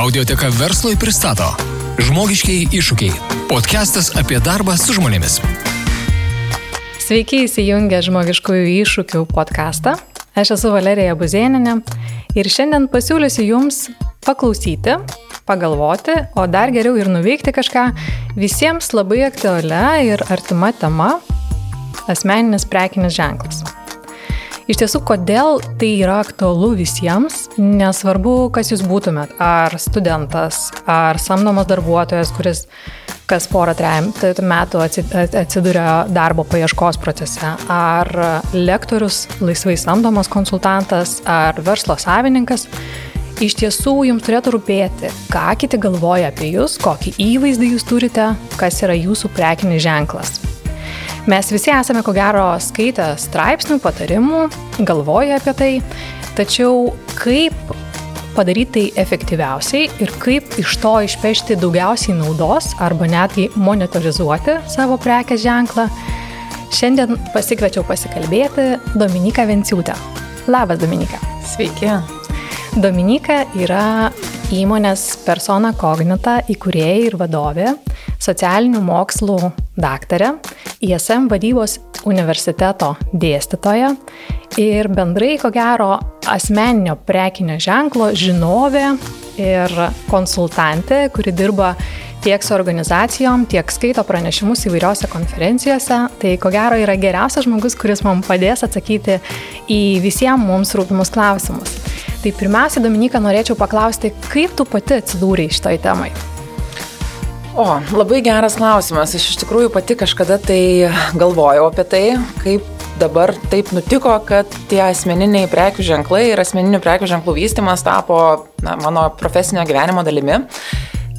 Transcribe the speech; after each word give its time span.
Audioteka 0.00 0.48
verslui 0.56 0.96
pristato 0.96 1.44
Žmogiškiai 2.00 2.70
iššūkiai. 2.72 3.10
Podcastas 3.50 4.06
apie 4.16 4.38
darbą 4.40 4.72
su 4.80 4.94
žmonėmis. 4.96 5.34
Sveiki 7.04 7.42
įsijungę 7.44 7.98
žmogiškųjų 8.06 8.62
iššūkių 8.78 9.20
podcastą. 9.28 9.98
Aš 10.32 10.54
esu 10.56 10.70
Valerija 10.72 11.12
Buzėninė 11.20 11.74
ir 12.32 12.48
šiandien 12.48 12.86
pasiūlysiu 12.88 13.44
Jums 13.44 13.82
paklausyti, 14.24 14.96
pagalvoti, 15.44 16.16
o 16.32 16.46
dar 16.48 16.72
geriau 16.72 16.96
ir 16.96 17.10
nuveikti 17.12 17.52
kažką 17.52 17.90
visiems 18.40 18.94
labai 18.96 19.26
aktualia 19.28 19.98
ir 20.00 20.24
artima 20.32 20.72
tema- 20.72 21.18
asmeninis 22.14 22.64
prekinis 22.64 23.20
ženklas. 23.20 23.60
Iš 24.70 24.78
tiesų, 24.78 25.00
kodėl 25.02 25.56
tai 25.80 25.88
yra 25.98 26.20
aktualu 26.22 26.76
visiems, 26.78 27.48
nesvarbu, 27.58 28.52
kas 28.54 28.68
jūs 28.70 28.84
būtumėt, 28.86 29.32
ar 29.42 29.74
studentas, 29.82 30.68
ar 30.86 31.18
samdomas 31.18 31.66
darbuotojas, 31.66 32.30
kuris 32.36 32.60
kas 33.26 33.48
porą 33.50 33.74
trejų 33.74 34.44
metų 34.46 34.84
atsiduria 34.84 36.04
darbo 36.14 36.44
paieškos 36.46 37.00
procese, 37.02 37.50
ar 37.66 38.12
lektorius, 38.54 39.24
laisvai 39.42 39.74
samdomas 39.74 40.30
konsultantas, 40.30 41.18
ar 41.26 41.58
verslo 41.66 41.98
savininkas. 41.98 42.68
Iš 43.42 43.58
tiesų 43.64 43.96
jums 44.12 44.22
turėtų 44.22 44.54
rūpėti, 44.54 45.10
ką 45.34 45.48
kiti 45.58 45.82
galvoja 45.82 46.30
apie 46.30 46.52
jūs, 46.54 46.78
kokį 46.78 47.16
įvaizdį 47.26 47.74
jūs 47.74 47.90
turite, 47.90 48.30
kas 48.60 48.84
yra 48.86 48.94
jūsų 48.94 49.34
prekinis 49.34 49.82
ženklas. 49.82 50.59
Mes 51.28 51.50
visi 51.52 51.68
esame 51.68 52.00
ko 52.04 52.14
gero 52.16 52.46
skaitę 52.62 53.12
straipsnių, 53.20 53.76
patarimų, 53.84 54.46
galvoja 54.88 55.36
apie 55.36 55.52
tai, 55.58 55.70
tačiau 56.38 56.94
kaip 57.18 57.56
padaryti 58.36 58.86
tai 58.88 59.02
efektyviausiai 59.02 59.90
ir 60.00 60.14
kaip 60.22 60.54
iš 60.62 60.78
to 60.80 60.94
išpešti 61.04 61.58
daugiausiai 61.60 62.16
naudos 62.16 62.70
arba 62.80 63.08
netgi 63.10 63.50
monitorizuoti 63.58 64.60
savo 64.70 64.96
prekės 65.02 65.42
ženklą, 65.44 65.90
šiandien 66.72 67.18
pasikviečiau 67.34 67.84
pasikalbėti 67.88 68.70
Dominiką 68.94 69.44
Venciūtę. 69.50 69.98
Labas, 70.48 70.80
Dominika. 70.80 71.20
Sveiki. 71.52 72.19
Dominika 72.78 73.42
yra 73.58 74.10
įmonės 74.54 75.02
persona 75.24 75.72
kognita 75.74 76.36
įkūrėja 76.52 77.08
ir 77.08 77.16
vadovė, 77.18 77.72
socialinių 78.22 78.82
mokslų 78.86 79.38
daktarė, 79.80 80.36
ISM 80.78 81.26
vadybos 81.32 81.80
universiteto 82.06 82.92
dėstytoja 83.10 83.90
ir 84.62 84.90
bendrai, 84.94 85.32
ko 85.42 85.50
gero, 85.54 85.96
asmeninio 86.30 86.94
prekinio 87.08 87.58
ženklo 87.58 88.12
žinovė 88.14 88.86
ir 89.40 89.74
konsultantė, 90.06 91.08
kuri 91.14 91.34
dirba 91.34 91.74
tiek 92.22 92.42
su 92.44 92.54
organizacijom, 92.54 93.48
tiek 93.50 93.66
skaito 93.72 94.04
pranešimus 94.06 94.66
įvairiose 94.68 95.10
konferencijose. 95.10 96.02
Tai 96.22 96.38
ko 96.38 96.54
gero 96.54 96.78
yra 96.78 96.94
geriausias 97.00 97.48
žmogus, 97.48 97.74
kuris 97.80 98.04
mums 98.06 98.30
padės 98.30 98.62
atsakyti 98.68 99.18
į 99.66 99.82
visiems 100.04 100.46
mums 100.46 100.76
rūpimus 100.78 101.10
klausimus. 101.16 101.79
Tai 102.20 102.30
pirmiausia, 102.36 102.82
Dominika, 102.84 103.16
norėčiau 103.16 103.56
paklausti, 103.56 104.10
kaip 104.28 104.52
tu 104.52 104.66
pati 104.68 104.98
atsidūrei 104.98 105.48
šitoj 105.48 105.78
temai? 105.80 106.10
O, 107.56 107.64
labai 107.96 108.18
geras 108.20 108.58
klausimas. 108.60 109.14
Aš 109.16 109.30
iš 109.32 109.38
tikrųjų 109.40 109.70
pati 109.72 109.96
kažkada 109.96 110.36
tai 110.36 110.90
galvojau 111.16 111.70
apie 111.70 111.86
tai, 111.88 112.02
kaip 112.42 112.66
dabar 113.00 113.32
taip 113.48 113.72
nutiko, 113.72 114.12
kad 114.28 114.52
tie 114.68 114.82
asmeniniai 114.90 115.48
prekių 115.48 115.86
ženklai 115.86 116.26
ir 116.34 116.42
asmeninių 116.44 116.82
prekių 116.84 117.08
ženklų 117.08 117.38
vystimas 117.38 117.86
tapo 117.86 118.20
na, 118.60 118.76
mano 118.84 119.06
profesinio 119.16 119.64
gyvenimo 119.64 120.04
dalimi. 120.04 120.42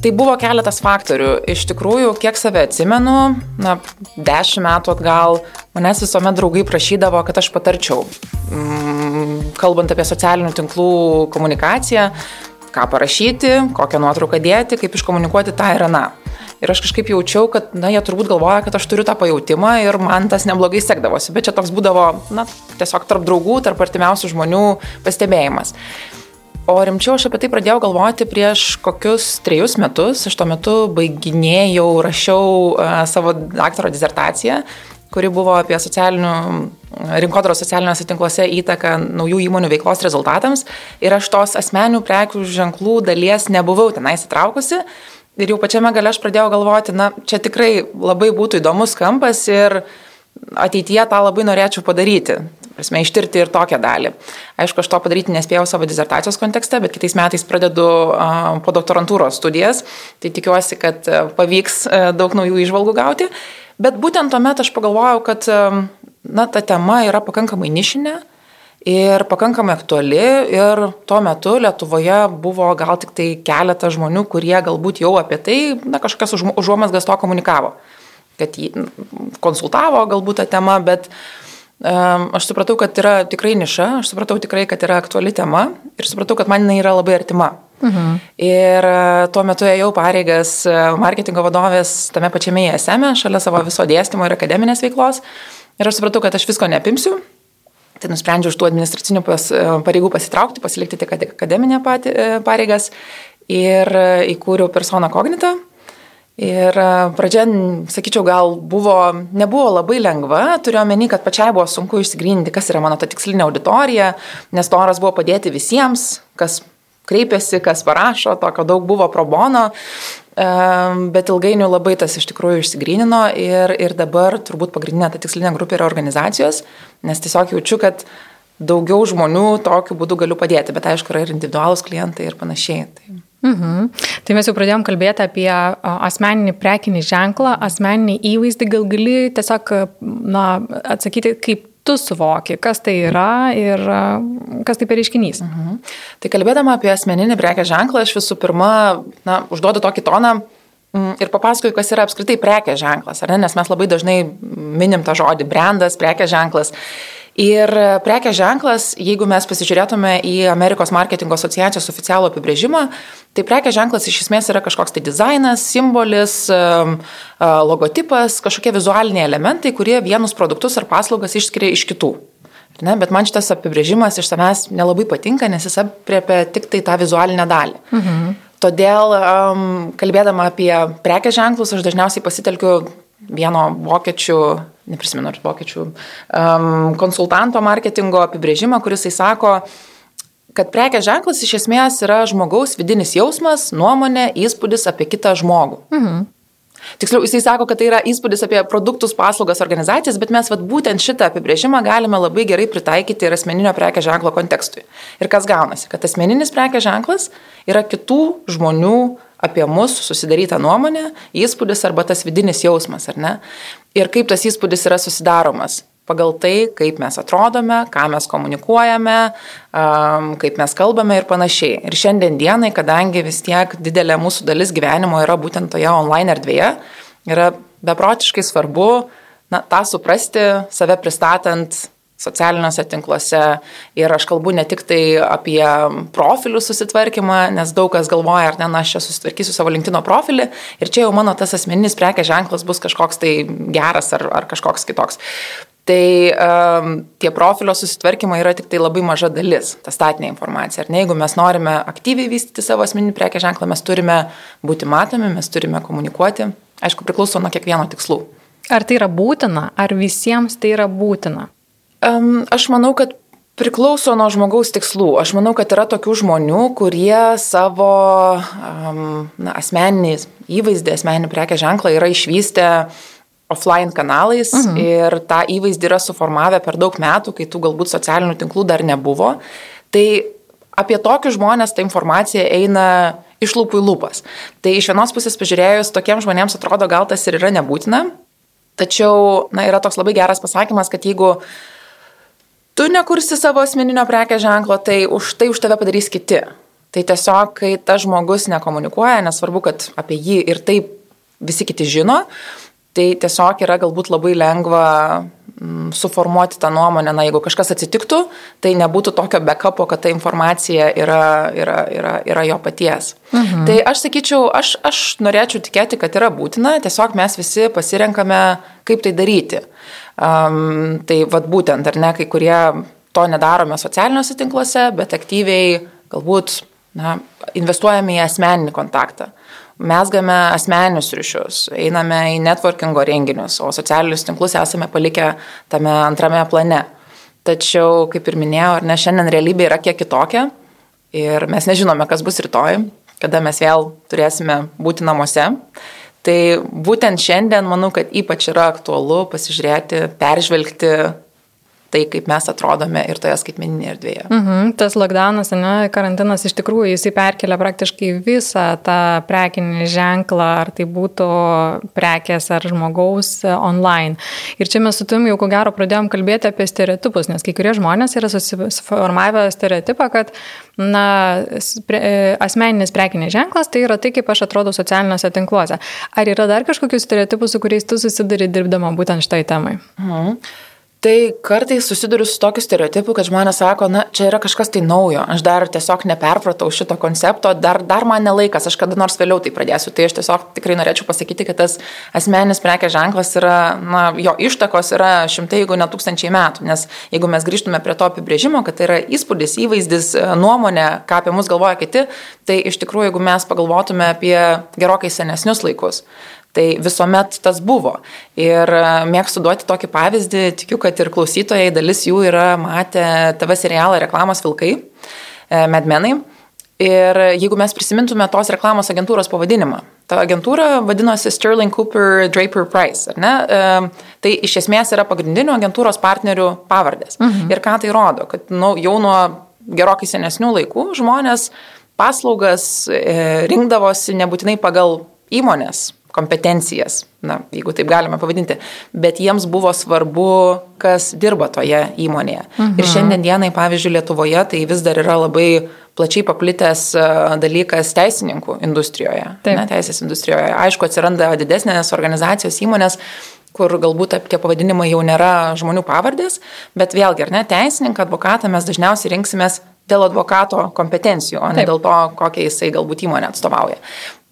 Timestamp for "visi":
301.42-301.64, 317.40-317.70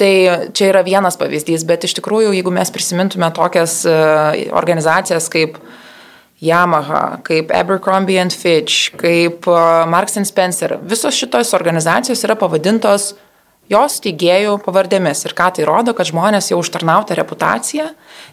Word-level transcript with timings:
Tai 0.00 0.12
čia 0.56 0.70
yra 0.72 0.80
vienas 0.86 1.20
pavyzdys, 1.20 1.66
bet 1.68 1.84
iš 1.84 1.98
tikrųjų, 1.98 2.32
jeigu 2.38 2.52
mes 2.54 2.72
prisimintume 2.72 3.28
tokias 3.36 3.82
e, 3.84 3.96
organizacijas 4.56 5.28
kaip 5.32 5.58
Yamaha, 6.40 7.20
kaip 7.26 7.52
Abercrombie 7.52 8.16
and 8.20 8.32
Fitch, 8.32 8.94
kaip 8.96 9.44
e, 9.44 9.64
Marks 9.92 10.16
and 10.16 10.28
Spencer, 10.28 10.78
visos 10.80 11.18
šitos 11.20 11.52
organizacijos 11.56 12.24
yra 12.24 12.38
pavadintos 12.40 13.12
jos 13.70 13.98
steigėjų 14.00 14.56
pavardėmis. 14.64 15.22
Ir 15.26 15.34
ką 15.38 15.48
tai 15.56 15.66
rodo, 15.68 15.94
kad 15.96 16.08
žmonės 16.08 16.50
jau 16.50 16.58
užtarnautą 16.60 17.14
reputaciją, 17.18 17.90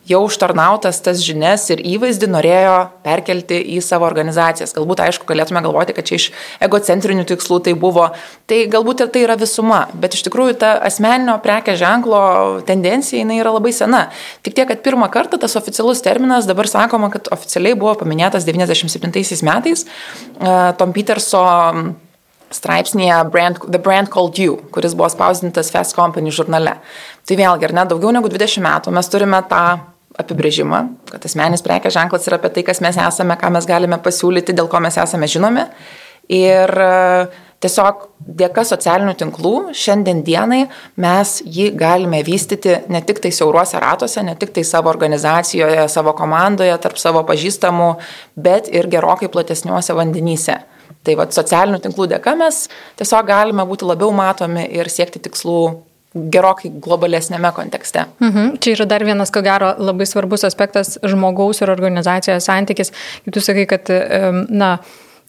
jau 0.10 0.22
užtarnautas 0.26 1.00
tas 1.06 1.22
žinias 1.22 1.68
ir 1.74 1.84
įvaizdį 1.86 2.30
norėjo 2.34 2.78
perkelti 3.06 3.60
į 3.76 3.82
savo 3.86 4.08
organizacijas. 4.10 4.74
Galbūt, 4.76 5.04
aišku, 5.06 5.28
galėtume 5.30 5.62
galvoti, 5.66 5.94
kad 5.98 6.10
čia 6.10 6.18
iš 6.18 6.30
egocentrinių 6.66 7.28
tikslų 7.30 7.60
tai 7.68 7.76
buvo. 7.78 8.10
Tai 8.50 8.60
galbūt 8.74 9.06
ir 9.06 9.12
tai 9.14 9.24
yra 9.28 9.38
visuma, 9.40 9.84
bet 9.94 10.18
iš 10.18 10.26
tikrųjų 10.26 10.58
ta 10.64 10.74
asmeninio 10.88 11.38
prekė 11.44 11.78
ženklo 11.78 12.24
tendencija 12.68 13.22
jinai 13.22 13.38
yra 13.44 13.54
labai 13.56 13.76
sena. 13.76 14.08
Tik 14.48 14.58
tiek, 14.58 14.70
kad 14.72 14.82
pirmą 14.86 15.12
kartą 15.14 15.38
tas 15.42 15.58
oficialus 15.60 16.02
terminas 16.06 16.50
dabar 16.50 16.70
sakoma, 16.72 17.12
kad 17.14 17.30
oficialiai 17.36 17.78
buvo 17.78 17.94
paminėtas 18.02 18.48
97 18.48 19.46
metais 19.46 19.86
Tom 20.80 20.98
Peterso 20.98 21.46
straipsnėje 22.54 23.20
brand, 23.32 23.60
The 23.68 23.82
Brand 23.84 24.12
Called 24.14 24.40
You, 24.40 24.58
kuris 24.72 24.96
buvo 24.98 25.10
spausdintas 25.12 25.72
Fast 25.74 25.96
Company 25.98 26.32
žurnale. 26.32 26.78
Tai 27.28 27.38
vėlgi, 27.40 27.68
ar 27.68 27.76
ne, 27.76 27.86
daugiau 27.92 28.14
negu 28.16 28.32
20 28.32 28.64
metų 28.64 28.94
mes 28.96 29.12
turime 29.12 29.42
tą 29.52 29.64
apibrėžimą, 30.18 30.82
kad 31.12 31.26
asmenis 31.30 31.64
prekės 31.66 31.94
ženklas 31.98 32.26
yra 32.30 32.40
apie 32.40 32.52
tai, 32.56 32.64
kas 32.66 32.82
mes 32.82 32.98
esame, 32.98 33.38
ką 33.38 33.52
mes 33.54 33.68
galime 33.70 34.00
pasiūlyti, 34.02 34.56
dėl 34.58 34.70
ko 34.72 34.82
mes 34.84 34.98
esame 34.98 35.30
žinomi. 35.30 35.68
Ir 36.34 36.72
e, 36.84 37.28
tiesiog 37.64 38.08
dėka 38.40 38.66
socialinių 38.68 39.14
tinklų 39.20 39.54
šiandien 39.78 40.24
dienai 40.28 40.64
mes 41.00 41.38
jį 41.46 41.70
galime 41.80 42.20
vystyti 42.28 42.80
ne 42.92 43.02
tik 43.06 43.22
tai 43.24 43.32
siauruose 43.36 43.80
ratuose, 43.80 44.24
ne 44.26 44.36
tik 44.40 44.52
tai 44.56 44.66
savo 44.68 44.92
organizacijoje, 44.92 45.86
savo 45.94 46.16
komandoje, 46.18 46.74
tarp 46.84 47.00
savo 47.00 47.24
pažįstamų, 47.28 47.94
bet 48.36 48.72
ir 48.74 48.90
gerokai 48.92 49.30
platesniuose 49.32 49.96
vandenyse. 49.96 50.58
Tai 51.08 51.16
va, 51.16 51.28
socialinių 51.32 51.80
tinklų 51.86 52.10
dėka 52.12 52.36
mes 52.40 52.66
tiesiog 53.00 53.30
galime 53.30 53.64
būti 53.68 53.88
labiau 53.88 54.12
matomi 54.16 54.66
ir 54.76 54.90
siekti 54.92 55.22
tikslų 55.24 55.62
gerokai 56.34 56.72
globalesnėme 56.84 57.52
kontekste. 57.56 58.08
Mhm. 58.24 58.58
Čia 58.64 58.74
yra 58.76 58.88
dar 58.90 59.06
vienas, 59.06 59.32
ko 59.34 59.44
gero, 59.46 59.74
labai 59.78 60.08
svarbus 60.10 60.46
aspektas 60.48 60.96
žmogaus 61.06 61.62
ir 61.62 61.72
organizacijos 61.72 62.48
santykis. 62.48 62.94
Kaip 63.26 63.36
tu 63.36 63.44
sakai, 63.44 63.68
kad, 63.70 63.92
na, 64.50 64.78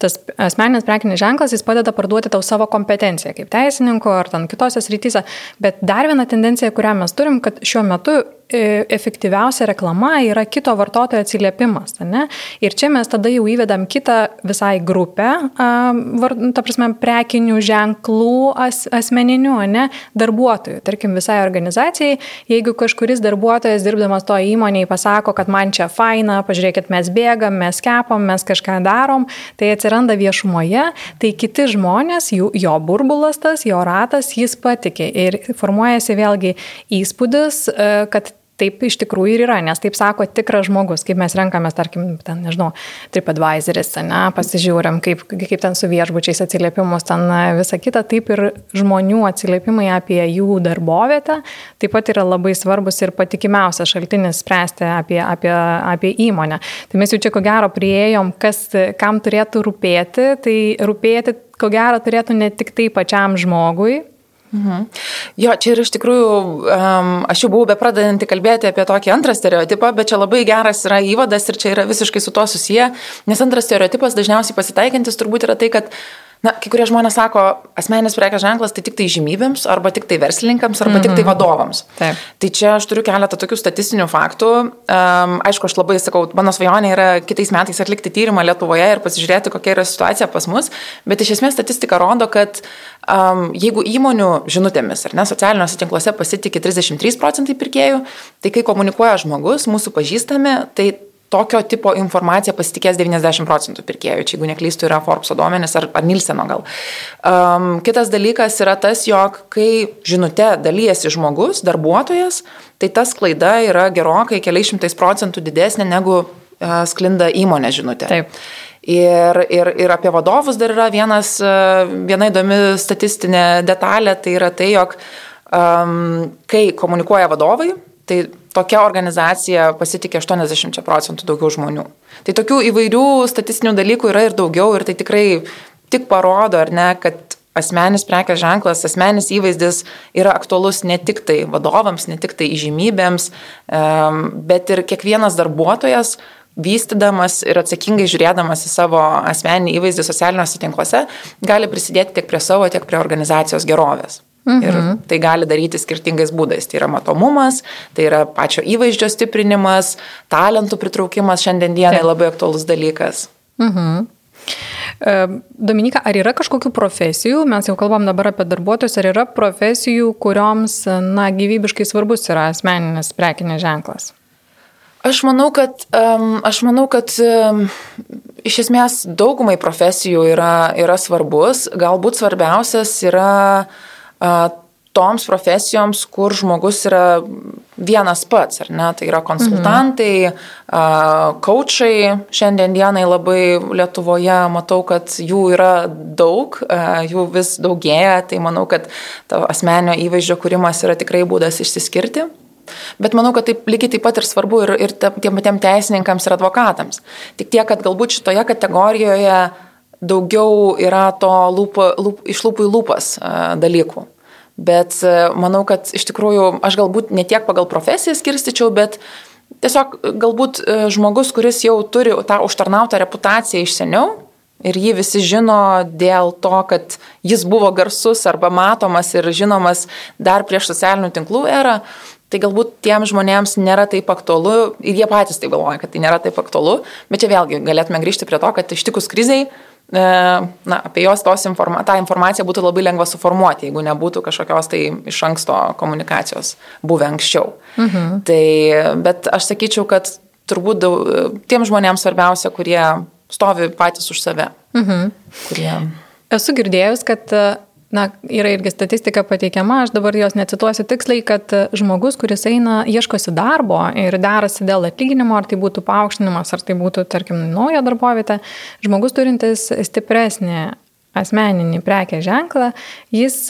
tas 0.03 0.17
asmeninis 0.39 0.87
prekinis 0.87 1.21
ženklas, 1.21 1.53
jis 1.55 1.65
padeda 1.67 1.93
parduoti 1.95 2.31
tau 2.33 2.43
savo 2.47 2.69
kompetenciją 2.71 3.35
kaip 3.37 3.51
teisininko 3.53 4.15
ar 4.15 4.31
ten 4.31 4.47
kitose 4.51 4.83
srityse. 4.85 5.25
Bet 5.63 5.83
dar 5.83 6.09
viena 6.11 6.27
tendencija, 6.31 6.71
kurią 6.75 6.95
mes 7.03 7.15
turim, 7.19 7.41
kad 7.45 7.59
šiuo 7.67 7.85
metu 7.87 8.21
efektyviausia 8.49 9.67
reklama 9.69 10.19
yra 10.25 10.45
kito 10.49 10.73
vartotojo 10.77 11.21
atsiliepimas. 11.21 11.99
Ne? 12.01 12.27
Ir 12.65 12.73
čia 12.73 12.89
mes 12.93 13.09
tada 13.11 13.29
jau 13.29 13.45
įvedam 13.51 13.85
kitą 13.91 14.17
visai 14.47 14.79
grupę, 14.81 15.29
ta 15.59 16.65
prasme, 16.65 16.91
prekinių 17.01 17.61
ženklų 17.65 18.55
as, 18.57 18.87
asmeninių, 18.95 19.57
ne, 19.69 19.89
darbuotojų. 20.19 20.81
Tarkim, 20.87 21.17
visai 21.19 21.41
organizacijai, 21.45 22.17
jeigu 22.49 22.73
kažkuris 22.79 23.23
darbuotojas 23.25 23.85
dirbdamas 23.85 24.27
to 24.29 24.39
įmonėje 24.41 24.89
pasako, 24.89 25.35
kad 25.37 25.51
man 25.53 25.75
čia 25.77 25.91
faina, 25.93 26.41
pažiūrėkit, 26.49 26.89
mes 26.93 27.13
bėgam, 27.13 27.59
mes 27.61 27.83
kepam, 27.85 28.25
mes 28.31 28.47
kažką 28.49 28.79
darom, 28.87 29.29
tai 29.61 29.73
atsiranda 29.75 30.17
viešumoje, 30.19 30.89
tai 31.21 31.35
kiti 31.37 31.69
žmonės, 31.75 32.33
jų, 32.37 32.51
jo 32.57 32.79
burbulas 32.81 33.41
tas, 33.43 33.67
jo 33.69 33.83
ratas, 33.85 34.33
jis 34.39 34.57
patikė 34.57 35.11
ir 35.13 35.41
formuojasi 35.59 36.19
vėlgi 36.19 36.57
įspūdis, 37.01 37.65
e, 37.69 37.93
kad 38.13 38.33
taip 38.61 38.83
iš 38.87 38.99
tikrųjų 39.03 39.37
ir 39.37 39.45
yra, 39.47 39.59
nes 39.65 39.83
taip 39.83 39.97
sako 39.99 40.27
tikras 40.27 40.69
žmogus, 40.69 41.05
kaip 41.07 41.21
mes 41.21 41.35
renkamės, 41.39 41.77
tarkim, 41.79 42.11
ten, 42.25 42.43
nežinau, 42.47 42.71
TripAdvisoris, 43.15 43.95
ne, 44.07 44.23
pasižiūrim, 44.37 45.01
kaip, 45.05 45.25
kaip 45.31 45.63
ten 45.63 45.79
su 45.79 45.91
viešbučiais 45.91 46.43
atsiliepimus, 46.45 47.07
ten 47.09 47.27
visa 47.59 47.79
kita, 47.83 48.05
taip 48.09 48.33
ir 48.35 48.45
žmonių 48.77 49.25
atsiliepimai 49.31 49.89
apie 49.97 50.21
jų 50.27 50.61
darbovietę 50.65 51.41
taip 51.79 51.95
pat 51.95 52.11
yra 52.13 52.25
labai 52.27 52.55
svarbus 52.57 53.01
ir 53.03 53.13
patikimiausias 53.17 53.91
šaltinis 53.93 54.43
spręsti 54.43 54.87
apie, 54.89 55.19
apie, 55.23 55.53
apie 55.53 56.13
įmonę. 56.29 56.61
Tai 56.91 57.01
mes 57.01 57.13
jau 57.15 57.21
čia 57.23 57.33
ko 57.35 57.43
gero 57.45 57.71
prieėjom, 57.75 58.35
kas, 58.41 58.65
kam 59.01 59.23
turėtų 59.25 59.65
rūpėti, 59.67 60.31
tai 60.45 60.57
rūpėti 60.83 61.37
ko 61.59 61.71
gero 61.73 61.99
turėtų 62.03 62.37
ne 62.39 62.51
tik 62.55 62.75
tai 62.77 62.89
pačiam 62.95 63.37
žmogui, 63.41 64.03
Mhm. 64.53 64.87
Jo, 65.37 65.57
čia 65.61 65.75
ir 65.75 65.83
iš 65.83 65.91
tikrųjų, 65.97 66.29
um, 66.73 67.11
aš 67.29 67.45
jau 67.45 67.51
buvau 67.53 67.69
bepradedanti 67.69 68.29
kalbėti 68.29 68.71
apie 68.71 68.87
tokį 68.89 69.13
antrą 69.13 69.35
stereotipą, 69.37 69.93
bet 69.97 70.09
čia 70.09 70.21
labai 70.21 70.45
geras 70.49 70.85
yra 70.89 71.03
įvadas 71.05 71.51
ir 71.51 71.61
čia 71.61 71.75
yra 71.75 71.89
visiškai 71.89 72.23
su 72.25 72.33
tuo 72.33 72.47
susiję, 72.49 72.93
nes 73.29 73.45
antras 73.45 73.69
stereotipas 73.69 74.17
dažniausiai 74.17 74.57
pasitaikantis 74.57 75.21
turbūt 75.21 75.45
yra 75.49 75.59
tai, 75.59 75.69
kad 75.75 75.93
uh, 75.93 76.28
Na, 76.39 76.53
kai 76.55 76.71
kurie 76.71 76.85
žmonės 76.87 77.17
sako, 77.19 77.43
asmeninis 77.79 78.15
prekės 78.15 78.45
ženklas 78.45 78.75
tai 78.75 78.85
tik 78.87 78.95
tai 78.99 79.09
žymybėms, 79.11 79.65
arba 79.71 79.91
tik 79.95 80.05
tai 80.07 80.21
verslininkams, 80.23 80.79
arba 80.85 80.93
mm 80.93 80.97
-hmm. 80.97 81.03
tik 81.03 81.17
tai 81.17 81.25
mhm. 81.25 81.31
vadovams. 81.33 81.81
Taip. 81.99 82.21
Tai 82.39 82.51
čia 82.59 82.75
aš 82.77 82.87
turiu 82.87 83.03
keletą 83.03 83.37
tokių 83.37 83.57
statistinių 83.59 84.07
faktų. 84.07 84.51
Um, 84.63 85.41
aišku, 85.43 85.67
aš 85.67 85.75
labai 85.81 85.99
sakau, 85.99 86.31
mano 86.35 86.53
svajonė 86.55 86.93
yra 86.95 87.09
kitais 87.21 87.51
metais 87.51 87.81
atlikti 87.81 88.11
tyrimą 88.11 88.45
Lietuvoje 88.47 88.87
ir 88.93 89.03
pasižiūrėti, 89.03 89.51
kokia 89.51 89.75
yra 89.75 89.85
situacija 89.85 90.31
pas 90.31 90.47
mus, 90.47 90.71
bet 91.07 91.21
iš 91.21 91.31
esmės 91.31 91.59
statistika 91.59 91.99
rodo, 91.99 92.27
kad 92.31 92.63
um, 93.09 93.51
jeigu 93.55 93.83
įmonių 93.83 94.47
žinutėmis 94.47 95.07
ar 95.07 95.15
ne 95.15 95.27
socialiniuose 95.27 95.77
tinkluose 95.79 96.13
pasitikė 96.13 96.61
33 96.61 97.19
procentai 97.19 97.55
pirkėjų, 97.55 98.05
tai 98.41 98.51
kai 98.51 98.63
komunikuoja 98.63 99.19
žmogus, 99.19 99.67
mūsų 99.67 99.91
pažįstami, 99.91 100.57
tai 100.75 100.93
tokio 101.33 101.61
tipo 101.69 101.93
informacija 101.99 102.55
pasitikės 102.57 102.99
90 102.99 103.47
procentų 103.49 103.85
pirkėjų, 103.89 104.25
čia 104.25 104.37
jeigu 104.37 104.49
neklystų 104.51 104.89
yra 104.89 105.01
Forbes 105.05 105.33
duomenis 105.37 105.77
ar, 105.79 105.89
ar 105.97 106.07
Nilseno 106.07 106.47
gal. 106.49 106.65
Um, 107.27 107.69
kitas 107.85 108.13
dalykas 108.13 108.57
yra 108.65 108.79
tas, 108.81 109.05
jog 109.09 109.43
kai 109.53 109.89
žinute 110.09 110.55
dalyjasi 110.65 111.13
žmogus, 111.13 111.63
darbuotojas, 111.67 112.43
tai 112.81 112.91
ta 112.95 113.05
klaida 113.19 113.59
yra 113.67 113.89
gerokai 113.95 114.41
keliais 114.45 114.73
šimtais 114.73 114.97
procentų 114.99 115.45
didesnė 115.45 115.89
negu 115.89 116.23
uh, 116.23 116.83
sklinda 116.89 117.29
įmonė 117.29 117.73
žinutė. 117.77 118.09
Taip. 118.09 118.43
Ir, 118.89 119.43
ir, 119.53 119.69
ir 119.85 119.93
apie 119.93 120.09
vadovus 120.15 120.57
dar 120.57 120.73
yra 120.73 120.89
vienas, 120.93 121.35
uh, 121.45 121.85
viena 122.09 122.31
įdomi 122.31 122.79
statistinė 122.81 123.47
detalė, 123.69 124.17
tai 124.23 124.39
yra 124.39 124.49
tai, 124.55 124.73
jog 124.79 124.97
um, 125.53 126.31
kai 126.49 126.71
komunikuoja 126.79 127.29
vadovai, 127.29 127.75
tai 128.09 128.23
tokia 128.59 128.83
organizacija 128.83 129.73
pasitikė 129.79 130.21
80 130.21 130.83
procentų 130.87 131.31
daugiau 131.31 131.55
žmonių. 131.55 131.89
Tai 132.27 132.37
tokių 132.43 132.61
įvairių 132.73 133.07
statistinių 133.31 133.77
dalykų 133.79 134.13
yra 134.13 134.29
ir 134.29 134.39
daugiau 134.39 134.75
ir 134.77 134.87
tai 134.89 134.99
tikrai 134.99 135.27
tik 135.93 136.09
parodo, 136.11 136.61
ar 136.61 136.73
ne, 136.75 136.91
kad 137.01 137.39
asmenis 137.59 138.07
prekės 138.07 138.41
ženklas, 138.43 138.85
asmenis 138.87 139.31
įvaizdis 139.35 139.83
yra 140.17 140.35
aktualus 140.37 140.85
ne 140.87 140.99
tik 140.99 141.25
tai 141.27 141.43
vadovams, 141.51 142.09
ne 142.11 142.19
tik 142.21 142.37
tai 142.39 142.51
įžymybėms, 142.55 143.31
bet 144.51 144.75
ir 144.75 144.85
kiekvienas 144.89 145.39
darbuotojas 145.39 146.17
vystydamas 146.59 147.41
ir 147.47 147.61
atsakingai 147.61 148.09
žiūrėdamas 148.11 148.65
į 148.67 148.73
savo 148.73 149.03
asmeninį 149.31 149.77
įvaizdį 149.79 150.07
socialiniuose 150.07 150.63
tinkluose, 150.63 151.05
gali 151.47 151.71
prisidėti 151.71 152.19
tiek 152.19 152.31
prie 152.31 152.43
savo, 152.43 152.67
tiek 152.73 152.87
prie 152.89 152.99
organizacijos 152.99 153.67
gerovės. 153.69 154.23
Mhm. 154.47 154.63
Ir 154.65 154.77
tai 155.09 155.19
gali 155.21 155.47
daryti 155.49 155.79
skirtingais 155.81 156.33
būdais. 156.33 156.69
Tai 156.69 156.81
yra 156.81 156.89
matomumas, 156.89 157.63
tai 157.97 158.07
yra 158.09 158.23
pačio 158.25 158.65
įvaizdžio 158.65 159.11
stiprinimas, 159.13 159.97
talentų 160.33 160.79
pritraukimas 160.81 161.45
šiandien 161.45 161.77
dienai 161.77 162.01
Taip. 162.01 162.09
labai 162.09 162.31
aktuolus 162.33 162.65
dalykas. 162.69 163.27
Mhm. 163.61 164.07
E, 165.01 165.17
Dominika, 165.53 166.01
ar 166.01 166.17
yra 166.17 166.33
kažkokių 166.33 166.73
profesijų, 166.73 167.43
mes 167.47 167.69
jau 167.69 167.77
kalbam 167.77 168.07
dabar 168.09 168.31
apie 168.33 168.47
darbuotojus, 168.49 168.97
ar 168.99 169.11
yra 169.11 169.27
profesijų, 169.29 170.15
kurioms, 170.17 170.87
na, 171.05 171.29
gyvybiškai 171.35 171.85
svarbus 171.87 172.25
yra 172.33 172.49
asmeninis 172.55 173.13
prekinės 173.13 173.61
ženklas? 173.61 174.15
Aš 175.07 175.21
manau, 175.29 175.51
kad, 175.55 175.85
aš 175.93 176.63
manau, 176.67 176.89
kad 176.91 177.13
iš 178.49 178.57
esmės 178.65 179.05
daugumai 179.07 179.55
profesijų 179.61 180.25
yra, 180.33 180.73
yra 180.75 180.97
svarbus. 180.99 181.69
Galbūt 181.79 182.19
svarbiausias 182.19 182.97
yra 183.07 183.37
uh, 183.63 183.87
toms 184.99 185.27
profesijoms, 185.29 186.01
kur 186.11 186.35
žmogus 186.35 186.81
yra 186.89 187.21
vienas 187.77 188.25
pats, 188.27 188.63
ar 188.65 188.71
ne? 188.75 188.89
Tai 188.99 189.07
yra 189.07 189.21
konsultantai, 189.27 190.15
mhm. 190.31 191.39
coachai. 191.45 191.93
Šiandien 192.35 192.75
dienai 192.75 193.05
labai 193.07 193.43
Lietuvoje 193.79 194.41
matau, 194.55 194.81
kad 194.89 195.13
jų 195.23 195.45
yra 195.55 195.73
daug, 195.89 196.59
jų 197.13 197.29
vis 197.37 197.55
daugėja, 197.63 198.19
tai 198.33 198.43
manau, 198.43 198.67
kad 198.71 198.91
asmenio 199.31 199.95
įvaizdžio 200.09 200.39
kūrimas 200.43 200.83
yra 200.87 200.99
tikrai 200.99 201.23
būdas 201.29 201.63
išsiskirti. 201.63 202.27
Bet 203.01 203.15
manau, 203.17 203.31
kad 203.33 203.47
taip 203.49 203.69
lygiai 203.71 203.95
taip 203.95 204.03
pat 204.05 204.19
ir 204.21 204.27
svarbu 204.29 204.65
ir, 204.67 204.75
ir 204.89 204.93
tiem 204.99 205.39
patiem 205.39 205.61
teisininkams 205.63 206.27
ir 206.29 206.35
advokatams. 206.37 207.01
Tik 207.41 207.55
tiek, 207.55 207.65
kad 207.71 207.81
galbūt 207.87 208.19
šitoje 208.19 208.45
kategorijoje 208.51 209.39
daugiau 210.01 210.77
yra 210.81 211.09
to 211.19 211.31
lūpo, 211.55 211.91
lūp, 211.99 212.23
iš 212.31 212.45
lūpų 212.47 212.67
į 212.67 212.73
lūpas 212.75 213.11
dalykų. 213.61 214.07
Bet 214.59 214.99
manau, 215.39 215.63
kad 215.67 215.91
iš 215.95 216.09
tikrųjų 216.11 216.59
aš 216.67 216.79
galbūt 216.81 217.13
ne 217.15 217.23
tiek 217.27 217.47
pagal 217.47 217.69
profesiją 217.71 218.17
skirstyčiau, 218.19 218.73
bet 218.75 218.99
tiesiog 219.63 220.01
galbūt 220.19 220.65
žmogus, 220.91 221.31
kuris 221.35 221.63
jau 221.67 221.79
turi 221.87 222.17
tą 222.27 222.41
užtarnautą 222.47 222.99
reputaciją 222.99 223.63
iš 223.63 223.77
seniau, 223.79 224.17
ir 224.67 224.79
jį 224.79 224.97
visi 224.99 225.23
žino 225.23 225.87
dėl 225.87 226.33
to, 226.43 226.57
kad 226.71 226.99
jis 227.27 227.45
buvo 227.47 227.71
garsus 227.75 228.25
arba 228.27 228.51
matomas 228.51 229.13
ir 229.15 229.31
žinomas 229.31 229.87
dar 230.19 230.47
prieš 230.49 230.73
socialinių 230.73 231.13
tinklų 231.15 231.45
erą, 231.53 231.79
tai 232.29 232.43
galbūt 232.43 232.75
tiem 232.85 233.07
žmonėms 233.09 233.57
nėra 233.63 233.87
taip 233.89 234.11
aktualu 234.13 234.75
ir 234.83 234.99
jie 234.99 235.07
patys 235.09 235.39
tai 235.41 235.51
galvoja, 235.53 235.79
kad 235.81 235.95
tai 235.95 236.03
nėra 236.03 236.19
taip 236.23 236.39
aktualu, 236.43 236.81
bet 237.09 237.23
čia 237.23 237.31
vėlgi 237.31 237.63
galėtume 237.65 238.03
grįžti 238.03 238.29
prie 238.29 238.43
to, 238.43 238.51
kad 238.59 238.75
ištikus 238.75 239.09
kriziai 239.09 239.47
E, 239.47 239.78
na, 239.93 240.81
apie 240.85 241.03
jos 241.07 241.23
tos 241.25 241.47
informa 241.49 241.81
tą 241.89 241.97
informaciją 242.01 242.45
būtų 242.49 242.65
labai 242.67 242.85
lengva 242.85 243.07
suformuoti, 243.09 243.69
jeigu 243.69 243.85
nebūtų 243.87 244.23
kažkokios 244.27 244.69
tai 244.69 244.81
iš 245.09 245.21
anksto 245.25 245.57
komunikacijos 245.81 246.57
buvę 246.85 247.09
anksčiau. 247.09 247.55
Mhm. 247.77 248.19
Tai, 248.29 248.43
bet 249.05 249.31
aš 249.33 249.53
sakyčiau, 249.53 249.87
kad 249.89 250.11
turbūt 250.49 250.83
daug, 250.83 251.09
tiem 251.49 251.65
žmonėms 251.69 252.05
svarbiausia, 252.05 252.53
kurie 252.53 252.83
stovi 253.33 253.71
patys 253.77 254.11
už 254.13 254.21
save. 254.25 254.51
Mhm. 254.77 255.09
Kurie... 255.49 255.73
Esu 256.29 256.53
girdėjus, 256.53 257.07
kad 257.09 257.33
na, 257.95 258.09
yra 258.29 258.51
irgi 258.53 258.73
statistika 258.73 259.23
pateikiama, 259.25 259.83
aš 259.85 259.95
dabar 259.95 260.17
jos 260.17 260.37
necituosiu 260.37 260.85
tiksliai, 260.89 261.23
kad 261.27 261.53
žmogus, 261.77 262.19
kuris 262.21 262.45
eina, 262.51 262.83
ieškosi 262.89 263.33
darbo 263.37 263.81
ir 263.97 264.19
derasi 264.21 264.67
dėl 264.69 264.91
atlyginimo, 264.91 265.39
ar 265.39 265.49
tai 265.49 265.57
būtų 265.61 265.85
paaukštinimas, 265.87 266.53
ar 266.53 266.65
tai 266.69 266.77
būtų, 266.79 267.07
tarkim, 267.09 267.41
nauja 267.55 267.81
darbovietė, 267.87 268.41
žmogus 268.85 269.17
turintis 269.17 269.71
stipresnį 269.89 270.69
asmeninį 271.19 271.81
prekę 271.87 272.21
ženklą, 272.25 272.71
jis 273.15 273.41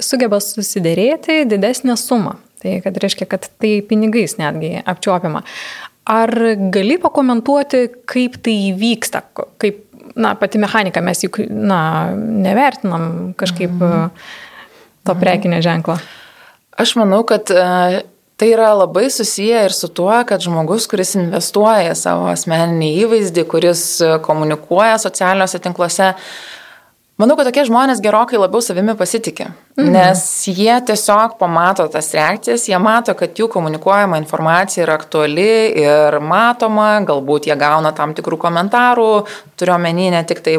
sugeba 0.00 0.38
susidėrėti 0.44 1.42
didesnę 1.50 1.98
sumą. 2.00 2.38
Tai 2.60 2.76
kad 2.84 2.96
reiškia, 3.00 3.26
kad 3.28 3.46
tai 3.60 3.78
pinigais 3.88 4.36
netgi 4.36 4.82
apčiuopiama. 4.84 5.40
Ar 6.10 6.32
gali 6.74 6.96
pakomentuoti, 7.00 7.86
kaip 8.08 8.36
tai 8.44 8.56
vyksta, 8.76 9.22
kaip 9.60 9.89
na, 10.14 10.34
pati 10.34 10.58
mechanika, 10.58 11.02
mes 11.04 11.24
juk, 11.24 11.40
na, 11.50 12.10
nevertinam 12.16 13.34
kažkaip 13.38 13.70
mhm. 13.70 14.08
to 15.04 15.14
prekinio 15.20 15.62
ženklo. 15.62 15.98
Aš 16.80 16.94
manau, 16.96 17.22
kad 17.28 17.50
e, 17.52 18.02
tai 18.40 18.52
yra 18.54 18.70
labai 18.74 19.10
susiję 19.12 19.64
ir 19.68 19.74
su 19.76 19.88
tuo, 19.92 20.12
kad 20.26 20.40
žmogus, 20.40 20.86
kuris 20.88 21.14
investuoja 21.18 21.94
savo 21.98 22.30
asmeninį 22.32 22.94
įvaizdį, 23.04 23.44
kuris 23.50 23.82
komunikuoja 24.24 24.96
socialiniuose 25.02 25.60
tinkluose, 25.60 26.14
Manau, 27.20 27.36
kad 27.36 27.50
tokie 27.50 27.66
žmonės 27.68 27.98
gerokai 28.00 28.38
labiau 28.40 28.62
savimi 28.64 28.94
pasitikė, 28.96 29.50
mhm. 29.76 29.88
nes 29.92 30.22
jie 30.48 30.72
tiesiog 30.88 31.34
pamato 31.40 31.84
tas 31.92 32.08
reakcijas, 32.16 32.64
jie 32.70 32.78
mato, 32.80 33.12
kad 33.18 33.36
jų 33.36 33.50
komunikuojama 33.52 34.16
informacija 34.22 34.86
yra 34.86 34.96
aktuali 34.96 35.50
ir 35.82 36.16
matoma, 36.24 36.94
galbūt 37.04 37.50
jie 37.50 37.56
gauna 37.60 37.92
tam 37.96 38.14
tikrų 38.16 38.38
komentarų, 38.40 39.10
turiu 39.60 39.76
omeny 39.76 40.08
ne 40.14 40.22
tik 40.24 40.40
tai 40.46 40.56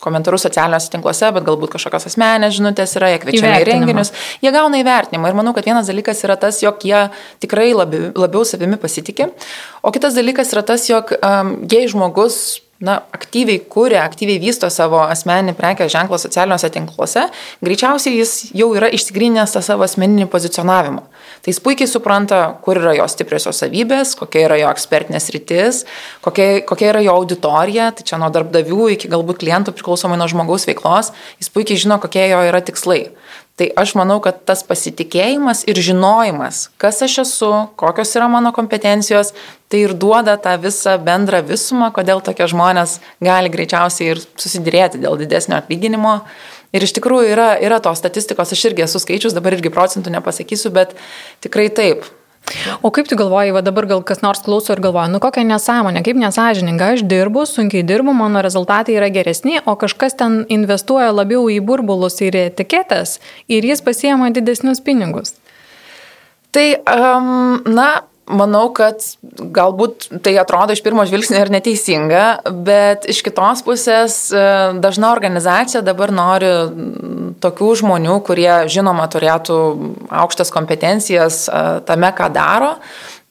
komentarus 0.00 0.46
socialiniuose 0.46 0.92
tinkluose, 0.94 1.28
bet 1.34 1.44
galbūt 1.44 1.74
kažkokios 1.74 2.08
asmenės 2.08 2.54
žinutės 2.56 2.94
yra, 2.96 3.10
jie 3.12 3.18
kviečiami 3.22 3.58
į 3.60 3.66
renginius, 3.68 4.12
jie 4.44 4.52
gauna 4.54 4.80
įvertinimą 4.80 5.28
ir 5.28 5.36
manau, 5.36 5.52
kad 5.56 5.68
vienas 5.68 5.90
dalykas 5.90 6.22
yra 6.24 6.38
tas, 6.40 6.62
jog 6.64 6.86
jie 6.88 7.02
tikrai 7.42 7.72
labiau, 7.74 8.14
labiau 8.16 8.46
savimi 8.48 8.80
pasitikė, 8.80 9.28
o 9.82 9.92
kitas 9.92 10.16
dalykas 10.16 10.54
yra 10.56 10.64
tas, 10.72 10.86
jog 10.88 11.12
um, 11.18 11.58
jei 11.68 11.90
žmogus 11.90 12.62
na, 12.84 13.00
aktyviai 13.14 13.58
kūrė, 13.66 13.98
aktyviai 13.98 14.38
vysto 14.42 14.68
savo 14.70 15.00
asmeninį 15.02 15.56
prekės 15.58 15.90
ženklą 15.90 16.18
socialiniuose 16.22 16.70
tinkluose, 16.74 17.24
greičiausiai 17.64 18.20
jis 18.20 18.34
jau 18.54 18.68
yra 18.78 18.90
išsigrinęs 18.94 19.56
tą 19.56 19.62
savo 19.66 19.86
asmeninį 19.86 20.28
pozicionavimą. 20.30 21.02
Tai 21.42 21.52
jis 21.52 21.60
puikiai 21.64 21.90
supranta, 21.90 22.38
kur 22.62 22.78
yra 22.78 22.94
jo 23.00 23.06
stipriosios 23.10 23.58
savybės, 23.64 24.14
kokia 24.18 24.44
yra 24.46 24.60
jo 24.62 24.70
ekspertinės 24.70 25.26
rytis, 25.34 25.82
kokia, 26.22 26.48
kokia 26.68 26.92
yra 26.92 27.02
jo 27.02 27.18
auditorija, 27.18 27.90
tai 27.98 28.06
čia 28.06 28.20
nuo 28.22 28.30
darbdavių 28.34 28.92
iki 28.94 29.10
galbūt 29.10 29.42
klientų 29.42 29.74
priklausomai 29.74 30.18
nuo 30.20 30.30
žmogaus 30.30 30.68
veiklos, 30.70 31.10
jis 31.42 31.50
puikiai 31.54 31.82
žino, 31.82 31.98
kokie 32.02 32.28
jo 32.30 32.44
yra 32.46 32.62
tikslai. 32.62 33.08
Tai 33.58 33.66
aš 33.74 33.96
manau, 33.98 34.20
kad 34.22 34.36
tas 34.46 34.60
pasitikėjimas 34.62 35.64
ir 35.66 35.80
žinojimas, 35.82 36.68
kas 36.78 37.00
aš 37.02 37.16
esu, 37.24 37.48
kokios 37.80 38.14
yra 38.14 38.28
mano 38.30 38.52
kompetencijos, 38.54 39.32
tai 39.66 39.80
ir 39.82 39.96
duoda 39.98 40.36
tą 40.38 40.52
visą 40.62 40.94
bendrą 41.02 41.40
visumą, 41.42 41.88
kodėl 41.96 42.22
tokie 42.22 42.46
žmonės 42.52 43.00
gali 43.18 43.50
greičiausiai 43.50 44.12
ir 44.12 44.22
susidėrėti 44.38 45.02
dėl 45.02 45.18
didesnio 45.18 45.58
atlyginimo. 45.58 46.20
Ir 46.70 46.86
iš 46.86 46.94
tikrųjų 47.00 47.32
yra, 47.32 47.48
yra 47.64 47.80
tos 47.82 47.98
statistikos, 47.98 48.54
aš 48.54 48.62
irgi 48.70 48.86
esu 48.86 49.02
skaičius, 49.02 49.34
dabar 49.34 49.56
irgi 49.56 49.74
procentų 49.74 50.14
nepasakysiu, 50.14 50.70
bet 50.78 50.94
tikrai 51.42 51.66
taip. 51.74 52.06
O 52.82 52.90
kaip 52.94 53.08
tu 53.10 53.16
galvoji, 53.18 53.52
va 53.56 53.62
dabar 53.64 53.86
gal 53.90 54.02
kas 54.06 54.22
nors 54.24 54.42
klauso 54.44 54.72
ir 54.74 54.82
galvoja, 54.84 55.08
nu 55.12 55.20
kokia 55.22 55.44
nesąmonė, 55.48 56.02
kaip 56.06 56.18
nesažininga, 56.20 56.92
aš 56.96 57.04
dirbu, 57.08 57.44
sunkiai 57.48 57.84
dirbu, 57.86 58.14
mano 58.16 58.42
rezultatai 58.44 58.96
yra 58.98 59.10
geresni, 59.12 59.58
o 59.64 59.76
kažkas 59.80 60.16
ten 60.18 60.40
investuoja 60.52 61.10
labiau 61.14 61.48
į 61.52 61.60
burbulus 61.64 62.20
ir 62.24 62.38
etiketės 62.40 63.18
ir 63.48 63.68
jis 63.68 63.84
pasiema 63.84 64.30
didesnius 64.34 64.82
pinigus. 64.84 65.36
Tai, 66.54 66.66
um, 66.88 67.60
na, 67.68 67.88
Manau, 68.28 68.66
kad 68.76 69.00
galbūt 69.56 70.08
tai 70.24 70.34
atrodo 70.36 70.74
iš 70.76 70.82
pirmo 70.84 71.04
žvilgsnio 71.08 71.38
ir 71.40 71.50
neteisinga, 71.52 72.24
bet 72.66 73.06
iš 73.08 73.22
kitos 73.24 73.62
pusės 73.64 74.16
e, 74.28 74.42
dažna 74.84 75.14
organizacija 75.14 75.80
dabar 75.86 76.12
nori 76.12 76.50
tokių 77.40 77.68
žmonių, 77.80 78.18
kurie 78.26 78.50
žinoma 78.68 79.06
turėtų 79.08 79.56
aukštas 80.12 80.52
kompetencijas 80.52 81.46
e, 81.48 81.62
tame, 81.88 82.10
ką 82.18 82.28
daro, 82.34 82.74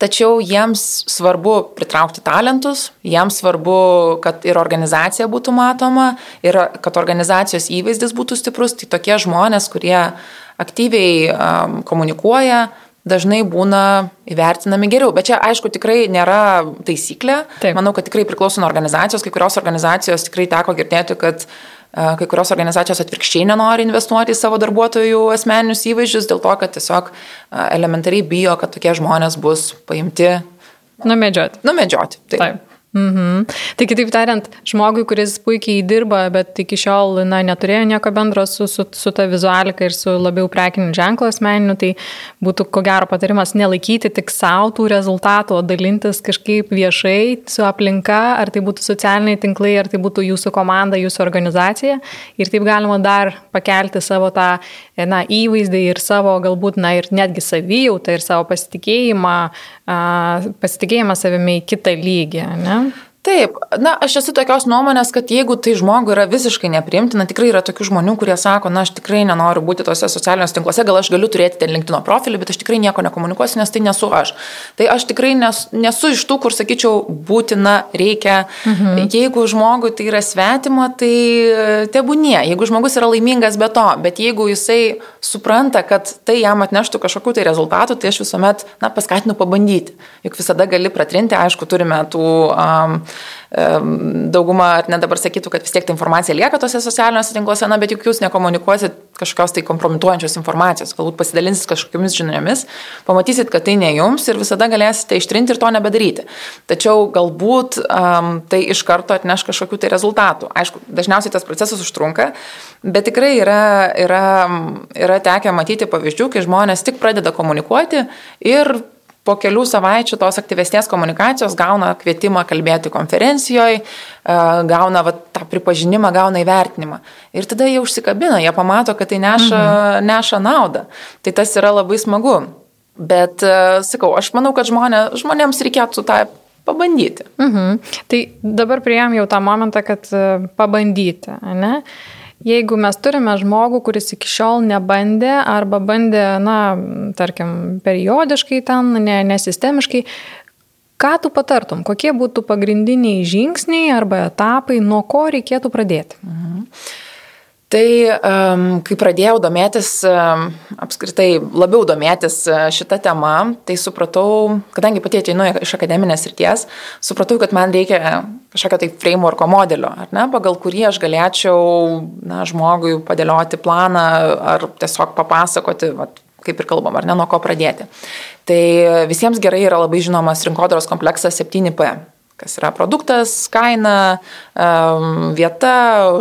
tačiau 0.01 0.41
jiems 0.41 0.87
svarbu 1.13 1.59
pritraukti 1.77 2.25
talentus, 2.25 2.87
jiems 3.05 3.37
svarbu, 3.43 3.77
kad 4.25 4.49
ir 4.49 4.57
organizacija 4.57 5.29
būtų 5.29 5.53
matoma, 5.53 6.15
ir 6.41 6.57
kad 6.81 6.97
organizacijos 6.97 7.69
įvaizdis 7.69 8.17
būtų 8.17 8.39
stiprus, 8.41 8.73
tai 8.81 8.89
tokie 8.97 9.21
žmonės, 9.21 9.69
kurie 9.69 9.99
aktyviai 10.57 11.29
komunikuoja, 11.85 12.65
dažnai 13.09 13.41
būna 13.47 14.09
įvertinami 14.29 14.89
geriau. 14.91 15.13
Bet 15.15 15.29
čia, 15.29 15.39
aišku, 15.49 15.71
tikrai 15.73 16.05
nėra 16.11 16.67
taisyklė. 16.87 17.41
Taip. 17.63 17.77
Manau, 17.77 17.95
kad 17.95 18.07
tikrai 18.07 18.27
priklauso 18.27 18.61
nuo 18.61 18.69
organizacijos. 18.69 19.25
Kai 19.25 19.33
kurios 19.33 19.57
organizacijos 19.59 20.27
tikrai 20.27 20.47
teko 20.51 20.75
girdėti, 20.77 21.17
kad 21.19 21.47
kai 21.97 22.27
kurios 22.29 22.51
organizacijos 22.53 22.99
atvirkščiai 23.01 23.47
nenori 23.49 23.87
investuoti 23.87 24.35
į 24.35 24.37
savo 24.37 24.59
darbuotojų 24.61 25.23
asmeninius 25.33 25.85
įvaizdžius 25.89 26.27
dėl 26.29 26.43
to, 26.43 26.53
kad 26.61 26.75
tiesiog 26.75 27.09
elementariai 27.71 28.27
bijo, 28.27 28.53
kad 28.59 28.75
tokie 28.75 28.93
žmonės 28.99 29.39
bus 29.41 29.71
paimti. 29.89 30.35
Numedžioti. 31.07 31.63
Numedžioti. 31.65 32.21
Taip. 32.27 32.41
Taip. 32.43 32.66
Mhm. 32.95 33.43
Tai 33.75 33.85
kitaip 33.85 34.09
tariant, 34.15 34.45
žmogui, 34.65 35.03
kuris 35.05 35.35
puikiai 35.43 35.81
dirba, 35.85 36.21
bet 36.31 36.55
iki 36.63 36.77
šiol 36.79 37.19
na, 37.27 37.41
neturėjo 37.45 37.83
nieko 37.89 38.11
bendro 38.15 38.45
su, 38.47 38.63
su, 38.71 38.85
su 38.95 39.11
ta 39.11 39.25
vizualika 39.27 39.85
ir 39.85 39.93
su 39.93 40.13
labiau 40.15 40.47
prekiniu 40.49 40.95
ženklo 40.95 41.27
asmeniniu, 41.27 41.75
tai 41.77 41.91
būtų 42.43 42.69
ko 42.71 42.81
gero 42.87 43.09
patarimas 43.11 43.51
nelaikyti 43.59 44.09
tik 44.15 44.31
savo 44.31 44.71
tų 44.77 44.87
rezultatų, 44.95 45.59
o 45.59 45.65
dalintis 45.67 46.23
kažkaip 46.25 46.71
viešai 46.71 47.43
su 47.51 47.65
aplinka, 47.67 48.21
ar 48.39 48.53
tai 48.55 48.63
būtų 48.65 48.85
socialiniai 48.87 49.41
tinklai, 49.43 49.75
ar 49.83 49.91
tai 49.91 49.99
būtų 50.01 50.23
jūsų 50.31 50.55
komanda, 50.55 50.97
jūsų 51.01 51.25
organizacija. 51.27 51.99
Ir 52.39 52.53
taip 52.53 52.65
galima 52.65 52.97
dar 53.03 53.35
pakelti 53.51 53.99
savo 54.01 54.31
tą 54.31 54.47
na, 54.95 55.21
įvaizdį 55.27 55.83
ir 55.91 56.01
savo 56.01 56.39
galbūt, 56.41 56.79
na 56.79 56.95
ir 56.97 57.11
netgi 57.11 57.43
savijautą 57.43 58.15
ir 58.15 58.23
savo 58.23 58.47
pasitikėjimą, 58.49 59.37
pasitikėjimą 60.63 61.19
savimi 61.19 61.59
į 61.59 61.67
kitą 61.67 61.93
lygį. 61.99 62.47
Ne? 62.63 62.76
Yeah. 62.77 63.06
Taip, 63.27 63.57
na, 63.83 63.91
aš 63.99 64.21
esu 64.21 64.31
tokios 64.31 64.63
nuomonės, 64.71 65.09
kad 65.11 65.27
jeigu 65.27 65.57
tai 65.59 65.73
žmogui 65.75 66.13
yra 66.13 66.23
visiškai 66.31 66.69
nepriimtina, 66.71 67.25
tikrai 67.27 67.49
yra 67.49 67.59
tokių 67.65 67.89
žmonių, 67.89 68.13
kurie 68.21 68.37
sako, 68.39 68.69
na, 68.71 68.85
aš 68.87 68.93
tikrai 68.95 69.25
nenoriu 69.27 69.59
būti 69.67 69.83
tose 69.83 70.07
socialiniuose 70.07 70.55
tinkluose, 70.55 70.85
gal 70.87 70.99
aš 71.01 71.09
galiu 71.11 71.27
turėti 71.27 71.59
ten 71.59 71.73
LinkedIn 71.75 72.05
profilį, 72.07 72.39
bet 72.39 72.53
aš 72.53 72.61
tikrai 72.61 72.79
nieko 72.79 73.03
nekomunikuosiu, 73.03 73.59
nes 73.59 73.73
tai 73.73 73.81
nesu 73.83 74.07
aš. 74.15 74.31
Tai 74.79 74.87
aš 74.93 75.09
tikrai 75.09 75.33
nes, 75.35 75.59
nesu 75.75 76.13
iš 76.15 76.23
tų, 76.29 76.37
kur 76.45 76.55
sakyčiau, 76.55 77.01
būtina, 77.27 77.75
reikia. 77.91 78.37
Mhm. 78.63 79.11
Jeigu 79.11 79.43
žmogui 79.51 79.91
tai 79.97 80.07
yra 80.07 80.23
svetima, 80.23 80.87
tai 80.95 81.11
e, 81.11 81.67
tebūnie. 81.91 82.37
Jeigu 82.47 82.69
žmogus 82.71 82.95
yra 82.95 83.11
laimingas 83.11 83.59
be 83.59 83.67
to, 83.75 83.85
bet 84.07 84.23
jeigu 84.23 84.47
jisai 84.53 85.01
supranta, 85.19 85.83
kad 85.83 86.13
tai 86.23 86.39
jam 86.45 86.63
atneštų 86.63 87.03
kažkokių 87.03 87.35
tai 87.35 87.47
rezultatų, 87.51 87.99
tai 87.99 88.15
aš 88.15 88.23
visuomet, 88.23 88.63
na, 88.79 88.87
paskatinu 88.87 89.35
pabandyti. 89.35 89.99
Juk 90.23 90.39
visada 90.39 90.63
gali 90.71 90.87
pratrinti, 90.95 91.35
aišku, 91.35 91.67
turime 91.67 91.99
tų 92.07 92.23
um, 92.55 93.01
dauguma, 94.33 94.73
ar 94.81 94.89
net 94.91 95.03
dabar 95.03 95.19
sakytų, 95.21 95.51
kad 95.53 95.63
vis 95.63 95.71
tiek 95.71 95.85
ta 95.87 95.93
informacija 95.93 96.35
lieka 96.35 96.59
tose 96.59 96.81
socialiniuose 96.83 97.35
tinkluose, 97.35 97.67
na, 97.71 97.77
bet 97.79 97.93
juk 97.93 98.03
jūs 98.09 98.19
nekomunikuosit 98.23 98.95
kažkokios 99.17 99.55
tai 99.55 99.63
kompromituojančios 99.65 100.35
informacijos, 100.37 100.93
galbūt 100.97 101.17
pasidalinsit 101.17 101.69
kažkokiamis 101.71 102.17
žiniomis, 102.19 102.65
pamatysit, 103.07 103.49
kad 103.53 103.65
tai 103.65 103.77
ne 103.79 103.89
jums 103.95 104.27
ir 104.29 104.37
visada 104.37 104.67
galėsite 104.69 105.17
ištrinti 105.17 105.55
ir 105.55 105.61
to 105.61 105.71
nebedaryti. 105.73 106.27
Tačiau 106.69 107.07
galbūt 107.15 107.79
um, 107.87 108.29
tai 108.51 108.61
iš 108.75 108.83
karto 108.87 109.15
atneš 109.15 109.47
kažkokių 109.47 109.79
tai 109.81 109.93
rezultatų. 109.95 110.51
Aišku, 110.61 110.83
dažniausiai 110.99 111.33
tas 111.33 111.47
procesas 111.47 111.81
užtrunka, 111.81 112.33
bet 112.83 113.07
tikrai 113.09 113.37
yra, 113.39 113.63
yra, 113.97 114.25
yra 115.07 115.17
tekę 115.23 115.55
matyti 115.55 115.89
pavyzdžių, 115.89 116.29
kai 116.35 116.45
žmonės 116.45 116.85
tik 116.85 117.01
pradeda 117.01 117.33
komunikuoti 117.33 118.05
ir 118.45 118.75
po 119.27 119.35
kelių 119.39 119.65
savaičių 119.67 120.19
tos 120.21 120.39
aktyvesnės 120.39 120.87
komunikacijos 120.91 121.55
gauna 121.59 121.91
kvietimą 121.99 122.45
kalbėti 122.47 122.91
konferencijoje, 122.93 123.81
gauna 124.71 125.03
va, 125.03 125.13
tą 125.35 125.43
pripažinimą, 125.51 126.13
gauna 126.15 126.43
įvertinimą. 126.43 127.01
Ir 127.35 127.49
tada 127.49 127.67
jie 127.67 127.81
užsikabina, 127.83 128.39
jie 128.43 128.53
pamato, 128.55 128.95
kad 128.97 129.11
tai 129.11 129.19
neša, 129.23 129.59
mhm. 129.59 130.07
neša 130.07 130.41
naudą. 130.43 130.87
Tai 131.25 131.35
tas 131.41 131.53
yra 131.59 131.75
labai 131.81 131.99
smagu. 132.01 132.39
Bet, 132.97 133.43
e, 133.45 133.83
sakau, 133.85 134.15
aš 134.17 134.31
manau, 134.33 134.55
kad 134.57 134.65
žmonė, 134.65 135.03
žmonėms 135.21 135.59
reikėtų 135.67 136.01
tą 136.07 136.23
pabandyti. 136.67 137.27
Mhm. 137.37 137.79
Tai 138.09 138.21
dabar 138.41 138.81
prieėm 138.85 139.13
jau 139.19 139.27
tą 139.29 139.41
momentą, 139.43 139.83
kad 139.85 140.09
e, 140.09 140.23
pabandyti, 140.57 141.37
ne? 141.61 141.75
Jeigu 142.45 142.77
mes 142.77 142.97
turime 143.01 143.33
žmogų, 143.39 143.81
kuris 143.87 144.13
iki 144.13 144.29
šiol 144.29 144.61
nebandė 144.67 145.31
arba 145.41 145.79
bandė, 145.81 146.25
na, 146.43 146.57
tarkim, 147.17 147.79
periodiškai 147.85 148.61
ten, 148.67 148.93
ne, 149.01 149.23
nesistemiškai, 149.25 150.03
ką 151.01 151.13
tu 151.23 151.31
patartum, 151.33 151.81
kokie 151.87 152.13
būtų 152.13 152.45
pagrindiniai 152.45 153.25
žingsniai 153.25 153.89
arba 153.95 154.27
etapai, 154.27 154.77
nuo 154.85 155.01
ko 155.01 155.27
reikėtų 155.33 155.73
pradėti? 155.73 156.21
Mhm. 156.21 156.63
Tai 157.67 157.83
kai 158.87 158.95
pradėjau 158.95 159.41
domėtis, 159.43 159.89
apskritai 160.79 161.33
labiau 161.35 161.83
domėtis 161.87 162.37
uh, 162.47 162.69
šitą 162.71 162.95
temą, 163.03 163.33
tai 163.67 163.75
supratau, 163.75 164.61
kadangi 164.71 165.03
pati 165.03 165.19
ateinu 165.19 165.49
iš 165.65 165.73
akademinės 165.75 166.23
ryties, 166.29 166.63
supratau, 167.03 167.35
kad 167.41 167.51
man 167.51 167.75
reikia 167.75 168.21
kažkokio 168.55 168.79
tai 168.85 168.91
frameworko 169.03 169.49
modelio, 169.51 169.91
ar 169.91 170.07
ne, 170.15 170.23
pagal 170.31 170.55
kurį 170.63 170.87
aš 170.93 171.01
galėčiau 171.03 171.59
na, 172.23 172.45
žmogui 172.47 173.01
padėlioti 173.03 173.59
planą 173.59 174.07
ar 174.55 174.69
tiesiog 174.79 175.11
papasakoti, 175.19 175.91
vat, 175.99 176.23
kaip 176.47 176.63
ir 176.63 176.71
kalbam, 176.71 176.95
ar 176.95 177.03
ne, 177.03 177.19
nuo 177.19 177.27
ko 177.27 177.43
pradėti. 177.43 177.89
Tai 178.47 178.61
visiems 179.11 179.43
gerai 179.43 179.65
yra 179.67 179.83
labai 179.83 179.99
žinomas 180.07 180.47
rinkodaros 180.47 180.87
kompleksas 180.87 181.43
7P 181.43 181.97
kas 182.37 182.59
yra 182.59 182.69
produktas, 182.75 183.31
kaina, 183.53 184.19
vieta, 185.37 185.73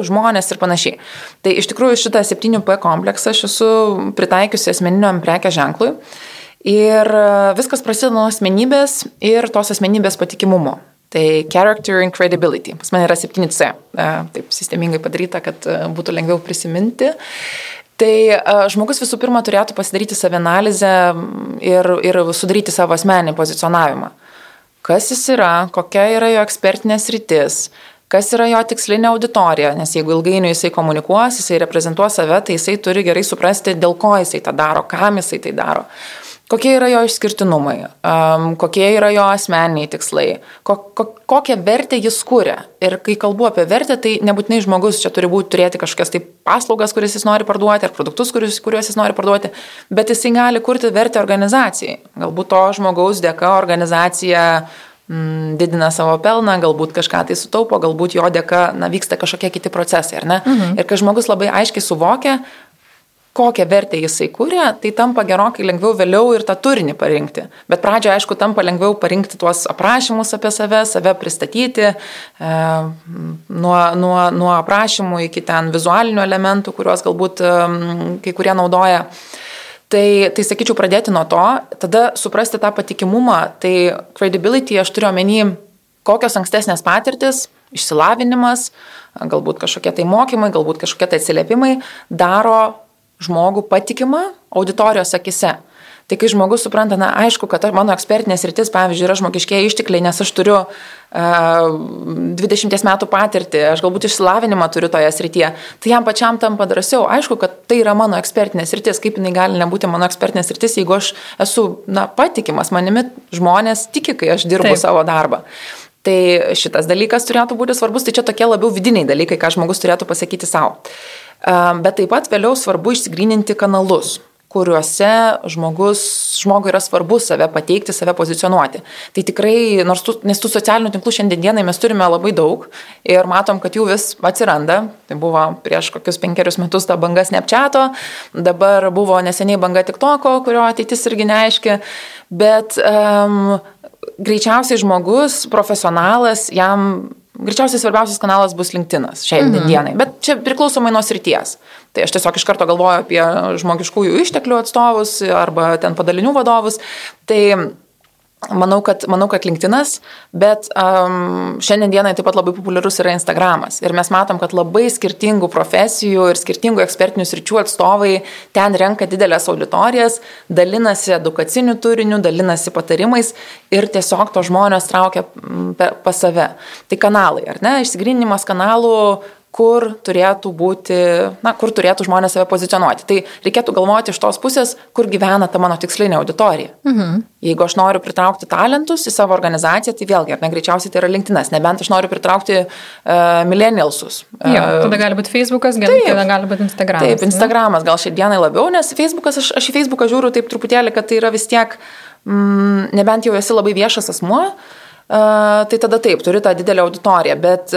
žmonės 0.07 0.49
ir 0.53 0.61
panašiai. 0.63 0.97
Tai 1.45 1.53
iš 1.61 1.69
tikrųjų 1.73 1.99
šitą 2.07 2.23
7P 2.25 2.79
kompleksą 2.81 3.35
aš 3.35 3.45
esu 3.51 3.69
pritaikiusi 4.17 4.73
asmeniniam 4.73 5.21
prekė 5.25 5.53
ženklui. 5.53 5.93
Ir 6.67 7.07
e, 7.07 7.55
viskas 7.55 7.85
prasideda 7.87 8.17
nuo 8.17 8.27
asmenybės 8.27 9.05
ir 9.23 9.47
tos 9.55 9.71
asmenybės 9.77 10.19
patikimumo. 10.19 10.81
Tai 11.15 11.27
character 11.53 12.01
and 12.03 12.11
credibility. 12.17 12.75
Pas 12.75 12.91
mane 12.91 13.07
yra 13.07 13.15
7C. 13.15 13.69
E, 13.71 14.07
taip 14.35 14.51
sistemingai 14.55 14.99
padaryta, 15.03 15.39
kad 15.45 15.69
e, 15.69 15.79
būtų 15.95 16.17
lengviau 16.17 16.41
prisiminti. 16.43 17.13
Tai 17.97 18.13
žmogus 18.69 18.99
visų 19.01 19.17
pirma 19.17 19.41
turėtų 19.41 19.73
pasidaryti 19.73 20.13
savianalizę 20.19 20.91
ir, 21.65 21.87
ir 22.05 22.19
sudaryti 22.37 22.75
savo 22.75 22.93
asmenį 22.93 23.33
pozicionavimą 23.39 24.11
kas 24.87 25.11
jis 25.11 25.25
yra, 25.35 25.69
kokia 25.75 26.05
yra 26.15 26.31
jo 26.31 26.43
ekspertinės 26.47 27.09
rytis, 27.15 27.57
kas 28.13 28.29
yra 28.37 28.47
jo 28.53 28.61
tikslinė 28.71 29.11
auditorija, 29.11 29.73
nes 29.79 29.97
jeigu 29.97 30.15
ilgainiui 30.15 30.53
jisai 30.53 30.71
komunikuos, 30.75 31.41
jisai 31.41 31.59
reprezentuos 31.65 32.21
save, 32.21 32.39
tai 32.47 32.59
jisai 32.59 32.77
turi 32.83 33.03
gerai 33.07 33.25
suprasti, 33.27 33.75
dėl 33.75 33.97
ko 33.99 34.15
jisai 34.21 34.45
tą 34.47 34.55
daro, 34.55 34.85
kam 34.87 35.19
jisai 35.19 35.41
tai 35.43 35.55
daro. 35.59 35.87
Kokie 36.47 36.77
yra 36.77 36.87
jo 36.87 37.01
išskirtinumai, 37.03 37.89
um, 38.07 38.53
kokie 38.55 38.85
yra 38.95 39.09
jo 39.11 39.25
asmeniniai 39.33 39.89
tikslai, 39.91 40.27
ko, 40.63 40.77
ko, 40.95 41.09
kokią 41.27 41.57
vertę 41.67 41.99
jis 41.99 42.21
kūrė. 42.29 42.55
Ir 42.87 43.01
kai 43.03 43.17
kalbu 43.19 43.49
apie 43.49 43.65
vertę, 43.67 43.97
tai 43.99 44.13
nebūtinai 44.23 44.61
žmogus 44.63 45.01
čia 45.03 45.11
turi 45.11 45.27
būti 45.33 45.51
turėti 45.57 45.81
kažkokias 45.83 46.15
tai 46.15 46.21
paslaugas, 46.47 46.95
kuris 46.95 47.19
jis 47.19 47.27
nori 47.27 47.47
parduoti, 47.49 47.89
ar 47.89 47.95
produktus, 47.97 48.31
kuriuos, 48.31 48.61
kuriuos 48.63 48.93
jis 48.93 48.99
nori 49.01 49.17
parduoti, 49.19 49.51
bet 49.91 50.15
jisai 50.15 50.37
gali 50.39 50.63
kurti 50.63 50.93
vertę 50.95 51.19
organizacijai. 51.19 51.99
Galbūt 52.15 52.53
to 52.55 52.63
žmogaus 52.79 53.25
dėka 53.25 53.51
organizacija 53.57 54.45
mm, 55.11 55.57
didina 55.59 55.91
savo 55.91 56.15
pelną, 56.23 56.61
galbūt 56.63 56.95
kažką 56.95 57.25
tai 57.27 57.41
sutaupo, 57.43 57.83
galbūt 57.83 58.15
jo 58.21 58.31
dėka 58.31 58.69
na, 58.79 58.87
vyksta 58.95 59.19
kažkokie 59.19 59.51
kiti 59.59 59.75
procesai, 59.75 60.21
ar 60.23 60.31
ne? 60.31 60.39
Mhm. 60.47 60.79
Ir 60.79 60.87
kai 60.87 61.03
žmogus 61.03 61.27
labai 61.27 61.51
aiškiai 61.51 61.83
suvokia, 61.83 62.39
kokią 63.37 63.67
vertę 63.69 63.99
jisai 64.01 64.29
kūrė, 64.33 64.65
tai 64.81 64.93
tampa 64.97 65.25
gerokai 65.29 65.67
lengviau 65.67 65.93
vėliau 65.99 66.33
ir 66.37 66.45
tą 66.49 66.57
turinį 66.65 66.95
parinkti. 66.99 67.47
Bet 67.71 67.83
pradžioje, 67.85 68.15
aišku, 68.17 68.37
tampa 68.41 68.65
lengviau 68.65 68.97
parinkti 69.01 69.39
tuos 69.41 69.65
aprašymus 69.71 70.33
apie 70.37 70.53
save, 70.55 70.83
save 70.89 71.13
pristatyti, 71.21 71.91
e, 71.93 72.53
nuo, 73.65 73.79
nuo, 74.01 74.17
nuo 74.33 74.53
aprašymų 74.57 75.27
iki 75.27 75.45
ten 75.47 75.69
vizualinių 75.75 76.23
elementų, 76.25 76.73
kuriuos 76.77 77.05
galbūt 77.07 77.45
e, 77.45 77.57
kai 78.25 78.37
kurie 78.37 78.55
naudoja. 78.57 79.05
Tai, 79.93 80.07
tai 80.35 80.43
sakyčiau, 80.43 80.75
pradėti 80.75 81.13
nuo 81.15 81.23
to, 81.31 81.45
tada 81.79 82.09
suprasti 82.19 82.59
tą 82.59 82.73
patikimumą, 82.75 83.37
tai 83.63 83.75
credibility 84.19 84.81
aš 84.83 84.91
turiu 84.97 85.13
omeny, 85.13 85.53
kokios 86.07 86.35
ankstesnės 86.41 86.83
patirtis, 86.87 87.45
išsilavinimas, 87.77 88.71
galbūt 89.21 89.61
kažkokie 89.63 89.93
tai 89.95 90.09
mokymai, 90.09 90.51
galbūt 90.55 90.83
kažkokie 90.83 91.13
tai 91.13 91.21
atsiliepimai 91.23 91.77
daro 92.11 92.86
žmogų 93.23 93.67
patikimą 93.71 94.23
auditorijos 94.57 95.15
akise. 95.17 95.57
Tai 96.07 96.15
kai 96.15 96.29
žmogus 96.31 96.63
supranta, 96.63 96.95
na, 96.95 97.09
aišku, 97.25 97.49
kad 97.51 97.65
mano 97.75 97.91
ekspertinės 97.91 98.45
rytis, 98.47 98.69
pavyzdžiui, 98.71 99.09
yra 99.09 99.17
žmogiškiai 99.19 99.67
ištikliai, 99.67 100.05
nes 100.05 100.21
aš 100.23 100.31
turiu 100.37 100.55
uh, 100.63 100.69
20 102.39 102.85
metų 102.87 103.09
patirtį, 103.11 103.65
aš 103.73 103.83
galbūt 103.83 104.07
išsilavinimą 104.07 104.69
turiu 104.71 104.87
toje 104.93 105.09
srityje, 105.17 105.49
tai 105.83 105.91
jam 105.91 106.07
pačiam 106.07 106.39
tampa 106.39 106.69
drąsiau. 106.71 107.09
Aišku, 107.11 107.35
kad 107.43 107.57
tai 107.67 107.81
yra 107.81 107.97
mano 107.99 108.21
ekspertinės 108.23 108.77
rytis, 108.79 109.03
kaip 109.03 109.19
jinai 109.19 109.35
gali 109.35 109.59
nebūti 109.59 109.91
mano 109.91 110.07
ekspertinės 110.07 110.55
rytis, 110.55 110.79
jeigu 110.79 110.95
aš 110.95 111.11
esu, 111.43 111.67
na, 111.91 112.07
patikimas, 112.07 112.71
manimi 112.71 113.09
žmonės 113.35 113.89
tiki, 113.91 114.15
kai 114.15 114.37
aš 114.37 114.47
dirbu 114.47 114.77
Taip. 114.77 114.85
savo 114.85 115.03
darbą. 115.11 115.43
Tai 116.07 116.19
šitas 116.55 116.87
dalykas 116.87 117.27
turėtų 117.27 117.59
būti 117.59 117.75
svarbus, 117.75 118.07
tai 118.07 118.15
čia 118.15 118.23
tokie 118.23 118.47
labiau 118.47 118.71
vidiniai 118.71 119.09
dalykai, 119.09 119.41
ką 119.43 119.57
žmogus 119.57 119.83
turėtų 119.83 120.07
pasakyti 120.07 120.47
savo. 120.47 120.77
Bet 121.45 121.99
taip 121.99 122.11
pat 122.13 122.31
vėliau 122.33 122.57
svarbu 122.59 122.95
išsigryninti 122.97 123.59
kanalus 123.59 124.17
kuriuose 124.57 125.11
žmogus, 125.53 126.01
žmogui 126.41 126.71
yra 126.71 126.81
svarbu 126.81 127.19
save 127.21 127.49
pateikti, 127.53 127.93
save 127.93 128.15
pozicionuoti. 128.17 128.81
Tai 129.15 129.25
tikrai, 129.29 129.57
nors 129.87 130.05
tų, 130.07 130.21
nes 130.29 130.41
tų 130.41 130.51
socialinių 130.53 130.93
tinklų 130.95 131.13
šiandienai 131.19 131.65
mes 131.67 131.81
turime 131.83 132.07
labai 132.09 132.33
daug 132.37 132.69
ir 133.05 133.29
matom, 133.29 133.61
kad 133.63 133.77
jų 133.77 133.89
vis 133.91 134.09
atsiranda. 134.25 134.79
Tai 135.11 135.19
buvo 135.21 135.43
prieš 135.65 135.91
kokius 135.95 136.21
penkerius 136.23 136.61
metus 136.63 136.89
ta 136.89 136.97
banga 137.01 137.27
Snapchato, 137.27 137.89
dabar 138.33 138.89
buvo 138.95 139.19
neseniai 139.25 139.61
banga 139.61 139.85
TikToko, 139.87 140.39
kurio 140.47 140.65
ateitis 140.67 141.05
irgi 141.11 141.29
neaiški, 141.29 141.79
bet 142.31 142.79
um, 142.81 143.59
greičiausiai 144.23 144.81
žmogus, 144.81 145.45
profesionalas, 145.53 146.49
jam 146.55 147.11
Greičiausiai 147.37 147.81
svarbiausias 147.83 148.21
kanalas 148.23 148.55
bus 148.57 148.73
LinkedInas 148.73 149.25
šiandien 149.29 149.63
mhm. 149.63 149.71
dienai, 149.71 149.95
bet 149.99 150.19
čia 150.25 150.39
priklausomai 150.41 150.93
nuo 150.95 151.03
srities. 151.05 151.57
Tai 151.93 152.05
aš 152.07 152.15
tiesiog 152.17 152.39
iš 152.39 152.47
karto 152.49 152.69
galvoju 152.69 153.03
apie 153.03 153.23
žmogiškųjų 153.63 154.23
išteklių 154.25 154.61
atstovus 154.63 155.19
arba 155.37 155.75
ten 155.81 155.97
padalinių 155.99 156.33
vadovus. 156.37 156.81
Tai 157.29 157.41
Manau 158.55 158.79
kad, 158.85 159.03
manau, 159.11 159.27
kad 159.31 159.47
LinkedInas, 159.47 159.97
bet 160.37 160.69
um, 160.79 161.57
šiandien 161.63 161.91
dienai 161.91 162.13
taip 162.15 162.29
pat 162.29 162.37
labai 162.39 162.53
populiarus 162.55 163.01
yra 163.03 163.15
Instagramas. 163.17 163.81
Ir 163.83 163.95
mes 163.97 164.11
matom, 164.15 164.39
kad 164.39 164.55
labai 164.55 164.85
skirtingų 164.93 165.49
profesijų 165.51 166.29
ir 166.31 166.39
skirtingų 166.39 166.85
ekspertinių 166.85 167.27
sričių 167.27 167.59
atstovai 167.65 168.13
ten 168.55 168.77
renka 168.79 169.09
didelės 169.11 169.49
auditorijas, 169.51 170.21
dalinasi 170.47 171.17
edukaciniu 171.19 171.75
turiniu, 171.83 172.21
dalinasi 172.23 172.71
patarimais 172.75 173.33
ir 173.75 173.89
tiesiog 173.91 174.31
to 174.35 174.45
žmonės 174.47 174.87
traukia 174.93 175.27
pas 176.05 176.23
save. 176.23 176.53
Tai 176.87 177.01
kanalai, 177.03 177.49
ar 177.51 177.63
ne? 177.67 177.81
Išsigrinimas 177.83 178.47
kanalų 178.47 178.95
kur 179.57 179.87
turėtų 180.05 180.51
būti, 180.53 180.97
na, 181.45 181.53
kur 181.57 181.73
turėtų 181.73 182.05
žmonės 182.07 182.35
save 182.37 182.45
pozicionuoti. 182.51 183.07
Tai 183.09 183.17
reikėtų 183.47 183.73
galvoti 183.77 184.13
iš 184.13 184.21
tos 184.21 184.39
pusės, 184.43 184.75
kur 184.97 185.09
gyvena 185.09 185.49
ta 185.49 185.61
mano 185.63 185.79
tikslinė 185.81 186.19
auditorija. 186.19 186.75
Mhm. 186.85 187.25
Jeigu 187.47 187.65
aš 187.65 187.77
noriu 187.79 188.03
pritraukti 188.03 188.49
talentus 188.51 189.07
į 189.09 189.15
savo 189.15 189.37
organizaciją, 189.37 189.95
tai 189.97 190.09
vėlgi, 190.11 190.35
ar 190.35 190.43
ne 190.43 190.51
greičiausiai 190.53 190.93
tai 190.93 191.01
yra 191.03 191.11
LinkedInas, 191.13 191.53
nebent 191.55 191.85
aš 191.85 191.93
noriu 191.93 192.11
pritraukti 192.11 192.63
uh, 192.65 193.43
millennialsus. 193.49 194.25
Uh, 194.41 194.51
jo, 194.57 194.65
tada 194.85 195.01
gali 195.01 195.19
būti 195.19 195.33
Facebookas, 195.33 195.79
gal, 195.81 195.95
taip, 195.95 196.09
tada 196.11 196.27
gali 196.29 196.51
būti 196.51 196.67
Instagramas. 196.67 197.07
Taip, 197.07 197.29
Instagramas 197.29 197.87
gal 197.87 198.01
šiai 198.03 198.17
dienai 198.17 198.41
labiau, 198.43 198.67
nes 198.75 198.91
Facebookas, 198.99 199.39
aš, 199.41 199.53
aš 199.61 199.71
į 199.71 199.77
Facebooką 199.79 200.11
žiūriu 200.11 200.33
taip 200.35 200.51
truputėlį, 200.53 200.93
kad 200.97 201.09
tai 201.09 201.21
yra 201.21 201.31
vis 201.33 201.47
tiek, 201.49 201.79
mm, 202.27 202.91
nebent 202.99 203.31
jau 203.31 203.37
esi 203.39 203.55
labai 203.57 203.77
viešas 203.79 204.11
asmuo, 204.17 204.43
uh, 204.51 204.83
tai 205.07 205.79
tada 205.79 206.01
taip, 206.03 206.25
turi 206.27 206.41
tą 206.43 206.55
didelę 206.59 206.83
auditoriją, 206.83 207.37
bet 207.39 207.75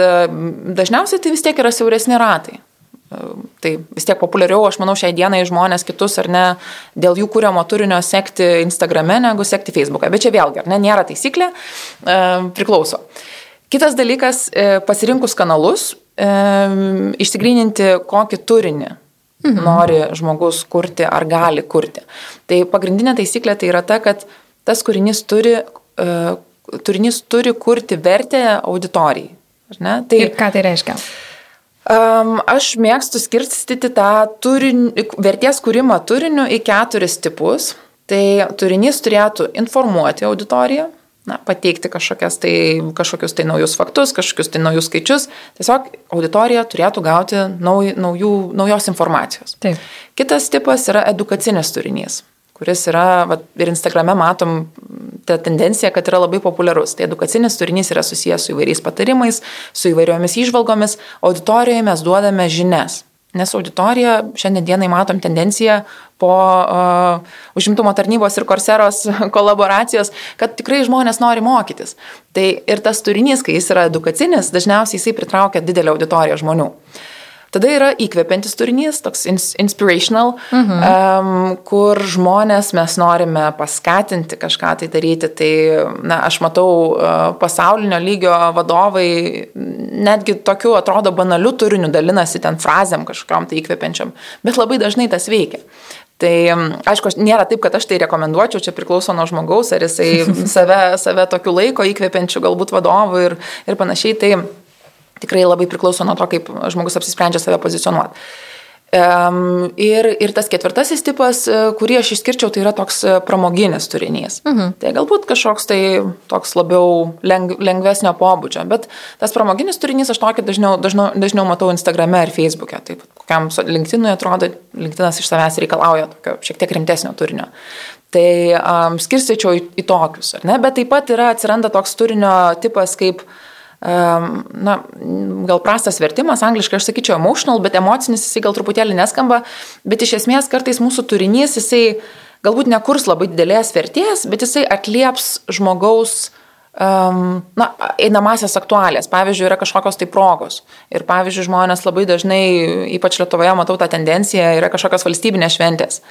dažniausiai 0.80 1.22
tai 1.22 1.30
vis 1.30 1.44
tiek 1.46 1.62
yra 1.62 1.70
siauresni 1.74 2.18
ratai. 2.18 2.58
Tai 3.10 3.70
vis 3.94 4.06
tiek 4.06 4.18
populiariau, 4.18 4.62
aš 4.68 4.78
manau, 4.82 4.94
šiai 4.98 5.10
dienai 5.14 5.42
žmonės 5.46 5.82
kitus 5.86 6.14
ar 6.22 6.28
ne 6.30 6.44
dėl 6.94 7.18
jų 7.18 7.26
kūriamo 7.34 7.62
turinio 7.70 7.98
sekti 8.06 8.46
Instagrame 8.62 9.18
negu 9.22 9.46
sekti 9.46 9.74
Facebook'e. 9.74 10.10
Bet 10.14 10.22
čia 10.26 10.30
vėlgi, 10.34 10.62
ar 10.62 10.70
ne, 10.70 10.78
nėra 10.82 11.02
taisyklė, 11.08 11.50
priklauso. 12.54 13.02
Kitas 13.70 13.94
dalykas, 13.98 14.48
e, 14.50 14.78
pasirinkus 14.86 15.34
kanalus, 15.38 15.92
išsigryninti, 16.20 17.92
kokį 18.10 18.38
turinį 18.46 18.90
mhm. 19.46 19.64
nori 19.64 20.00
žmogus 20.16 20.64
kurti 20.70 21.06
ar 21.06 21.26
gali 21.28 21.64
kurti. 21.64 22.04
Tai 22.50 22.62
pagrindinė 22.70 23.16
taisyklė 23.18 23.56
tai 23.58 23.70
yra 23.72 23.82
ta, 23.86 24.00
kad 24.04 24.26
tas 24.68 24.82
kūrinys 24.84 25.22
turi, 25.24 25.54
uh, 25.56 26.34
turinys 26.84 27.22
turi 27.28 27.54
kurti 27.54 27.98
vertę 28.00 28.44
auditorijai. 28.60 29.34
Tai, 29.78 30.18
Ir 30.18 30.32
ką 30.34 30.50
tai 30.50 30.64
reiškia? 30.66 30.96
Um, 31.90 32.38
aš 32.50 32.74
mėgstu 32.82 33.20
skirstyti 33.22 33.90
tą 33.94 34.26
turin, 34.42 34.90
vertės 35.22 35.62
kūrimą 35.64 36.00
turiniu 36.06 36.44
į 36.50 36.60
keturis 36.66 37.18
tipus. 37.22 37.74
Tai 38.10 38.22
turinys 38.58 38.98
turėtų 39.04 39.52
informuoti 39.54 40.26
auditoriją, 40.26 40.88
na, 41.30 41.36
pateikti 41.46 41.86
tai, 41.86 42.00
kažkokius 42.98 43.36
tai 43.38 43.44
naujus 43.46 43.76
faktus, 43.78 44.10
kažkokius 44.16 44.50
tai 44.50 44.62
naujus 44.64 44.88
skaičius. 44.90 45.28
Tiesiog 45.60 45.86
auditorija 46.10 46.64
turėtų 46.66 47.04
gauti 47.06 47.44
nauj, 47.62 47.94
naujų, 47.94 48.32
naujos 48.58 48.90
informacijos. 48.90 49.54
Taip. 49.62 49.78
Kitas 50.18 50.50
tipas 50.50 50.88
yra 50.90 51.06
edukacinis 51.12 51.70
turinys 51.76 52.24
kuris 52.60 52.84
yra, 52.92 53.24
va, 53.24 53.38
ir 53.56 53.72
Instagrame 53.72 54.12
matom 54.18 54.66
tą 55.28 55.38
tendenciją, 55.40 55.88
kad 55.94 56.08
yra 56.12 56.20
labai 56.26 56.42
populiarus. 56.44 56.92
Tai 56.96 57.06
edukacinis 57.08 57.56
turinys 57.56 57.92
yra 57.94 58.04
susijęs 58.04 58.44
su 58.44 58.54
įvairiais 58.54 58.82
patarimais, 58.84 59.40
su 59.72 59.94
įvairiomis 59.94 60.36
išvalgomis, 60.44 60.98
auditorijoje 61.24 61.86
mes 61.88 62.04
duodame 62.04 62.50
žinias. 62.52 63.04
Nes 63.38 63.52
auditorija, 63.54 64.16
šiandien 64.34 64.66
dienai 64.66 64.88
matom 64.90 65.20
tendenciją 65.22 65.84
po 66.18 66.32
uh, 66.34 67.36
užimtumo 67.56 67.92
tarnybos 67.96 68.34
ir 68.36 68.44
korseros 68.44 69.04
kolaboracijos, 69.36 70.10
kad 70.36 70.58
tikrai 70.58 70.82
žmonės 70.88 71.22
nori 71.22 71.40
mokytis. 71.46 71.94
Tai 72.36 72.48
ir 72.58 72.82
tas 72.84 73.00
turinys, 73.06 73.46
kai 73.46 73.54
jis 73.56 73.70
yra 73.72 73.86
edukacinis, 73.88 74.50
dažniausiai 74.52 74.98
jisai 74.98 75.14
pritraukia 75.16 75.62
didelę 75.64 75.94
auditoriją 75.94 76.42
žmonių. 76.42 76.68
Uh, 76.74 77.08
Tada 77.50 77.70
yra 77.74 77.88
įkvepiantis 77.98 78.54
turinys, 78.54 79.00
toks 79.02 79.24
inspirational, 79.26 80.36
mhm. 80.54 80.82
um, 80.86 81.56
kur 81.66 81.98
žmonės 81.98 82.70
mes 82.78 82.94
norime 83.00 83.48
paskatinti 83.58 84.38
kažką 84.38 84.76
tai 84.82 84.90
daryti. 84.92 85.30
Tai, 85.40 85.52
na, 86.06 86.20
aš 86.28 86.40
matau 86.44 86.68
uh, 86.92 87.16
pasaulinio 87.40 87.98
lygio 88.02 88.34
vadovai 88.54 89.08
netgi 89.54 90.38
tokiu 90.46 90.76
atrodo 90.78 91.10
banaliu 91.16 91.52
turiniu 91.58 91.90
dalinasi 91.90 92.42
ten 92.42 92.60
frazėm 92.62 93.02
kažkam 93.08 93.50
tai 93.50 93.58
įkvepiančiam, 93.60 94.14
bet 94.46 94.60
labai 94.60 94.78
dažnai 94.82 95.10
tas 95.10 95.26
veikia. 95.30 95.64
Tai 96.20 96.32
aišku, 96.90 97.14
nėra 97.16 97.46
taip, 97.48 97.62
kad 97.64 97.74
aš 97.78 97.86
tai 97.88 97.96
rekomenduočiau, 98.02 98.60
čia 98.60 98.74
priklauso 98.76 99.14
nuo 99.16 99.24
žmogaus, 99.28 99.72
ar 99.72 99.86
jisai 99.86 100.26
save, 100.54 100.80
save 101.00 101.24
tokiu 101.32 101.54
laiko 101.56 101.86
įkvepiančiu 101.88 102.42
galbūt 102.44 102.74
vadovu 102.76 103.22
ir, 103.24 103.36
ir 103.64 103.78
panašiai. 103.80 104.18
Tai 104.20 104.32
tikrai 105.22 105.44
labai 105.46 105.68
priklauso 105.70 106.06
nuo 106.06 106.16
to, 106.18 106.28
kaip 106.30 106.48
žmogus 106.72 106.98
apsisprendžia 107.00 107.42
save 107.42 107.60
pozicionuoti. 107.62 108.18
Ir, 108.90 110.06
ir 110.18 110.32
tas 110.34 110.48
ketvirtasis 110.50 111.04
tipas, 111.06 111.44
e, 111.46 111.58
kurį 111.78 112.00
aš 112.00 112.08
išskirčiau, 112.16 112.48
tai 112.50 112.64
yra 112.64 112.72
toks 112.74 112.96
e, 113.06 113.12
pramoginis 113.22 113.86
turinys. 113.86 114.40
Mhm. 114.42 114.72
Tai 114.82 114.90
galbūt 114.96 115.28
kažkoks 115.30 115.68
tai 115.70 115.78
toks 116.30 116.56
labiau 116.58 117.12
leng, 117.22 117.54
lengvesnio 117.62 118.10
pobūdžio, 118.18 118.64
bet 118.66 118.88
tas 119.20 119.34
pramoginis 119.36 119.78
turinys 119.78 120.10
aš 120.10 120.18
tokį 120.18 120.42
dažniau, 120.48 120.74
dažniau, 120.82 121.14
dažniau 121.14 121.46
matau 121.46 121.70
Instagrame 121.70 122.18
ar 122.18 122.34
Facebook'e. 122.34 122.80
Taip, 122.88 123.04
kokiam 123.14 123.46
LinkedIn'ui 123.46 124.10
atrodo, 124.10 124.50
LinkedIn'as 124.74 125.22
iš 125.22 125.30
savęs 125.30 125.60
reikalauja 125.62 126.08
tokio 126.16 126.34
šiek 126.42 126.58
tiek 126.58 126.74
rimtesnio 126.74 127.14
turinio. 127.14 127.46
Tai 128.10 128.26
um, 128.58 128.98
skirstyčiau 128.98 129.54
į, 129.54 129.62
į 129.78 129.86
tokius, 129.86 130.32
ar 130.40 130.48
ne? 130.50 130.58
Bet 130.58 130.80
taip 130.80 130.90
pat 130.90 131.14
yra, 131.14 131.30
atsiranda 131.30 131.70
toks 131.70 131.94
turinio 131.94 132.32
tipas 132.58 132.96
kaip 132.98 133.22
uh, 133.22 133.38
na, 133.80 134.74
gal 135.48 135.60
prastas 135.64 136.00
vertimas, 136.02 136.42
angliškai 136.44 136.76
aš 136.76 136.90
sakyčiau 136.90 137.16
emotional, 137.16 137.62
bet 137.64 137.78
emocinis 137.80 138.26
jisai 138.26 138.42
gal 138.44 138.56
truputėlį 138.56 138.96
neskamba, 138.98 139.42
bet 139.88 140.04
iš 140.04 140.18
esmės 140.20 140.50
kartais 140.52 140.82
mūsų 140.84 141.06
turinys 141.08 141.56
jisai 141.56 142.00
galbūt 142.44 142.68
nekurs 142.72 143.08
labai 143.08 143.30
didelės 143.32 143.72
vertės, 143.76 144.26
bet 144.28 144.44
jisai 144.44 144.66
atlieps 144.68 145.40
žmogaus 145.48 146.30
um, 146.74 147.40
na, 147.58 147.68
einamasias 147.98 148.56
aktualės. 148.60 149.08
Pavyzdžiui, 149.10 149.46
yra 149.48 149.58
kažkokios 149.60 149.98
tai 150.00 150.08
progos. 150.10 150.60
Ir 150.92 151.04
pavyzdžiui, 151.08 151.46
žmonės 151.48 151.86
labai 151.86 152.06
dažnai, 152.08 152.42
ypač 152.96 153.20
Lietuvoje, 153.20 153.54
matau 153.58 153.78
tą 153.80 153.90
tendenciją, 153.90 154.52
yra 154.60 154.70
kažkokios 154.72 155.06
valstybinės 155.08 155.56
šventės. 155.58 156.02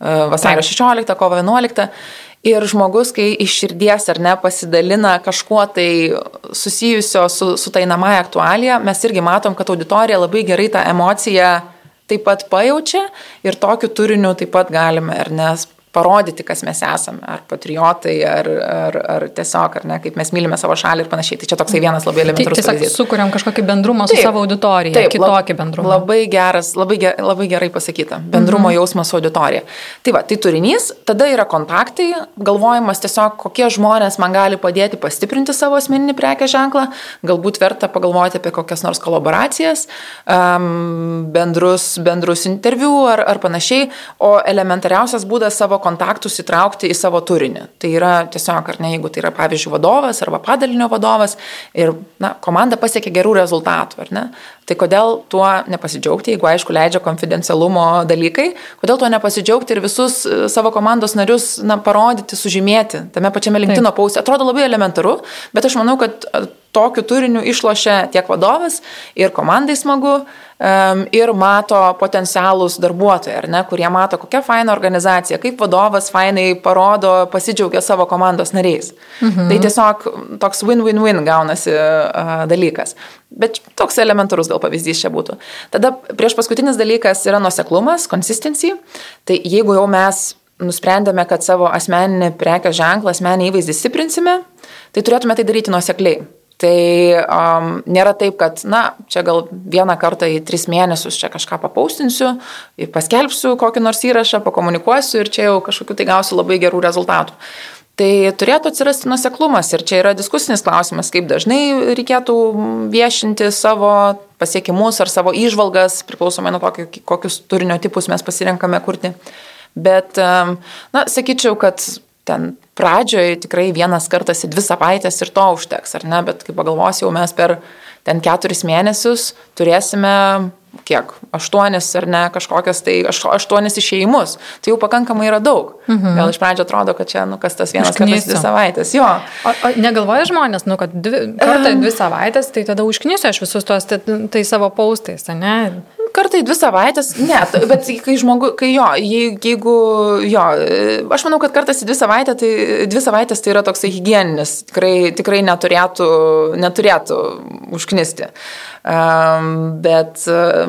Vasario 0.00 0.64
16, 0.64 1.16
kovo 1.18 1.38
11. 1.40 1.90
Ir 2.46 2.62
žmogus, 2.68 3.10
kai 3.16 3.32
iš 3.42 3.54
širdies 3.58 4.04
ar 4.12 4.20
ne 4.22 4.36
pasidalina 4.38 5.16
kažkuo 5.24 5.64
tai 5.74 5.88
susijusio 6.54 7.24
su, 7.32 7.56
su 7.58 7.72
tai 7.74 7.86
namąją 7.90 8.20
aktualiją, 8.22 8.76
mes 8.86 9.00
irgi 9.08 9.24
matom, 9.24 9.56
kad 9.58 9.72
auditorija 9.72 10.20
labai 10.20 10.44
gerai 10.46 10.68
tą 10.70 10.84
emociją 10.86 11.56
taip 12.06 12.22
pat 12.22 12.44
pajaučia 12.50 13.02
ir 13.42 13.58
tokiu 13.58 13.90
turiniu 13.90 14.36
taip 14.38 14.52
pat 14.54 14.70
galime, 14.70 15.16
ar 15.18 15.32
nes 15.34 15.66
parodyti, 15.96 16.44
kas 16.46 16.62
mes 16.66 16.82
esame, 16.84 17.22
ar 17.24 17.42
patriotai, 17.48 18.16
ar, 18.28 18.48
ar, 18.66 18.98
ar 19.16 19.26
tiesiog, 19.36 19.78
ar 19.80 19.86
ne, 19.88 19.98
kaip 20.04 20.18
mes 20.20 20.32
mylime 20.36 20.58
savo 20.60 20.76
šalį 20.76 21.06
ir 21.06 21.10
panašiai. 21.12 21.40
Tai 21.40 21.48
čia 21.52 21.58
toksai 21.60 21.80
vienas 21.82 22.06
labai 22.08 22.24
elementarus 22.26 22.60
tai, 22.60 22.74
tiesiog 22.76 22.92
sukuriam 22.92 23.32
kažkokį 23.34 23.64
bendrumą 23.70 24.08
taip, 24.10 24.20
su 24.20 24.26
savo 24.26 24.42
auditorija, 24.44 24.96
taip, 24.98 25.14
kitokį 25.14 25.56
bendrumą. 25.56 25.94
Labai 25.94 26.18
geras, 26.32 26.74
labai, 26.76 26.98
ger, 27.00 27.16
labai 27.24 27.48
gerai 27.52 27.70
pasakyta. 27.72 28.20
Bendrumo 28.20 28.68
mhm. 28.68 28.76
jausmas 28.76 29.12
su 29.12 29.16
auditorija. 29.18 29.64
Tai 30.04 30.14
va, 30.16 30.22
tai 30.28 30.38
turinys, 30.42 30.90
tada 31.08 31.30
yra 31.32 31.46
kontaktai, 31.48 32.10
galvojimas 32.50 33.00
tiesiog, 33.04 33.38
kokie 33.46 33.70
žmonės 33.72 34.20
man 34.22 34.36
gali 34.36 34.60
padėti 34.60 35.00
pastiprinti 35.00 35.56
savo 35.56 35.78
asmeninį 35.80 36.16
prekės 36.18 36.52
ženklą, 36.52 36.86
galbūt 37.26 37.60
verta 37.62 37.88
pagalvoti 37.92 38.40
apie 38.40 38.52
kokias 38.54 38.84
nors 38.84 39.00
kolaboracijas, 39.02 39.86
um, 40.28 41.26
bendrus, 41.32 41.94
bendrus 42.04 42.44
interviu 42.50 42.92
ar, 43.08 43.24
ar 43.32 43.40
panašiai, 43.42 43.88
o 44.20 44.36
elementariausias 44.44 45.24
būdas 45.28 45.56
savo 45.56 45.80
kontaktus 45.86 46.40
įtraukti 46.42 46.90
į 46.90 46.96
savo 46.98 47.22
turinį. 47.26 47.64
Tai 47.80 47.92
yra 47.94 48.12
tiesiog, 48.32 48.72
ar 48.72 48.80
ne, 48.82 48.92
jeigu 48.96 49.12
tai 49.12 49.22
yra, 49.22 49.32
pavyzdžiui, 49.36 49.72
vadovas 49.76 50.20
arba 50.26 50.42
padalinio 50.42 50.90
vadovas 50.92 51.38
ir 51.76 51.94
na, 52.22 52.34
komanda 52.42 52.78
pasiekia 52.80 53.14
gerų 53.14 53.36
rezultatų, 53.38 54.02
ar 54.04 54.12
ne, 54.12 54.24
tai 54.66 54.76
kodėl 54.78 55.20
tuo 55.32 55.46
nepasidžiaugti, 55.70 56.34
jeigu 56.34 56.50
aišku 56.50 56.74
leidžia 56.74 57.00
konfidencialumo 57.04 57.86
dalykai, 58.10 58.50
kodėl 58.82 59.00
tuo 59.00 59.10
nepasidžiaugti 59.14 59.76
ir 59.76 59.82
visus 59.84 60.20
e, 60.26 60.50
savo 60.52 60.74
komandos 60.74 61.14
narius 61.18 61.56
na, 61.62 61.78
parodyti, 61.78 62.38
sužymėti 62.38 63.06
tame 63.14 63.32
pačiame 63.34 63.62
LinkedIn 63.62 63.90
paustė. 63.96 64.24
Atrodo 64.24 64.48
labai 64.48 64.66
elementaru, 64.66 65.20
bet 65.54 65.70
aš 65.70 65.78
manau, 65.78 65.96
kad 66.00 66.26
tokiu 66.76 67.04
turiniu 67.08 67.44
išlošia 67.48 68.02
tiek 68.12 68.28
vadovas 68.28 68.82
ir 69.16 69.32
komandai 69.34 69.76
smagu 69.78 70.20
ir 71.12 71.32
mato 71.36 71.78
potencialus 72.00 72.78
darbuotojai, 72.80 73.36
ar 73.42 73.48
ne, 73.52 73.60
kurie 73.68 73.88
mato, 73.92 74.16
kokia 74.16 74.40
faina 74.44 74.72
organizacija, 74.72 75.36
kaip 75.42 75.60
vadovas 75.60 76.08
fainai 76.12 76.54
parodo, 76.64 77.10
pasidžiaugia 77.32 77.82
savo 77.84 78.06
komandos 78.08 78.54
nariais. 78.56 78.94
Mhm. 79.20 79.50
Tai 79.50 79.58
tiesiog 79.66 80.06
toks 80.40 80.64
win-win-win 80.64 81.20
gaunasi 81.26 81.74
uh, 81.76 82.46
dalykas. 82.48 82.96
Bet 83.30 83.60
toks 83.76 83.98
elementarus 84.00 84.48
gal 84.48 84.62
pavyzdys 84.62 85.02
čia 85.02 85.12
būtų. 85.12 85.36
Tada 85.70 85.92
prieš 85.92 86.38
paskutinis 86.38 86.80
dalykas 86.80 87.26
yra 87.28 87.40
nuseklumas, 87.42 88.08
consistency. 88.08 88.72
Tai 89.28 89.36
jeigu 89.36 89.76
jau 89.76 89.84
mes 89.90 90.30
nusprendėme, 90.62 91.26
kad 91.28 91.44
savo 91.44 91.68
asmeninį 91.68 92.32
prekės 92.40 92.78
ženklą, 92.78 93.12
asmeninį 93.12 93.50
įvaizdį 93.50 93.76
stiprinsime, 93.76 94.38
tai 94.96 95.04
turėtume 95.04 95.36
tai 95.36 95.44
daryti 95.44 95.74
nuosekliai. 95.74 96.24
Tai 96.56 96.76
um, 97.20 97.66
nėra 97.84 98.14
taip, 98.16 98.38
kad, 98.40 98.62
na, 98.64 98.94
čia 99.12 99.20
gal 99.26 99.42
vieną 99.52 99.98
kartą 100.00 100.28
į 100.32 100.38
tris 100.48 100.64
mėnesius 100.72 101.18
čia 101.20 101.28
kažką 101.28 101.58
papaustinsiu, 101.60 102.30
paskelbsiu 102.94 103.58
kokį 103.60 103.82
nors 103.84 104.00
įrašą, 104.08 104.40
pakomunikuosiu 104.46 105.20
ir 105.20 105.28
čia 105.32 105.50
jau 105.50 105.58
kažkokiu 105.66 105.98
tai 105.98 106.06
gausiu 106.08 106.38
labai 106.40 106.56
gerų 106.62 106.80
rezultatų. 106.86 107.36
Tai 107.96 108.08
turėtų 108.40 108.72
atsirasti 108.72 109.08
nuseklumas 109.08 109.70
ir 109.72 109.84
čia 109.88 110.00
yra 110.02 110.14
diskusinis 110.16 110.64
klausimas, 110.64 111.08
kaip 111.12 111.28
dažnai 111.28 111.92
reikėtų 111.96 112.34
viešinti 112.92 113.48
savo 113.56 113.92
pasiekimus 114.40 115.00
ar 115.00 115.12
savo 115.12 115.32
išvalgas, 115.36 116.02
priklausomai 116.08 116.52
nuo 116.52 116.60
to, 116.60 116.88
kokius 117.08 117.38
turinio 117.48 117.76
tipus 117.80 118.08
mes 118.12 118.24
pasirenkame 118.24 118.80
kurti. 118.84 119.14
Bet, 119.76 120.16
na, 120.16 121.06
sakyčiau, 121.08 121.56
kad 121.60 121.84
ten 122.26 122.54
pradžioje 122.78 123.40
tikrai 123.46 123.70
vienas 123.74 124.10
kartas 124.12 124.44
į 124.44 124.52
dvi 124.52 124.64
savaitės 124.64 125.22
ir 125.22 125.32
to 125.34 125.48
užteks, 125.56 125.96
ar 125.98 126.06
ne, 126.08 126.22
bet 126.26 126.44
kaip 126.46 126.58
pagalvos 126.58 127.02
jau 127.02 127.12
mes 127.14 127.34
per 127.36 127.60
ten 128.06 128.22
keturis 128.22 128.64
mėnesius 128.66 129.32
turėsime 129.58 130.14
kiek, 130.84 131.12
aštuonis 131.32 131.88
ar 131.98 132.06
ne, 132.10 132.22
kažkokias 132.34 132.82
tai 132.84 132.96
aštuonis 133.08 133.78
išėjimus. 133.80 134.36
Tai 134.62 134.72
jau 134.72 134.78
pakankamai 134.80 135.28
yra 135.30 135.40
daug. 135.42 135.74
Mhm. 135.88 136.16
Gal 136.18 136.32
iš 136.32 136.40
pradžio 136.42 136.66
atrodo, 136.66 136.94
kad 136.98 137.10
čia, 137.10 137.24
nu, 137.28 137.38
kas 137.42 137.56
tas 137.58 137.72
vienas 137.74 137.96
kartas 137.96 138.26
dvi 138.28 138.40
savaitės. 138.42 138.92
Jo. 138.96 139.08
O, 139.46 139.54
o 139.54 139.72
negalvoja 139.80 140.26
žmonės, 140.28 140.66
nu, 140.68 140.78
kad 140.80 140.92
dvi, 140.92 141.22
kartą 141.40 141.74
dvi 141.80 141.92
savaitės, 141.94 142.50
tai 142.54 142.66
tada 142.68 142.86
užknisiu 142.86 143.30
aš 143.30 143.42
visus 143.44 143.66
tuos 143.66 143.88
tai, 143.88 144.00
tai 144.32 144.44
savo 144.48 144.70
paustais, 144.74 145.26
ne? 145.32 145.56
Kartai 146.16 146.42
dvi 146.46 146.56
savaitės, 146.56 147.12
ne, 147.20 147.38
bet 147.70 147.88
kai 148.04 148.16
žmogu, 148.20 148.52
kai 148.58 148.70
jo, 148.72 148.86
jeigu, 148.98 149.74
jo, 150.26 150.44
aš 151.12 151.26
manau, 151.28 151.40
kad 151.42 151.54
kartais 151.54 151.82
dvi, 151.84 151.96
savaitė, 151.98 152.36
tai, 152.40 152.50
dvi 152.90 153.02
savaitės 153.04 153.44
tai 153.44 153.52
yra 153.52 153.62
toksai 153.66 153.92
hygieninis, 153.94 154.54
tikrai, 154.70 154.94
tikrai 155.16 155.42
neturėtų, 155.46 156.08
neturėtų 156.62 157.20
užknisti. 157.76 158.30
Um, 158.86 159.80
bet, 159.82 160.22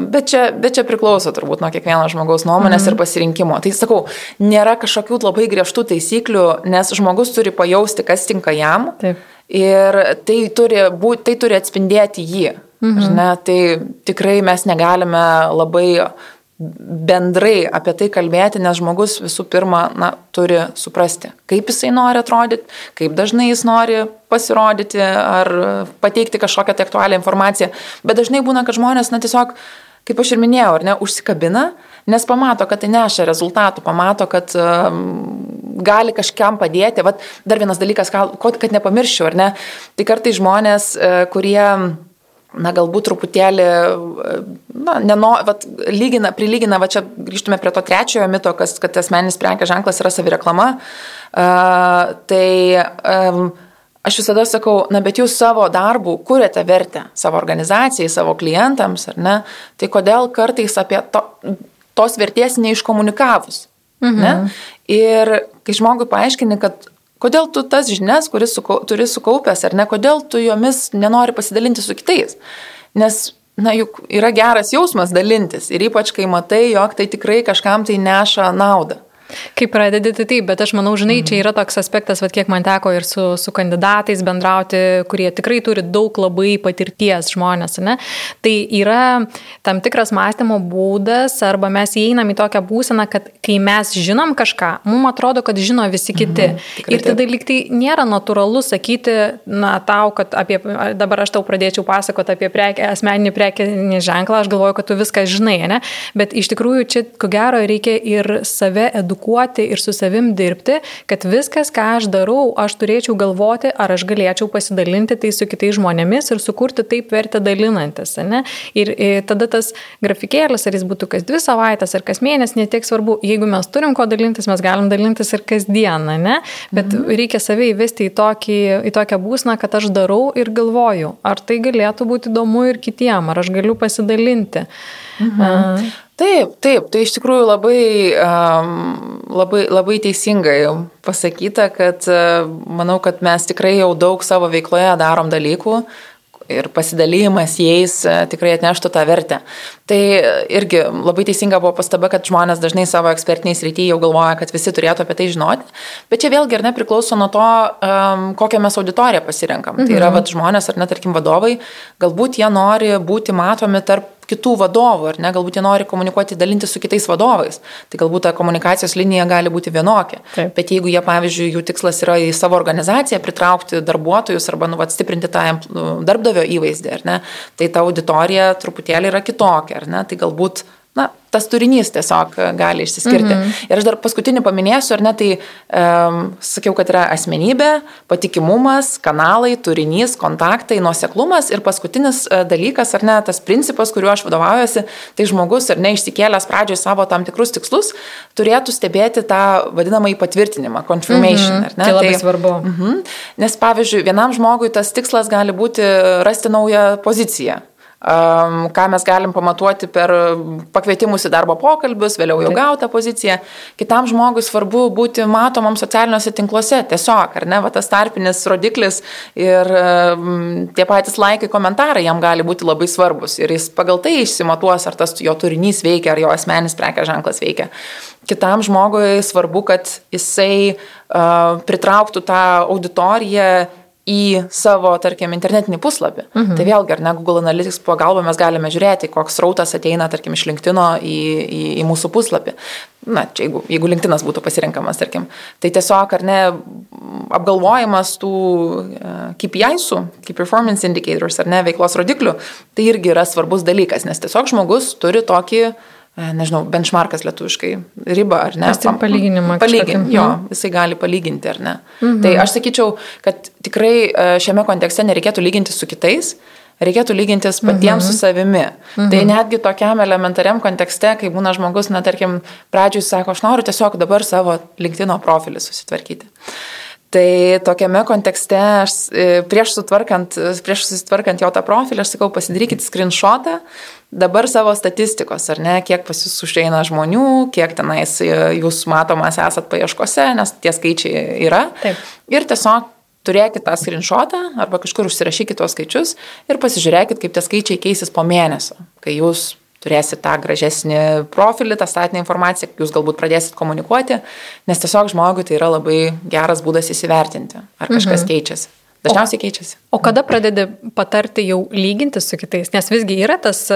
bet, 0.09 0.29
čia, 0.31 0.47
bet 0.57 0.77
čia 0.77 0.83
priklauso 0.87 1.31
turbūt 1.35 1.61
nuo 1.61 1.69
kiekvieno 1.73 2.07
žmogaus 2.09 2.47
nuomonės 2.49 2.83
mhm. 2.87 2.95
ir 2.95 2.99
pasirinkimo. 3.01 3.59
Tai 3.61 3.73
sakau, 3.77 4.03
nėra 4.41 4.73
kažkokių 4.81 5.21
labai 5.27 5.45
griežtų 5.51 5.85
taisyklių, 5.93 6.45
nes 6.65 6.93
žmogus 6.97 7.35
turi 7.35 7.53
pajausti, 7.53 8.05
kas 8.07 8.25
tinka 8.29 8.55
jam. 8.57 8.91
Taip. 9.01 9.21
Ir 9.47 9.95
tai 10.27 10.39
turi, 10.51 10.81
būt, 10.91 11.21
tai 11.29 11.37
turi 11.39 11.55
atspindėti 11.55 12.25
jį. 12.25 12.57
Mhm. 12.81 13.13
Ne, 13.17 13.29
tai 13.43 13.59
tikrai 14.05 14.41
mes 14.45 14.65
negalime 14.69 15.23
labai 15.49 15.87
bendrai 16.57 17.67
apie 17.69 17.93
tai 17.93 18.07
kalbėti, 18.09 18.57
nes 18.61 18.79
žmogus 18.79 19.19
visų 19.21 19.45
pirma 19.49 19.83
na, 19.93 20.11
turi 20.33 20.57
suprasti, 20.77 21.29
kaip 21.49 21.69
jisai 21.69 21.91
nori 21.93 22.21
atrodyti, 22.21 22.65
kaip 22.97 23.13
dažnai 23.17 23.51
jis 23.51 23.61
nori 23.67 23.99
pasirodyti 24.31 25.01
ar 25.01 25.51
pateikti 26.01 26.41
kažkokią 26.41 26.73
tai 26.73 26.87
aktualią 26.87 27.19
informaciją. 27.21 27.69
Bet 28.03 28.17
dažnai 28.17 28.41
būna, 28.45 28.65
kad 28.65 28.77
žmonės, 28.77 29.13
na 29.13 29.21
tiesiog, 29.21 29.53
kaip 30.09 30.23
aš 30.23 30.33
ir 30.33 30.41
minėjau, 30.41 30.71
ar 30.79 30.87
ne, 30.87 30.97
užsikabina, 31.05 31.67
nes 32.09 32.25
pamato, 32.25 32.65
kad 32.65 32.81
tai 32.81 32.89
neša 32.89 33.29
rezultatų, 33.29 33.85
pamato, 33.85 34.25
kad 34.31 34.57
um, 34.57 35.05
gali 35.85 36.15
kažkam 36.15 36.57
padėti. 36.57 37.05
Vat 37.05 37.21
dar 37.45 37.61
vienas 37.61 37.77
dalykas, 37.77 38.09
kad 38.09 38.73
nepamirščiau, 38.73 39.29
ar 39.29 39.37
ne, 39.37 39.47
tai 39.93 40.09
kartai 40.09 40.33
žmonės, 40.33 40.95
e, 40.97 41.11
kurie 41.33 41.67
na, 42.55 42.71
galbūt 42.75 43.09
truputėlį, 43.09 43.67
na, 44.87 44.97
neno, 45.03 45.33
vat, 45.47 45.65
lygina, 45.91 46.31
prilygina, 46.35 46.79
va 46.81 46.89
čia 46.91 47.03
grįžtume 47.03 47.59
prie 47.61 47.73
to 47.75 47.83
trečiojo 47.85 48.27
mito, 48.31 48.53
kas, 48.57 48.77
kad 48.81 48.97
asmeninis 48.97 49.39
prekės 49.41 49.71
ženklas 49.71 50.01
yra 50.03 50.11
savireklama. 50.13 50.67
Uh, 51.27 52.15
tai 52.29 52.79
um, 52.79 53.49
aš 54.07 54.21
visada 54.23 54.45
sakau, 54.47 54.79
na, 54.93 55.03
bet 55.05 55.19
jūs 55.19 55.35
savo 55.37 55.67
darbų 55.73 56.17
kuriate 56.27 56.63
vertę 56.67 57.07
savo 57.17 57.39
organizacijai, 57.41 58.09
savo 58.11 58.37
klientams, 58.39 59.09
ar 59.11 59.19
ne? 59.19 59.39
Tai 59.77 59.91
kodėl 59.93 60.31
kartais 60.35 60.79
apie 60.79 61.01
to, 61.11 61.25
tos 61.97 62.19
vertės 62.21 62.59
neiškomunikavus? 62.61 63.65
Mhm. 64.05 64.21
Ne? 64.21 64.33
Ir 64.93 65.33
kai 65.65 65.75
žmogui 65.75 66.07
paaiškini, 66.09 66.59
kad 66.61 66.87
Kodėl 67.23 67.49
tu 67.49 67.63
tas 67.65 67.89
žinias, 67.89 68.29
kuris 68.29 68.53
sukau, 68.57 68.83
turi 68.85 69.07
sukaupęs, 69.09 69.63
ar 69.65 69.73
ne, 69.77 69.87
kodėl 69.89 70.21
tu 70.29 70.41
jomis 70.41 70.91
nenori 70.93 71.33
pasidalinti 71.33 71.81
su 71.81 71.95
kitais? 71.97 72.37
Nes, 72.97 73.17
na, 73.57 73.73
juk 73.77 74.03
yra 74.05 74.29
geras 74.35 74.73
jausmas 74.75 75.13
dalintis 75.15 75.71
ir 75.73 75.87
ypač 75.89 76.13
kai 76.13 76.29
matai, 76.29 76.67
jog 76.75 76.93
tai 76.97 77.09
tikrai 77.09 77.41
kažkam 77.47 77.87
tai 77.87 77.97
neša 78.01 78.51
naudą. 78.53 79.01
Kai 79.57 79.67
pradedi, 79.67 80.13
tai 80.15 80.25
taip, 80.29 80.45
bet 80.47 80.61
aš 80.63 80.71
manau, 80.77 80.93
žinai, 80.99 81.19
čia 81.27 81.41
yra 81.41 81.51
toks 81.55 81.79
aspektas, 81.81 82.21
vad 82.23 82.31
kiek 82.31 82.47
man 82.51 82.63
teko 82.63 82.93
ir 82.95 83.05
su, 83.07 83.23
su 83.39 83.51
kandidatais 83.55 84.21
bendrauti, 84.25 84.79
kurie 85.11 85.27
tikrai 85.35 85.59
turi 85.65 85.83
daug 85.83 86.15
labai 86.21 86.55
patirties 86.63 87.33
žmonės, 87.33 87.79
ne? 87.83 87.97
Tai 88.45 88.55
yra 88.79 89.01
tam 89.67 89.81
tikras 89.83 90.13
mąstymo 90.15 90.59
būdas, 90.71 91.35
arba 91.45 91.69
mes 91.73 91.97
įeinam 91.99 92.31
į 92.31 92.37
tokią 92.39 92.61
būseną, 92.69 93.07
kad 93.11 93.27
kai 93.43 93.57
mes 93.63 93.91
žinom 93.97 94.31
kažką, 94.37 94.71
mums 94.87 95.11
atrodo, 95.11 95.43
kad 95.45 95.59
žino 95.59 95.85
visi 95.91 96.15
kiti. 96.15 96.47
Mhm, 96.53 96.87
ir 96.95 97.03
tada 97.03 97.27
liktai 97.27 97.59
nėra 97.73 98.07
natūralu 98.07 98.63
sakyti, 98.63 99.17
na, 99.43 99.75
tau, 99.83 100.13
kad 100.15 100.37
apie, 100.39 100.61
dabar 100.97 101.25
aš 101.25 101.35
tau 101.35 101.43
pradėčiau 101.47 101.83
pasakoti 101.87 102.37
apie 102.37 102.51
prekė, 102.53 102.87
asmeninį 102.93 103.35
prekinį 103.35 104.01
ženklą, 104.07 104.43
aš 104.45 104.51
galvoju, 104.55 104.79
kad 104.79 104.87
tu 104.87 104.99
viską 104.99 105.27
žinai, 105.27 105.59
ne? 105.67 105.83
Bet 106.17 106.31
iš 106.37 106.53
tikrųjų 106.53 106.87
čia, 106.87 107.05
ko 107.19 107.27
gero, 107.31 107.59
reikia 107.67 107.97
ir 107.99 108.39
save 108.47 108.87
edukuoti 108.95 109.16
edukuoti 109.17 109.63
ir 109.71 109.79
su 109.79 109.93
savim 109.93 110.35
dirbti, 110.35 110.79
kad 111.07 111.23
viskas, 111.25 111.71
ką 111.71 111.97
aš 111.97 112.07
darau, 112.11 112.53
aš 112.57 112.77
turėčiau 112.77 113.15
galvoti, 113.17 113.71
ar 113.75 113.91
aš 113.91 114.05
galėčiau 114.05 114.47
pasidalinti 114.47 115.17
tai 115.17 115.31
su 115.31 115.45
kitais 115.45 115.75
žmonėmis 115.75 116.31
ir 116.31 116.39
sukurti 116.39 116.83
taip 116.83 117.11
vertę 117.11 117.39
dalinantis. 117.39 118.17
Ne? 118.17 118.43
Ir, 118.75 118.93
ir 118.93 119.23
tada 119.27 119.47
tas 119.47 119.73
grafikėlis, 120.03 120.67
ar 120.67 120.73
jis 120.73 120.85
būtų 120.87 121.07
kas 121.07 121.25
dvi 121.27 121.39
savaitės 121.39 121.95
ar 121.95 122.03
kas 122.03 122.21
mėnesį, 122.21 122.61
netiek 122.61 122.85
svarbu. 122.85 123.19
Jeigu 123.23 123.47
mes 123.49 123.67
turim 123.67 123.95
ko 123.95 124.05
dalintis, 124.05 124.47
mes 124.47 124.61
galim 124.61 124.89
dalintis 124.89 125.33
ir 125.33 125.43
kasdieną, 125.47 126.17
ne? 126.21 126.39
bet 126.71 126.91
mhm. 126.93 127.09
reikia 127.17 127.41
save 127.41 127.71
įvesti 127.73 128.09
į, 128.09 128.15
tokį, 128.17 128.59
į 128.87 128.93
tokią 128.95 129.19
būsną, 129.21 129.57
kad 129.59 129.75
aš 129.79 129.89
darau 129.95 130.31
ir 130.35 130.51
galvoju, 130.53 131.17
ar 131.25 131.41
tai 131.41 131.59
galėtų 131.63 132.07
būti 132.07 132.31
įdomu 132.31 132.67
ir 132.71 132.81
kitiem, 132.83 133.31
ar 133.31 133.43
aš 133.43 133.51
galiu 133.55 133.77
pasidalinti. 133.79 134.67
Mhm. 135.17 135.41
Uh, 135.41 136.06
Taip, 136.17 136.55
taip, 136.65 136.87
tai 136.89 137.03
iš 137.05 137.11
tikrųjų 137.13 137.43
labai, 137.45 137.81
labai, 139.29 139.59
labai 139.69 139.97
teisingai 140.01 140.63
pasakyta, 141.05 141.67
kad 141.69 142.07
manau, 142.65 142.97
kad 142.97 143.21
mes 143.21 143.45
tikrai 143.45 143.75
jau 143.77 143.91
daug 143.93 144.25
savo 144.25 144.49
veikloje 144.49 144.95
darom 144.97 145.29
dalykų, 145.29 145.83
ir 146.49 146.69
pasidalymas 146.73 147.57
jais 147.61 147.99
e, 148.07 148.15
tikrai 148.31 148.55
atneštų 148.57 148.91
tą 148.93 149.03
vertę. 149.07 149.39
Tai 149.87 149.99
irgi 150.51 150.81
labai 150.91 151.23
teisinga 151.27 151.61
buvo 151.63 151.71
pastaba, 151.77 152.09
kad 152.11 152.25
žmonės 152.27 152.59
dažnai 152.59 152.83
savo 152.89 153.11
ekspertiniais 153.13 153.63
rytyje 153.63 153.93
jau 153.93 153.99
galvoja, 154.03 154.33
kad 154.39 154.51
visi 154.51 154.73
turėtų 154.75 155.05
apie 155.05 155.15
tai 155.15 155.29
žinoti, 155.31 155.63
bet 156.11 156.23
čia 156.23 156.31
vėlgi 156.33 156.57
ir 156.57 156.65
nepriklauso 156.65 157.15
nuo 157.19 157.29
to, 157.31 157.47
um, 157.87 158.27
kokią 158.39 158.59
mes 158.63 158.75
auditoriją 158.81 159.23
pasirenkam. 159.23 159.79
Mhm. 159.79 159.87
Tai 159.87 159.95
yra 159.95 160.11
mhm. 160.11 160.19
vat, 160.19 160.35
žmonės 160.35 160.67
ar 160.73 160.81
net, 160.81 160.91
tarkim, 160.91 161.15
vadovai, 161.15 161.55
galbūt 162.03 162.41
jie 162.41 162.51
nori 162.51 162.91
būti 162.99 163.35
matomi 163.35 163.83
tarp 163.87 164.13
kitų 164.27 164.55
vadovų, 164.61 165.07
ar 165.11 165.19
ne, 165.23 165.31
galbūt 165.35 165.57
jie 165.57 165.63
nori 165.63 165.87
komunikuoti, 165.87 166.37
dalinti 166.39 166.67
su 166.69 166.81
kitais 166.83 167.07
vadovais. 167.09 167.61
Tai 167.91 167.99
galbūt 168.01 168.27
ta 168.27 168.33
komunikacijos 168.35 168.97
linija 168.99 169.27
gali 169.29 169.51
būti 169.53 169.71
vienokia. 169.73 170.19
Taip. 170.35 170.53
Bet 170.57 170.73
jeigu 170.73 170.91
jie, 170.91 170.99
pavyzdžiui, 171.05 171.49
jų 171.55 171.63
tikslas 171.69 172.01
yra 172.05 172.17
į 172.21 172.33
savo 172.35 172.57
organizaciją 172.59 173.21
pritraukti 173.23 173.81
darbuotojus 173.87 174.49
arba 174.51 174.69
nu, 174.71 174.79
stiprinti 174.91 175.31
tą 175.31 175.45
darbdavio 176.07 176.43
įvaizdį, 176.57 176.93
ar 176.97 177.05
ne, 177.07 177.17
tai 177.59 177.69
ta 177.71 177.83
auditorija 177.85 178.49
truputėlį 178.61 179.11
yra 179.11 179.23
kitokia, 179.25 179.76
ar 179.77 179.87
ne, 179.87 180.03
tai 180.07 180.19
galbūt 180.19 180.65
na, 180.97 181.09
tas 181.29 181.45
turinys 181.51 181.91
tiesiog 181.93 182.35
gali 182.57 182.85
išsiskirti. 182.87 183.29
Mm 183.29 183.41
-hmm. 183.41 183.65
Ir 183.69 183.77
aš 183.77 183.85
dar 183.85 183.97
paskutinį 184.01 184.41
paminėsiu, 184.45 184.95
ar 184.95 185.01
ne, 185.05 185.13
tai 185.19 185.29
um, 185.37 186.19
sakiau, 186.41 186.73
kad 186.77 186.89
yra 186.89 187.03
asmenybė, 187.13 187.69
patikimumas, 188.09 188.95
kanalai, 189.03 189.53
turinys, 189.67 190.15
kontaktai, 190.17 190.79
nuoseklumas 190.79 191.51
ir 191.51 191.61
paskutinis 191.67 192.23
uh, 192.25 192.41
dalykas, 192.49 192.95
ar 192.95 193.03
ne, 193.03 193.19
tas 193.29 193.41
principas, 193.49 193.91
kuriuo 193.93 194.11
aš 194.15 194.25
vadovaujuosi, 194.25 194.85
tai 195.15 195.29
žmogus, 195.29 195.69
ar 195.69 195.83
ne, 195.83 195.93
išsikėlęs 195.93 196.49
pradžioje 196.49 196.81
savo 196.81 197.05
tam 197.05 197.25
tikrus 197.27 197.51
tikslus, 197.51 197.93
turėtų 198.39 198.71
stebėti 198.71 199.21
tą 199.21 199.43
vadinamą 199.77 200.15
įpatvirtinimą, 200.15 200.85
confirmation, 200.87 201.57
mm 201.57 201.63
-hmm. 201.63 201.65
ar 201.65 201.77
ne? 201.77 201.83
Tai 201.83 201.93
labai 201.93 202.11
tai, 202.11 202.19
svarbu. 202.19 202.51
Mm 202.63 202.75
-hmm. 202.79 203.05
Nes 203.37 203.57
pavyzdžiui, 203.57 204.03
vienam 204.03 204.33
žmogui 204.33 204.69
tas 204.69 204.91
tikslas 204.91 205.29
gali 205.29 205.51
būti 205.51 205.81
rasti 206.23 206.49
naują 206.49 206.97
poziciją 207.03 207.61
ką 207.97 208.83
mes 208.93 209.03
galim 209.03 209.31
pamatuoti 209.33 209.87
per 209.89 210.11
pakvietimus 210.73 211.25
į 211.25 211.31
darbo 211.33 211.55
pokalbius, 211.57 212.19
vėliau 212.21 212.43
jau 212.45 212.51
gautą 212.53 212.89
poziciją. 212.93 213.39
Kitam 213.79 214.05
žmogui 214.09 214.43
svarbu 214.45 214.83
būti 214.93 215.25
matomam 215.25 215.73
socialiniuose 215.79 216.31
tinkluose, 216.37 216.83
tiesiog, 216.91 217.33
ar 217.41 217.47
ne, 217.49 217.61
va 217.65 217.71
tas 217.73 217.89
tarpinis 217.89 218.43
rodiklis 218.45 219.01
ir 219.33 219.71
tie 220.77 220.85
patys 220.85 221.17
laikai, 221.17 221.49
komentarai 221.49 222.05
jam 222.05 222.21
gali 222.21 222.45
būti 222.45 222.67
labai 222.69 222.89
svarbus 222.91 223.39
ir 223.41 223.55
jis 223.55 223.71
pagal 223.73 223.97
tai 224.03 224.19
išsimatuos, 224.21 224.85
ar 224.85 224.99
tas 224.99 225.17
jo 225.17 225.33
turinys 225.33 225.81
veikia, 225.85 226.13
ar 226.13 226.21
jo 226.21 226.29
asmenis 226.29 226.77
prekės 226.77 227.09
ženklas 227.09 227.41
veikia. 227.41 227.71
Kitam 228.29 228.61
žmogui 228.61 229.23
svarbu, 229.23 229.63
kad 229.71 229.89
jisai 230.13 230.75
uh, 230.75 231.57
pritrauktų 231.65 232.21
tą 232.27 232.45
auditoriją 232.67 233.49
į 234.07 234.47
savo, 234.53 234.93
tarkim, 235.03 235.33
internetinį 235.35 235.79
puslapį. 235.83 236.27
Mhm. 236.31 236.55
Tai 236.57 236.65
vėlgi, 236.67 236.93
ar 236.95 237.01
ne 237.03 237.13
Google 237.17 237.41
Analytics 237.43 237.81
pagalba 237.83 238.23
mes 238.23 238.39
galime 238.39 238.71
žiūrėti, 238.71 239.09
koks 239.11 239.41
rautas 239.43 239.75
ateina, 239.75 240.07
tarkim, 240.11 240.37
iš 240.37 240.45
LinkedIn 240.47 240.79
į, 241.03 241.17
į, 241.43 241.63
į 241.81 241.87
mūsų 241.87 242.11
puslapį. 242.15 242.55
Na, 243.07 243.25
čia 243.31 243.45
jeigu, 243.45 243.63
jeigu 243.71 243.87
LinkedInas 243.91 244.23
būtų 244.27 244.43
pasirinkamas, 244.43 244.99
tarkim. 244.99 245.27
Tai 245.63 245.71
tiesiog, 245.75 246.15
ar 246.17 246.23
ne, 246.27 246.39
apgalvojimas 247.35 248.15
tų 248.19 248.31
e, 248.83 249.11
KPI-sų, 249.43 250.01
Key 250.27 250.35
Performance 250.35 250.87
Indicators, 250.87 251.39
ar 251.39 251.47
ne, 251.51 251.61
veiklos 251.67 251.95
rodiklių, 251.99 252.35
tai 252.75 252.89
irgi 252.91 253.13
yra 253.13 253.23
svarbus 253.27 253.63
dalykas, 253.67 254.07
nes 254.07 254.19
tiesiog 254.23 254.51
žmogus 254.51 254.91
turi 254.99 255.23
tokį 255.23 255.63
uh, 255.69 255.77
nežinau, 256.17 256.63
benchmarkas 256.73 257.21
lietuviškai, 257.27 257.71
riba 258.17 258.41
ar 258.47 258.57
ne? 258.57 258.71
Tai 258.81 258.95
palyginimą. 259.01 259.59
Palyginti, 259.61 260.15
jo, 260.15 260.23
mhm. 260.25 260.47
jisai 260.53 260.71
gali 260.73 260.97
palyginti 260.97 261.51
ar 261.51 261.59
ne. 261.61 261.73
Mhm. 262.01 262.21
Tai 262.25 262.31
aš 262.43 262.55
sakyčiau, 262.57 262.95
kad 263.25 263.51
tikrai 263.65 263.95
e, 264.07 264.29
šiame 264.43 264.65
kontekste 264.65 265.05
nereikėtų 265.05 265.43
lyginti 265.45 265.75
su 265.75 265.89
kitais, 265.89 266.33
reikėtų 266.81 267.13
lygintis 267.17 267.61
patiems 267.61 268.01
mhm. 268.01 268.07
su 268.07 268.17
savimi. 268.17 268.65
Mhm. 268.95 269.11
Tai 269.13 269.21
netgi 269.29 269.61
tokiam 269.61 270.01
elementariam 270.01 270.61
kontekste, 270.63 271.13
kai 271.21 271.29
būna 271.33 271.53
žmogus, 271.57 271.91
na, 271.93 272.01
tarkim, 272.05 272.39
pradžiui 272.73 273.05
sako, 273.05 273.37
aš 273.37 273.45
noriu 273.45 273.65
tiesiog 273.69 273.99
dabar 274.01 274.25
savo 274.25 274.57
LinkedIn 274.81 275.13
profilį 275.21 275.61
susitvarkyti. 275.61 276.29
Tai 277.13 277.59
tokiame 277.63 278.01
kontekste 278.07 278.57
aš 278.59 278.95
e, 279.15 279.27
prieš 279.47 279.77
prieš 280.65 280.83
susitvarkant 280.89 281.43
jo 281.43 281.49
tą 281.55 281.61
profilį, 281.63 282.03
aš 282.03 282.17
sakau, 282.17 282.27
pasidarykit 282.35 282.83
screenshotą 282.83 283.61
dabar 284.11 284.47
savo 284.51 284.73
statistikos, 284.75 285.45
ar 285.53 285.61
ne, 285.63 285.77
kiek 285.87 286.03
pas 286.07 286.19
jūs 286.25 286.35
užeina 286.43 286.81
žmonių, 286.87 287.47
kiek 287.55 287.75
tenais 287.77 288.17
e, 288.23 288.27
jūs 288.59 288.83
matomas 288.91 289.39
esat 289.39 289.71
paieškose, 289.71 290.27
nes 290.35 290.51
tie 290.59 290.75
skaičiai 290.75 291.23
yra. 291.47 291.69
Taip. 291.79 292.03
Ir 292.31 292.47
tiesiog 292.49 292.91
turėkit 293.27 293.63
tą 293.63 293.75
screenshotą 293.79 294.41
arba 294.59 294.79
kažkur 294.83 295.07
užsirašykit 295.07 295.59
tuos 295.59 295.75
skaičius 295.75 296.15
ir 296.51 296.59
pasižiūrėkit, 296.59 297.23
kaip 297.23 297.35
tie 297.35 297.43
skaičiai 297.43 297.81
keisis 297.87 298.11
po 298.11 298.27
mėnesio, 298.27 298.75
kai 299.03 299.15
jūs 299.19 299.53
turėsit 299.87 300.21
tą 300.25 300.35
gražesnį 300.43 301.01
profilį, 301.33 301.79
tą 301.79 301.87
statinę 301.89 302.21
informaciją, 302.21 302.73
jūs 302.83 302.91
galbūt 302.95 303.19
pradėsit 303.19 303.55
komunikuoti, 303.57 304.19
nes 304.67 304.83
tiesiog 304.83 305.13
žmogui 305.15 305.47
tai 305.47 305.57
yra 305.57 305.71
labai 305.77 306.01
geras 306.27 306.61
būdas 306.65 306.91
įsivertinti, 306.93 307.63
ar 307.79 307.89
kažkas 307.89 308.25
mhm. 308.25 308.29
keičiasi. 308.33 308.73
Dažniausiai 309.07 309.39
keičiasi. 309.39 309.75
O, 309.91 309.99
o 309.99 310.03
kada 310.03 310.23
pradedi 310.25 310.65
patarti 310.97 311.45
jau 311.45 311.61
lyginti 311.71 312.19
su 312.23 312.37
kitais, 312.39 312.73
nes 312.73 312.89
visgi 312.91 313.19
yra 313.21 313.37
tas, 313.41 313.67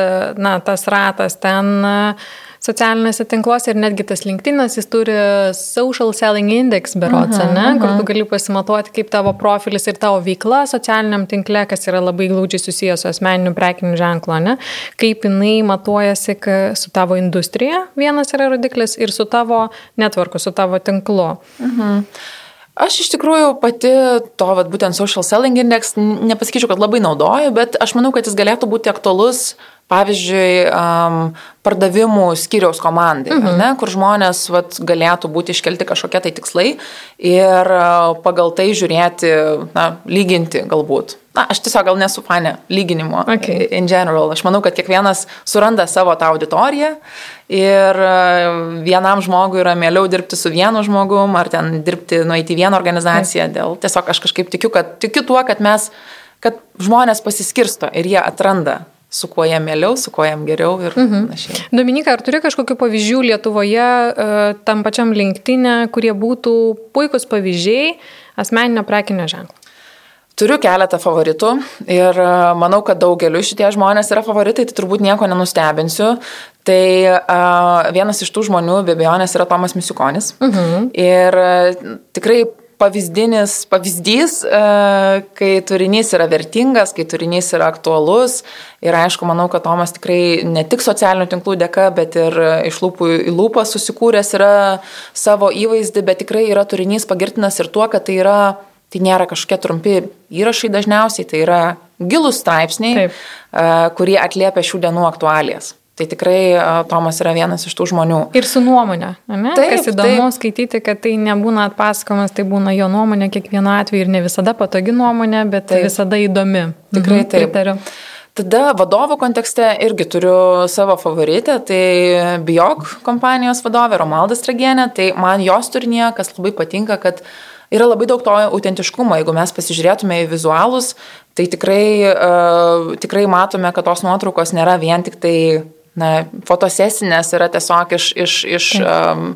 na, 0.41 0.57
tas 0.65 0.87
ratas 0.91 1.37
ten. 1.39 1.75
Uh, 1.85 2.31
socialiniuose 2.61 3.25
tinkluose 3.25 3.71
ir 3.73 3.79
netgi 3.81 4.05
tas 4.11 4.21
LinkedInas, 4.25 4.75
jis 4.77 4.87
turi 4.93 5.15
Social 5.57 6.11
Selling 6.13 6.51
Index 6.53 6.93
berots, 6.95 7.37
-huh, 7.37 7.53
ne, 7.53 7.61
-huh. 7.61 7.79
kur 7.81 7.97
tu 7.97 8.03
gali 8.11 8.25
pasimatuoti, 8.25 8.91
kaip 8.95 9.09
tavo 9.09 9.33
profilis 9.33 9.87
ir 9.87 9.97
tavo 9.97 10.19
veikla 10.19 10.65
socialiniam 10.65 11.25
tinkle, 11.27 11.65
kas 11.65 11.87
yra 11.87 12.03
labai 12.05 12.27
glaudžiai 12.27 12.59
susijęs 12.59 13.01
su 13.01 13.07
asmeniniu 13.07 13.53
prekiniu 13.53 13.97
ženklu, 13.97 14.39
ne, 14.39 14.57
kaip 14.97 15.23
jinai 15.23 15.63
matuojasi 15.63 16.37
su 16.75 16.89
tavo 16.89 17.15
industrija, 17.15 17.87
vienas 17.95 18.33
yra 18.33 18.49
rodiklis, 18.49 18.97
ir 18.97 19.11
su 19.11 19.25
tavo 19.25 19.67
netvarku, 19.95 20.39
su 20.39 20.51
tavo 20.51 20.79
tinklu. 20.79 21.35
-huh. 21.59 22.03
Aš 22.75 23.01
iš 23.03 23.09
tikrųjų 23.11 23.59
pati 23.59 23.89
to, 24.39 24.45
vat, 24.55 24.69
būtent 24.71 24.95
social 24.95 25.25
selling 25.27 25.59
index, 25.59 25.91
nepasakyčiau, 25.99 26.69
kad 26.71 26.79
labai 26.79 27.01
naudoju, 27.03 27.51
bet 27.51 27.75
aš 27.83 27.93
manau, 27.97 28.13
kad 28.15 28.25
jis 28.25 28.37
galėtų 28.39 28.69
būti 28.71 28.89
aktualus 28.89 29.55
pavyzdžiui, 29.91 30.51
um, 30.71 31.31
pardavimų 31.65 32.31
skyriaus 32.39 32.79
komandai, 32.81 33.35
mhm. 33.35 33.57
ne, 33.59 33.71
kur 33.79 33.91
žmonės 33.91 34.45
vat, 34.53 34.79
galėtų 34.87 35.29
būti 35.31 35.53
iškelti 35.53 35.87
kažkokie 35.89 36.23
tai 36.23 36.31
tikslai 36.37 36.67
ir 37.31 37.73
pagal 38.25 38.53
tai 38.57 38.71
žiūrėti, 38.77 39.33
na, 39.75 39.91
lyginti 40.09 40.63
galbūt. 40.69 41.17
Na, 41.31 41.45
aš 41.47 41.61
tiesiog 41.63 41.85
gal 41.87 41.99
nesu 41.99 42.19
fane 42.25 42.57
lyginimo 42.67 43.21
okay. 43.23 43.69
in 43.77 43.85
general. 43.87 44.33
Aš 44.33 44.41
manau, 44.43 44.59
kad 44.63 44.75
kiekvienas 44.75 45.23
suranda 45.47 45.85
savo 45.87 46.11
tą 46.19 46.33
auditoriją 46.33 46.89
ir 47.55 47.99
vienam 48.83 49.21
žmogui 49.23 49.61
yra 49.63 49.77
mieliau 49.79 50.09
dirbti 50.11 50.35
su 50.35 50.51
vienu 50.51 50.83
žmogum 50.83 51.37
ar 51.39 51.47
ten 51.53 51.77
dirbti, 51.87 52.25
nueiti 52.27 52.51
į 52.51 52.65
vieną 52.65 52.75
organizaciją. 52.75 53.47
Okay. 53.47 53.55
Dėl 53.55 53.79
tiesiog 53.85 54.11
aš 54.11 54.19
kažkaip 54.25 54.51
tikiu, 54.51 54.73
kad 54.75 54.97
tikiu 55.03 55.23
tuo, 55.27 55.39
kad 55.47 55.63
mes 55.63 55.87
kad 56.43 56.57
žmonės 56.81 57.23
pasiskirsto 57.23 57.87
ir 57.95 58.11
jie 58.11 58.19
atranda 58.19 58.81
su 59.11 59.27
kuo 59.27 59.45
jam 59.45 59.63
mieliau, 59.67 59.97
su 59.99 60.11
kuo 60.11 60.25
jam 60.25 60.45
geriau 60.47 60.77
ir 60.79 60.95
mhm. 60.95 61.25
panašiai. 61.27 61.65
Dominika, 61.75 62.15
ar 62.15 62.23
turi 62.23 62.39
kažkokių 62.43 62.77
pavyzdžių 62.79 63.23
Lietuvoje, 63.27 63.87
e, 63.87 64.43
tam 64.67 64.85
pačiam 64.87 65.11
linktinė, 65.15 65.89
kurie 65.91 66.13
būtų 66.15 66.53
puikus 66.95 67.27
pavyzdžiai 67.31 67.97
asmeninio 68.39 68.85
prekinio 68.87 69.27
ženklo? 69.27 69.57
Turiu 70.39 70.55
keletą 70.63 70.95
favoritų 70.97 71.51
ir 71.91 72.21
e, 72.23 72.29
manau, 72.57 72.79
kad 72.87 73.01
daugeliu 73.03 73.43
šitie 73.43 73.67
žmonės 73.75 74.13
yra 74.15 74.23
favoritai, 74.25 74.63
tai 74.69 74.77
turbūt 74.79 75.03
nieko 75.03 75.27
nenustebinsiu. 75.27 76.15
Tai 76.61 76.83
uh, 77.09 77.87
vienas 77.89 78.19
iš 78.21 78.29
tų 78.35 78.43
žmonių 78.45 78.75
be 78.85 78.93
abejonės 78.93 79.33
yra 79.33 79.47
Tomas 79.49 79.73
Misiukonis. 79.73 80.35
Uh 80.37 80.45
mhm. 80.45 80.59
-huh. 80.61 80.83
Ir 80.93 81.95
tikrai 82.13 82.43
pavyzdinis 82.81 83.53
pavyzdys, 83.71 84.41
e, 84.43 84.61
kai 85.37 85.51
turinys 85.67 86.11
yra 86.17 86.25
vertingas, 86.31 86.95
kai 86.97 87.05
turinys 87.05 87.53
yra 87.55 87.69
aktualus. 87.71 88.41
Ir 88.81 88.97
aišku, 88.97 89.27
manau, 89.29 89.45
kad 89.53 89.63
Tomas 89.67 89.93
tikrai 89.93 90.41
ne 90.47 90.65
tik 90.65 90.81
socialinių 90.81 91.29
tinklų 91.29 91.55
dėka, 91.61 91.91
bet 91.93 92.17
ir 92.17 92.41
iš 92.71 92.81
lūpų 92.81 93.11
į 93.29 93.35
lūpą 93.37 93.63
susikūręs 93.69 94.33
yra 94.39 94.53
savo 95.13 95.53
įvaizdį, 95.53 96.05
bet 96.09 96.23
tikrai 96.25 96.47
yra 96.49 96.65
turinys 96.65 97.05
pagirtinas 97.05 97.61
ir 97.61 97.69
tuo, 97.69 97.85
kad 97.91 98.09
tai 98.09 98.17
yra 98.23 98.41
Tai 98.91 98.99
nėra 98.99 99.23
kažkokie 99.23 99.57
trumpi 99.63 99.93
įrašai 100.35 100.67
dažniausiai, 100.73 101.23
tai 101.23 101.45
yra 101.45 101.59
gilus 101.95 102.41
straipsniai, 102.43 103.05
Taip. 103.07 103.21
E, 103.55 103.67
kurie 103.95 104.17
atliepia 104.19 104.63
šių 104.67 104.81
dienų 104.83 105.05
aktualijas. 105.07 105.71
Tai 106.01 106.07
tikrai 106.09 106.57
Tomas 106.89 107.19
yra 107.21 107.29
vienas 107.35 107.67
iš 107.69 107.75
tų 107.77 107.85
žmonių. 107.91 108.19
Ir 108.33 108.45
su 108.49 108.57
nuomonė, 108.63 109.11
ne? 109.29 109.51
Taip, 109.53 109.75
Kas 109.75 109.89
įdomu 109.91 110.23
taip. 110.23 110.33
skaityti, 110.33 110.79
kad 110.81 110.97
tai 111.03 111.11
nebūna 111.21 111.67
atpasakomas, 111.69 112.31
tai 112.33 112.41
būna 112.49 112.71
jo 112.73 112.87
nuomonė 112.89 113.27
kiekvienu 113.29 113.69
atveju 113.75 114.07
ir 114.07 114.09
ne 114.09 114.23
visada 114.25 114.55
patogi 114.57 114.95
nuomonė, 114.97 115.43
bet 115.51 115.67
taip. 115.69 115.83
visada 115.85 116.17
įdomi. 116.17 116.71
Tikrai 116.89 117.19
mhm, 117.19 117.27
taip. 117.29 117.43
Pritariu. 117.51 117.75
Tada 118.33 118.71
vadovų 118.79 119.19
kontekste 119.21 119.67
irgi 119.85 120.07
turiu 120.09 120.65
savo 120.71 120.95
favoritę, 120.97 121.59
tai 121.69 121.83
Biok 122.47 123.03
kompanijos 123.05 123.61
vadovė 123.61 123.99
Romaldas 124.01 124.41
Tragienė, 124.41 124.87
tai 124.95 125.11
man 125.13 125.43
jos 125.45 125.69
turinė, 125.69 126.07
kas 126.17 126.33
labai 126.33 126.53
patinka, 126.63 126.97
kad 127.03 127.21
yra 127.69 127.91
labai 127.91 128.07
daug 128.09 128.23
to 128.25 128.33
autentiškumo. 128.47 129.19
Jeigu 129.19 129.35
mes 129.37 129.53
pasižiūrėtume 129.53 130.23
į 130.23 130.31
vizualus, 130.31 130.95
tai 131.37 131.45
tikrai, 131.51 131.83
uh, 132.09 132.95
tikrai 133.03 133.27
matome, 133.29 133.69
kad 133.75 133.85
tos 133.85 134.01
nuotraukos 134.07 134.55
nėra 134.57 134.79
vien 134.81 135.05
tik 135.05 135.21
tai 135.21 135.35
na, 135.99 136.09
fotosesinės 136.47 137.33
yra 137.35 137.49
tiesiog 137.51 137.95
iš, 137.97 138.05
iš, 138.15 138.35
iš, 138.47 138.67
um, 138.79 139.33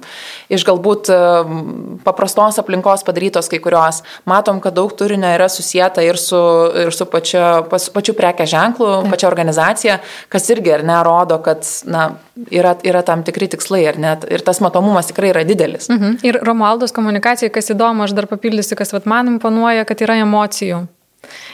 iš 0.48 0.64
galbūt 0.68 1.10
um, 1.12 1.58
paprastos 2.06 2.60
aplinkos 2.62 3.04
padarytos 3.08 3.50
kai 3.52 3.60
kurios. 3.64 4.02
Matom, 4.30 4.62
kad 4.64 4.78
daug 4.78 4.94
turinio 4.96 5.34
yra 5.36 5.50
susijęta 5.52 6.06
ir 6.06 6.20
su, 6.22 6.40
ir 6.86 6.96
su 6.96 7.10
pačia, 7.12 7.66
pas, 7.72 7.90
pačiu 7.92 8.16
prekė 8.16 8.48
ženklu, 8.48 8.88
Taip. 9.02 9.12
pačia 9.12 9.30
organizacija, 9.32 10.00
kas 10.32 10.48
irgi 10.56 10.78
ir 10.78 10.86
nerodo, 10.88 11.42
kad 11.44 11.68
na, 11.92 12.08
yra, 12.48 12.78
yra 12.88 13.04
tam 13.08 13.28
tikri 13.28 13.52
tikslai 13.52 13.84
ir, 13.90 14.00
net, 14.00 14.24
ir 14.32 14.44
tas 14.46 14.64
matomumas 14.64 15.12
tikrai 15.12 15.34
yra 15.36 15.44
didelis. 15.48 15.90
Mhm. 15.92 16.20
Ir 16.24 16.40
Romualdos 16.46 16.96
komunikacija, 16.96 17.52
kas 17.52 17.74
įdomu, 17.76 18.08
aš 18.08 18.16
dar 18.16 18.32
papildysiu, 18.32 18.80
kas 18.80 18.96
vat, 18.96 19.10
man 19.10 19.36
imponuoja, 19.36 19.84
kad 19.88 20.08
yra 20.08 20.22
emocijų. 20.24 20.86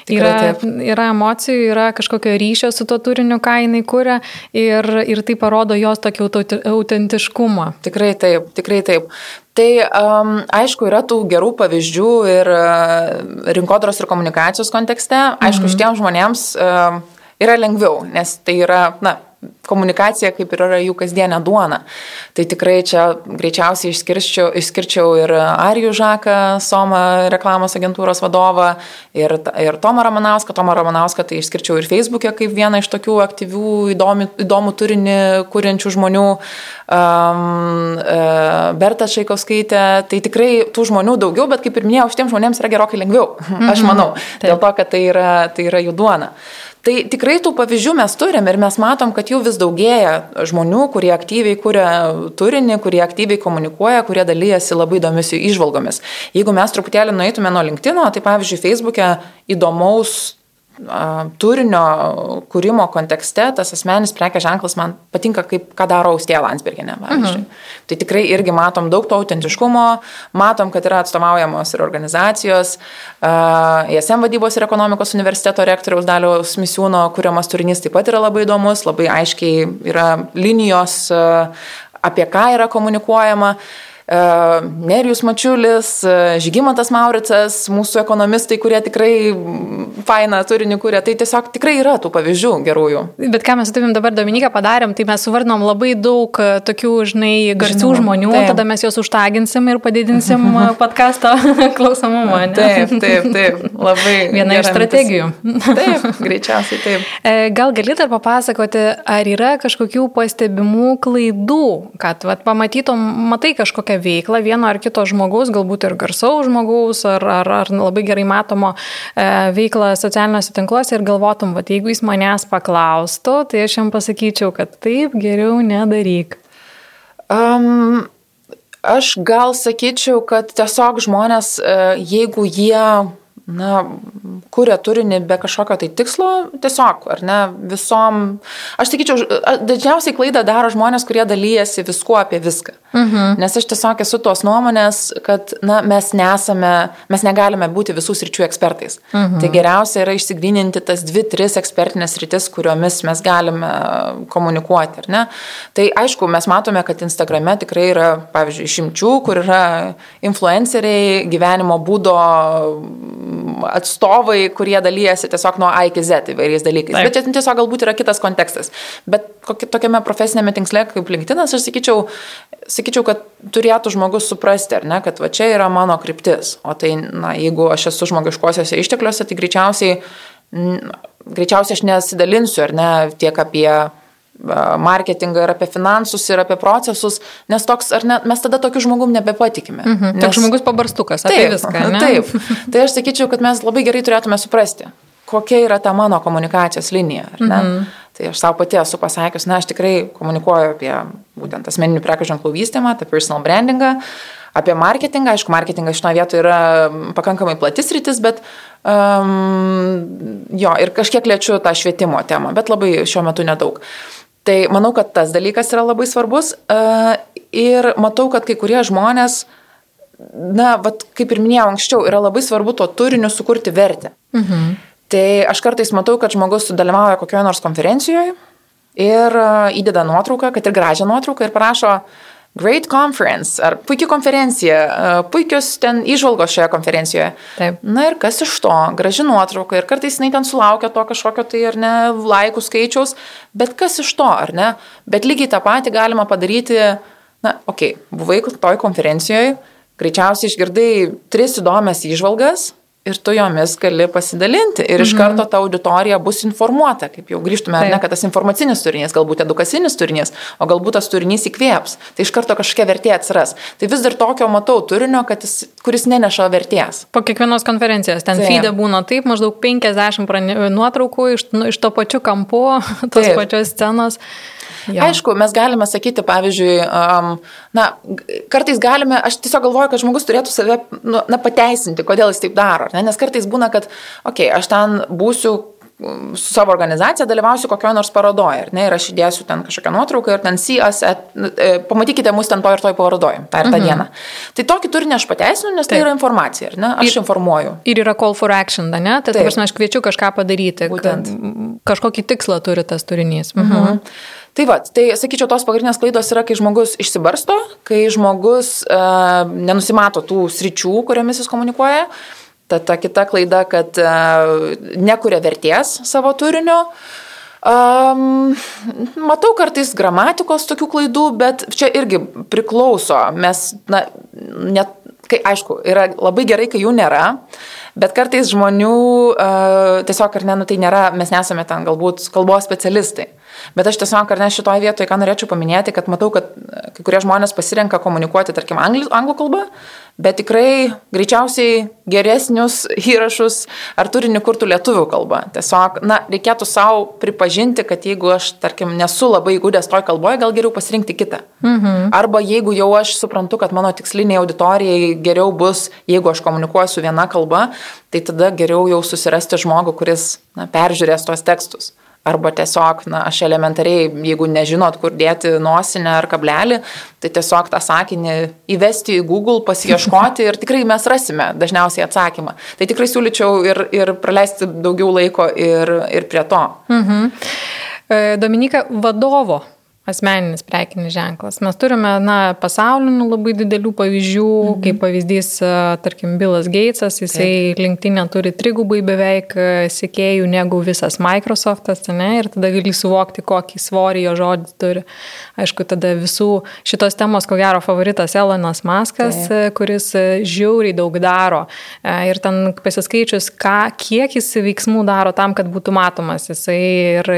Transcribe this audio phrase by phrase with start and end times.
[0.09, 0.65] Tikrai yra, taip.
[0.93, 4.19] yra emocijų, yra kažkokio ryšio su tuo turiniu, ką jinai kuria
[4.53, 6.27] ir, ir tai parodo jos tokį
[6.71, 7.71] autentiškumą.
[7.85, 9.09] Tikrai taip, tikrai taip.
[9.57, 15.17] Tai um, aišku, yra tų gerų pavyzdžių ir uh, rinkodaros ir komunikacijos kontekste.
[15.17, 15.73] Aišku, mhm.
[15.73, 17.01] šitiems žmonėms uh,
[17.41, 19.17] yra lengviau, nes tai yra, na,
[19.65, 21.81] komunikacija kaip ir yra jų kasdienė duona.
[22.37, 27.01] Tai tikrai čia greičiausiai išskirčiau, išskirčiau ir Arijų Žaką, Soma
[27.33, 28.73] reklamos agentūros vadovą,
[29.17, 29.33] ir,
[29.63, 30.53] ir Tomą Ramanauską.
[30.57, 35.19] Tomą Ramanauską tai išskirčiau ir Facebook'e kaip vieną iš tokių aktyvių, įdomi, įdomų turinį
[35.53, 36.25] kuriančių žmonių.
[36.91, 42.59] Um, uh, Berta Šaikauskaitė, tai tikrai tų žmonių daugiau, bet kaip ir minėjau, šitiems žmonėms
[42.59, 43.37] yra gerokai lengviau,
[43.71, 43.87] aš mhm.
[43.87, 44.09] manau,
[44.43, 46.33] dėl to, kad tai yra, tai yra jų duona.
[46.35, 50.13] Uh, Tai tikrai tų pavyzdžių mes turim ir mes matom, kad jų vis daugėja
[50.49, 51.87] žmonių, kurie aktyviai kuria
[52.39, 56.01] turinį, kurie aktyviai komunikuoja, kurie dalyjasi labai įdomis jų išvalgomis.
[56.33, 59.11] Jeigu mes truputėlį nueitume nuo LinkedIn, tai pavyzdžiui, Facebook'e
[59.53, 60.40] įdomaus
[61.37, 61.81] turinio
[62.49, 66.95] kūrimo kontekste tas asmenis prekės ženklas man patinka, kaip ką daro Austėja Landsberginė.
[67.01, 67.25] Uh mhm.
[67.25, 67.43] -huh.
[67.87, 70.01] Tai tikrai irgi matom daug to autentiškumo,
[70.33, 72.77] matom, kad yra atstovaujamos ir organizacijos,
[73.21, 78.45] uh, ESM vadybos ir ekonomikos universiteto rektoriaus daliaus misiūno kuriamas turinys taip pat yra labai
[78.45, 81.47] įdomus, labai aiškiai yra linijos, uh,
[82.01, 83.55] apie ką yra komunikuojama.
[84.11, 85.89] Nerijus Mačiulis,
[86.43, 89.11] Žygimantas Mauricas, mūsų ekonomistai, kurie tikrai
[90.07, 90.99] fainą turinį kūrė.
[91.05, 93.03] Tai tiesiog tikrai yra tų pavyzdžių gerųjų.
[93.31, 96.35] Bet ką mes su tavim dabar Dominiką padarėm, tai mes suvardinom labai daug
[96.67, 98.49] tokių, žinai, garsių Žinoma, žmonių, taip.
[98.51, 100.43] tada mes juos užtaginsim ir padidinsim
[100.81, 101.31] podkasto
[101.77, 102.41] klausomumą.
[102.51, 102.57] Ne?
[102.57, 103.63] Taip, taip, taip.
[103.71, 104.17] Labai.
[104.35, 105.29] Viena iš strategijų.
[105.69, 107.07] Taip, greičiausiai taip.
[107.55, 108.83] Gal gali dar papasakoti,
[109.15, 111.63] ar yra kažkokių pastebimų klaidų,
[112.01, 112.99] kad vat, pamatytum,
[113.31, 118.03] matai kažkokią veiklą vieno ar kito žmogaus, galbūt ir garsaus žmogaus, ar, ar, ar labai
[118.07, 119.25] gerai matomo e,
[119.55, 124.75] veiklą socialiniuose tinkluose ir galvotum, vat, jeigu jis manęs paklaustų, tai aš jam pasakyčiau, kad
[124.83, 126.39] taip geriau nedaryk.
[127.31, 128.07] Um,
[128.83, 132.85] aš gal sakyčiau, kad tiesiog žmonės, e, jeigu jie
[133.49, 133.83] na,
[134.53, 136.29] kuria turinį be kažkokio tai tikslo,
[136.61, 137.39] tiesiog, ar ne,
[137.71, 138.21] visom,
[138.81, 139.25] aš sakyčiau,
[139.65, 142.75] dažniausiai klaidą daro žmonės, kurie dalyjasi viskuo apie viską.
[142.91, 143.39] Mhm.
[143.39, 146.73] Nes aš tiesiog esu tos nuomonės, kad, na, mes nesame,
[147.11, 148.99] mes negalime būti visų sričių ekspertais.
[149.13, 149.39] Mhm.
[149.41, 153.71] Tai geriausia yra išsigryninti tas dvi, tris ekspertinės rytis, kuriomis mes galime
[154.31, 155.23] komunikuoti, ar ne.
[155.77, 159.63] Tai aišku, mes matome, kad Instagrame tikrai yra, pavyzdžiui, šimčių, kur yra
[160.27, 162.17] influenceriai, gyvenimo būdo
[163.71, 166.95] atstovai, kurie dalyjasi tiesiog nuo A iki Z įvairiais dalykais.
[166.95, 167.07] Taip.
[167.07, 168.71] Bet čia tiesiog galbūt yra kitas kontekstas.
[169.09, 172.05] Bet kokie, tokiame profesinėme tinkle kaip LinkedInas, aš sakyčiau,
[172.71, 173.23] sakyčiau, kad
[173.55, 176.57] turėtų žmogus suprasti, ar ne, kad va čia yra mano kryptis.
[176.67, 179.97] O tai, na, jeigu aš esu žmogiškosiuose ištekliuose, tai greičiausiai,
[181.31, 183.67] greičiausiai aš nesidalinsiu, ar ne, tiek apie
[184.77, 187.19] marketingą ir apie finansus ir apie procesus,
[187.51, 189.83] nes toks, ar ne, mes tada tokiu žmogum nebepatikime.
[189.85, 190.17] Mhm.
[190.17, 190.25] Nes...
[190.25, 191.85] Toks žmogus pabarstukas, apie taip, viską.
[191.93, 192.01] Ne?
[192.01, 192.51] Taip.
[192.73, 194.89] Tai aš sakyčiau, kad mes labai gerai turėtume suprasti,
[195.29, 197.29] kokia yra ta mano komunikacijos linija.
[197.39, 197.89] Mhm.
[198.17, 200.91] Tai aš savo pati esu pasakius, na, aš tikrai komunikuoju apie
[201.39, 203.93] būtent asmeninių prekių ženklų vystymą, apie personal brandingą,
[204.57, 205.31] apie marketingą.
[205.31, 206.57] Aišku, marketingas šitoje vietoje yra
[207.15, 208.43] pakankamai platis rytis, bet
[208.83, 213.79] um, jo, ir kažkiek lėčiu tą švietimo temą, bet labai šiuo metu nedaug.
[213.79, 216.77] Uh, Tai manau, kad tas dalykas yra labai svarbus e,
[217.53, 219.43] ir matau, kad kai kurie žmonės,
[220.57, 224.15] na, vat, kaip ir minėjau anksčiau, yra labai svarbu to turiniu sukurti vertę.
[224.37, 224.71] Mhm.
[225.11, 228.33] Tai aš kartais matau, kad žmogus dalyvauja kokioje nors konferencijoje
[228.97, 229.47] ir e,
[229.83, 235.11] įdeda nuotrauką, kad ir gražią nuotrauką ir parašo, uh, Great conference, ar puikia konferencija, e,
[235.31, 237.29] puikios ten išvalgos šioje konferencijoje.
[237.55, 237.77] Taip.
[237.81, 241.61] Na ir kas iš to, graži nuotrauka ir kartais jinai ten sulaukia to kažkokio tai
[241.69, 243.15] ar ne laikų skaičiaus,
[243.55, 244.73] bet kas iš to, ar ne?
[245.07, 246.75] Bet lygiai tą patį galima padaryti,
[247.39, 249.55] na, okei, okay, buvai toj konferencijoje,
[250.01, 250.91] greičiausiai išgirdai
[251.31, 252.73] tris įdomias išvalgas,
[253.05, 254.85] ir tu jomis gali pasidalinti.
[254.85, 255.17] Ir iš mhm.
[255.17, 259.41] karto ta auditorija bus informuota, kaip jau grįžtume, ar ne, kad tas informacinis turinys, galbūt
[259.45, 261.97] edukacinis turinys, o galbūt tas turinys įkvėps.
[262.17, 263.55] Tai iš karto kažkokia vertė atsiras.
[263.81, 267.05] Tai vis dar tokio matau turinio, jis, kuris neneša vertės.
[267.15, 272.21] Po kiekvienos konferencijos ten feed būna taip, maždaug 50 nuotraukų iš, nu, iš to pačiu
[272.21, 272.67] kampu,
[273.13, 273.37] tos taip.
[273.39, 274.21] pačios scenos.
[274.91, 275.01] Jo.
[275.07, 277.33] Aišku, mes galime sakyti, pavyzdžiui, um,
[277.77, 277.87] na,
[278.53, 282.57] kartais galime, aš tiesiog galvoju, kad žmogus turėtų save nu, na, pateisinti, kodėl jis taip
[282.57, 282.89] daro.
[282.95, 283.05] Ne?
[283.07, 283.89] Nes kartais būna, kad,
[284.23, 285.57] okei, okay, aš ten būsiu
[286.35, 290.41] su savo organizacija dalyvausiu kokioje nors parodoje, ne, ir aš įdėsiu ten kažkokią nuotrauką ir
[290.41, 291.13] ten sijas, e,
[291.89, 293.85] pamatykite mus ten to ir toj parodoje, tą ir tą mhm.
[293.85, 294.07] dieną.
[294.57, 296.01] Tai tokį turinį aš pateisinu, nes tai Taip.
[296.01, 297.75] tai yra informacija, ne, aš ir, informuoju.
[297.85, 301.29] Ir yra call for action, ne, tai taip, aš kviečiu kažką padaryti, Būtent.
[301.85, 303.53] kažkokį tikslą turi tas turinys.
[303.55, 303.71] Mhm.
[303.71, 304.05] Mhm.
[304.51, 307.55] Tai va, tai sakyčiau, tos pagrindinės klaidos yra, kai žmogus išsibarsto,
[307.87, 312.09] kai žmogus uh, nenusimato tų sričių, kuriomis jis komunikuoja.
[312.67, 316.81] Ta, ta kita klaida, kad uh, nekuria vertės savo turinio.
[317.61, 318.51] Um,
[319.21, 322.19] matau kartais gramatikos tokių klaidų, bet čia irgi
[322.51, 323.21] priklauso.
[323.37, 324.03] Mes, na,
[324.67, 324.91] net,
[325.31, 327.37] kai, aišku, yra labai gerai, kai jų nėra,
[327.95, 328.95] bet kartais žmonių
[329.31, 333.31] uh, tiesiog, ar ne, nu, tai nėra, mes nesame ten galbūt kalbos specialistai.
[333.75, 336.51] Bet aš tiesiog, ar ne šitoje vietoje, ką norėčiau paminėti, kad matau, kad
[336.95, 339.61] kai kurie žmonės pasirenka komunikuoti, tarkim, anglų, anglų kalbą,
[340.21, 342.83] bet tikrai greičiausiai geresnius
[343.13, 343.65] įrašus
[343.99, 345.43] ar turinį kurtų lietuvių kalba.
[345.55, 350.55] Tiesiog, na, reikėtų savo pripažinti, kad jeigu aš, tarkim, nesu labai įgūdęs toj kalboje, gal
[350.55, 351.41] geriau pasirinkti kitą.
[351.63, 352.11] Mhm.
[352.17, 357.27] Arba jeigu jau aš suprantu, kad mano tiksliniai auditorijai geriau bus, jeigu aš komunikuosiu viena
[357.31, 357.69] kalba,
[358.11, 361.93] tai tada geriau jau susirasti žmogų, kuris na, peržiūrės tos tekstus.
[362.21, 366.77] Arba tiesiog, na, aš elementariai, jeigu nežinot, kur dėti nosinę ar kablelį,
[367.17, 368.35] tai tiesiog tą sakinį
[368.75, 372.53] įvesti į Google, pasieškoti ir tikrai mes rasime dažniausiai atsakymą.
[372.77, 376.61] Tai tikrai siūlyčiau ir, ir praleisti daugiau laiko ir, ir prie to.
[376.93, 377.29] Mhm.
[378.11, 379.63] E, Dominika, vadovo
[380.09, 381.59] asmeninis prekinis ženklas.
[381.61, 384.79] Mes turime, na, pasaulinių labai didelių pavyzdžių, mhm.
[384.81, 385.49] kaip pavyzdys,
[386.01, 389.53] tarkim, Billas Gatesas, jisai linktinė turi trigubai beveik
[389.93, 395.05] sekėjų negu visas Microsoftas, ne, ir tada gali suvokti, kokį svorį jo žodį turi.
[395.61, 396.49] Aišku, tada visų
[396.87, 399.77] šitos temos, ko gero, favoritas Elonas Maskas, Taip.
[399.77, 400.09] kuris
[400.41, 401.67] žiauriai daug daro.
[402.01, 406.49] Ir ten pasiskaičius, ką, kiek jis veiksmų daro tam, kad būtų matomas.
[406.49, 406.81] Jisai
[407.21, 407.31] ir,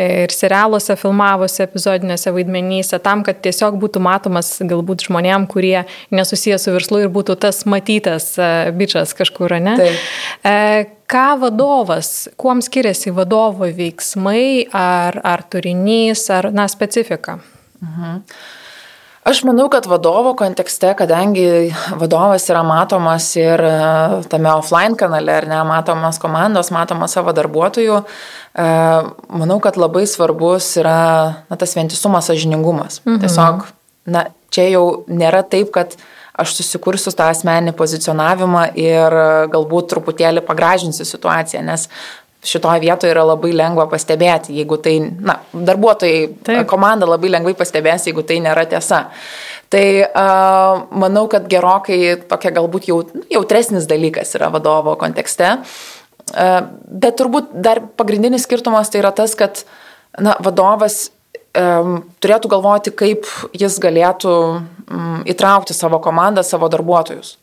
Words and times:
ir 0.00 0.32
serialuose 0.32 0.96
filmavosi 0.96 1.66
epizodų 1.68 1.97
epizodinėse 1.98 2.32
vaidmenyse, 2.32 2.98
tam, 3.02 3.22
kad 3.26 3.40
tiesiog 3.42 3.78
būtų 3.80 4.00
matomas 4.02 4.58
galbūt 4.60 5.08
žmonėm, 5.08 5.46
kurie 5.50 5.86
nesusijęs 6.10 6.66
su 6.66 6.74
verslu 6.74 7.02
ir 7.02 7.10
būtų 7.12 7.38
tas 7.40 7.64
matytas 7.66 8.36
uh, 8.38 8.70
bičias 8.72 9.14
kažkur, 9.14 9.58
ne? 9.60 9.76
Taip. 9.78 10.06
Uh, 10.42 10.86
ką 11.08 11.38
vadovas, 11.40 12.28
kuom 12.36 12.62
skiriasi 12.62 13.12
vadovo 13.14 13.66
veiksmai, 13.66 14.68
ar, 14.72 15.20
ar 15.24 15.44
turinys, 15.50 16.28
ar, 16.30 16.52
na, 16.52 16.68
specifika? 16.68 17.40
Mhm. 17.82 18.22
Aš 19.28 19.42
manau, 19.44 19.66
kad 19.68 19.84
vadovo 19.86 20.30
kontekste, 20.36 20.94
kadangi 20.96 21.74
vadovas 22.00 22.46
yra 22.48 22.62
matomas 22.64 23.26
ir 23.36 23.60
e, 23.60 23.72
tame 24.32 24.48
offline 24.54 24.96
kanale, 24.96 25.34
ar 25.42 25.46
ne, 25.50 25.58
matomas 25.68 26.16
komandos, 26.22 26.70
matomas 26.72 27.12
savo 27.12 27.34
darbuotojų, 27.36 27.98
e, 28.00 28.68
manau, 29.42 29.58
kad 29.60 29.76
labai 29.76 30.06
svarbus 30.08 30.70
yra 30.80 31.00
na, 31.44 31.58
tas 31.60 31.76
vientisumas, 31.76 32.30
sažiningumas. 32.30 33.02
Mhm. 33.04 33.18
Tiesiog, 33.26 33.66
na, 34.14 34.24
čia 34.54 34.70
jau 34.70 34.86
nėra 35.12 35.42
taip, 35.44 35.74
kad 35.76 35.98
aš 36.38 36.54
susikursiu 36.62 37.12
tą 37.12 37.28
asmeninį 37.34 37.76
pozicionavimą 37.76 38.64
ir 38.80 39.18
galbūt 39.52 39.92
truputėlį 39.92 40.46
pagražinsiu 40.48 41.04
situaciją, 41.04 41.66
nes 41.68 41.88
šitoje 42.44 42.80
vietoje 42.80 43.12
yra 43.12 43.24
labai 43.26 43.50
lengva 43.56 43.88
pastebėti, 43.90 44.54
jeigu 44.60 44.78
tai, 44.82 44.94
na, 45.02 45.38
darbuotojai, 45.52 46.20
Taip. 46.46 46.66
komanda 46.70 47.08
labai 47.08 47.32
lengvai 47.34 47.54
pastebės, 47.58 48.06
jeigu 48.06 48.22
tai 48.26 48.38
nėra 48.44 48.64
tiesa. 48.70 49.08
Tai 49.72 49.84
uh, 50.06 50.86
manau, 50.96 51.26
kad 51.28 51.48
gerokai 51.50 52.16
tokia 52.30 52.54
galbūt 52.56 52.88
jau, 52.88 53.02
jautresnis 53.32 53.88
dalykas 53.90 54.32
yra 54.38 54.52
vadovo 54.54 54.94
kontekste. 55.00 55.58
Uh, 56.28 56.62
bet 56.88 57.18
turbūt 57.20 57.52
dar 57.52 57.82
pagrindinis 57.98 58.46
skirtumas 58.46 58.92
tai 58.92 59.02
yra 59.02 59.12
tas, 59.16 59.34
kad 59.36 59.64
na, 60.20 60.38
vadovas 60.44 61.08
um, 61.58 62.00
turėtų 62.22 62.50
galvoti, 62.52 62.94
kaip 62.94 63.28
jis 63.56 63.76
galėtų 63.82 64.32
um, 64.38 65.20
įtraukti 65.28 65.76
savo 65.76 66.00
komandą, 66.04 66.44
savo 66.46 66.70
darbuotojus. 66.72 67.36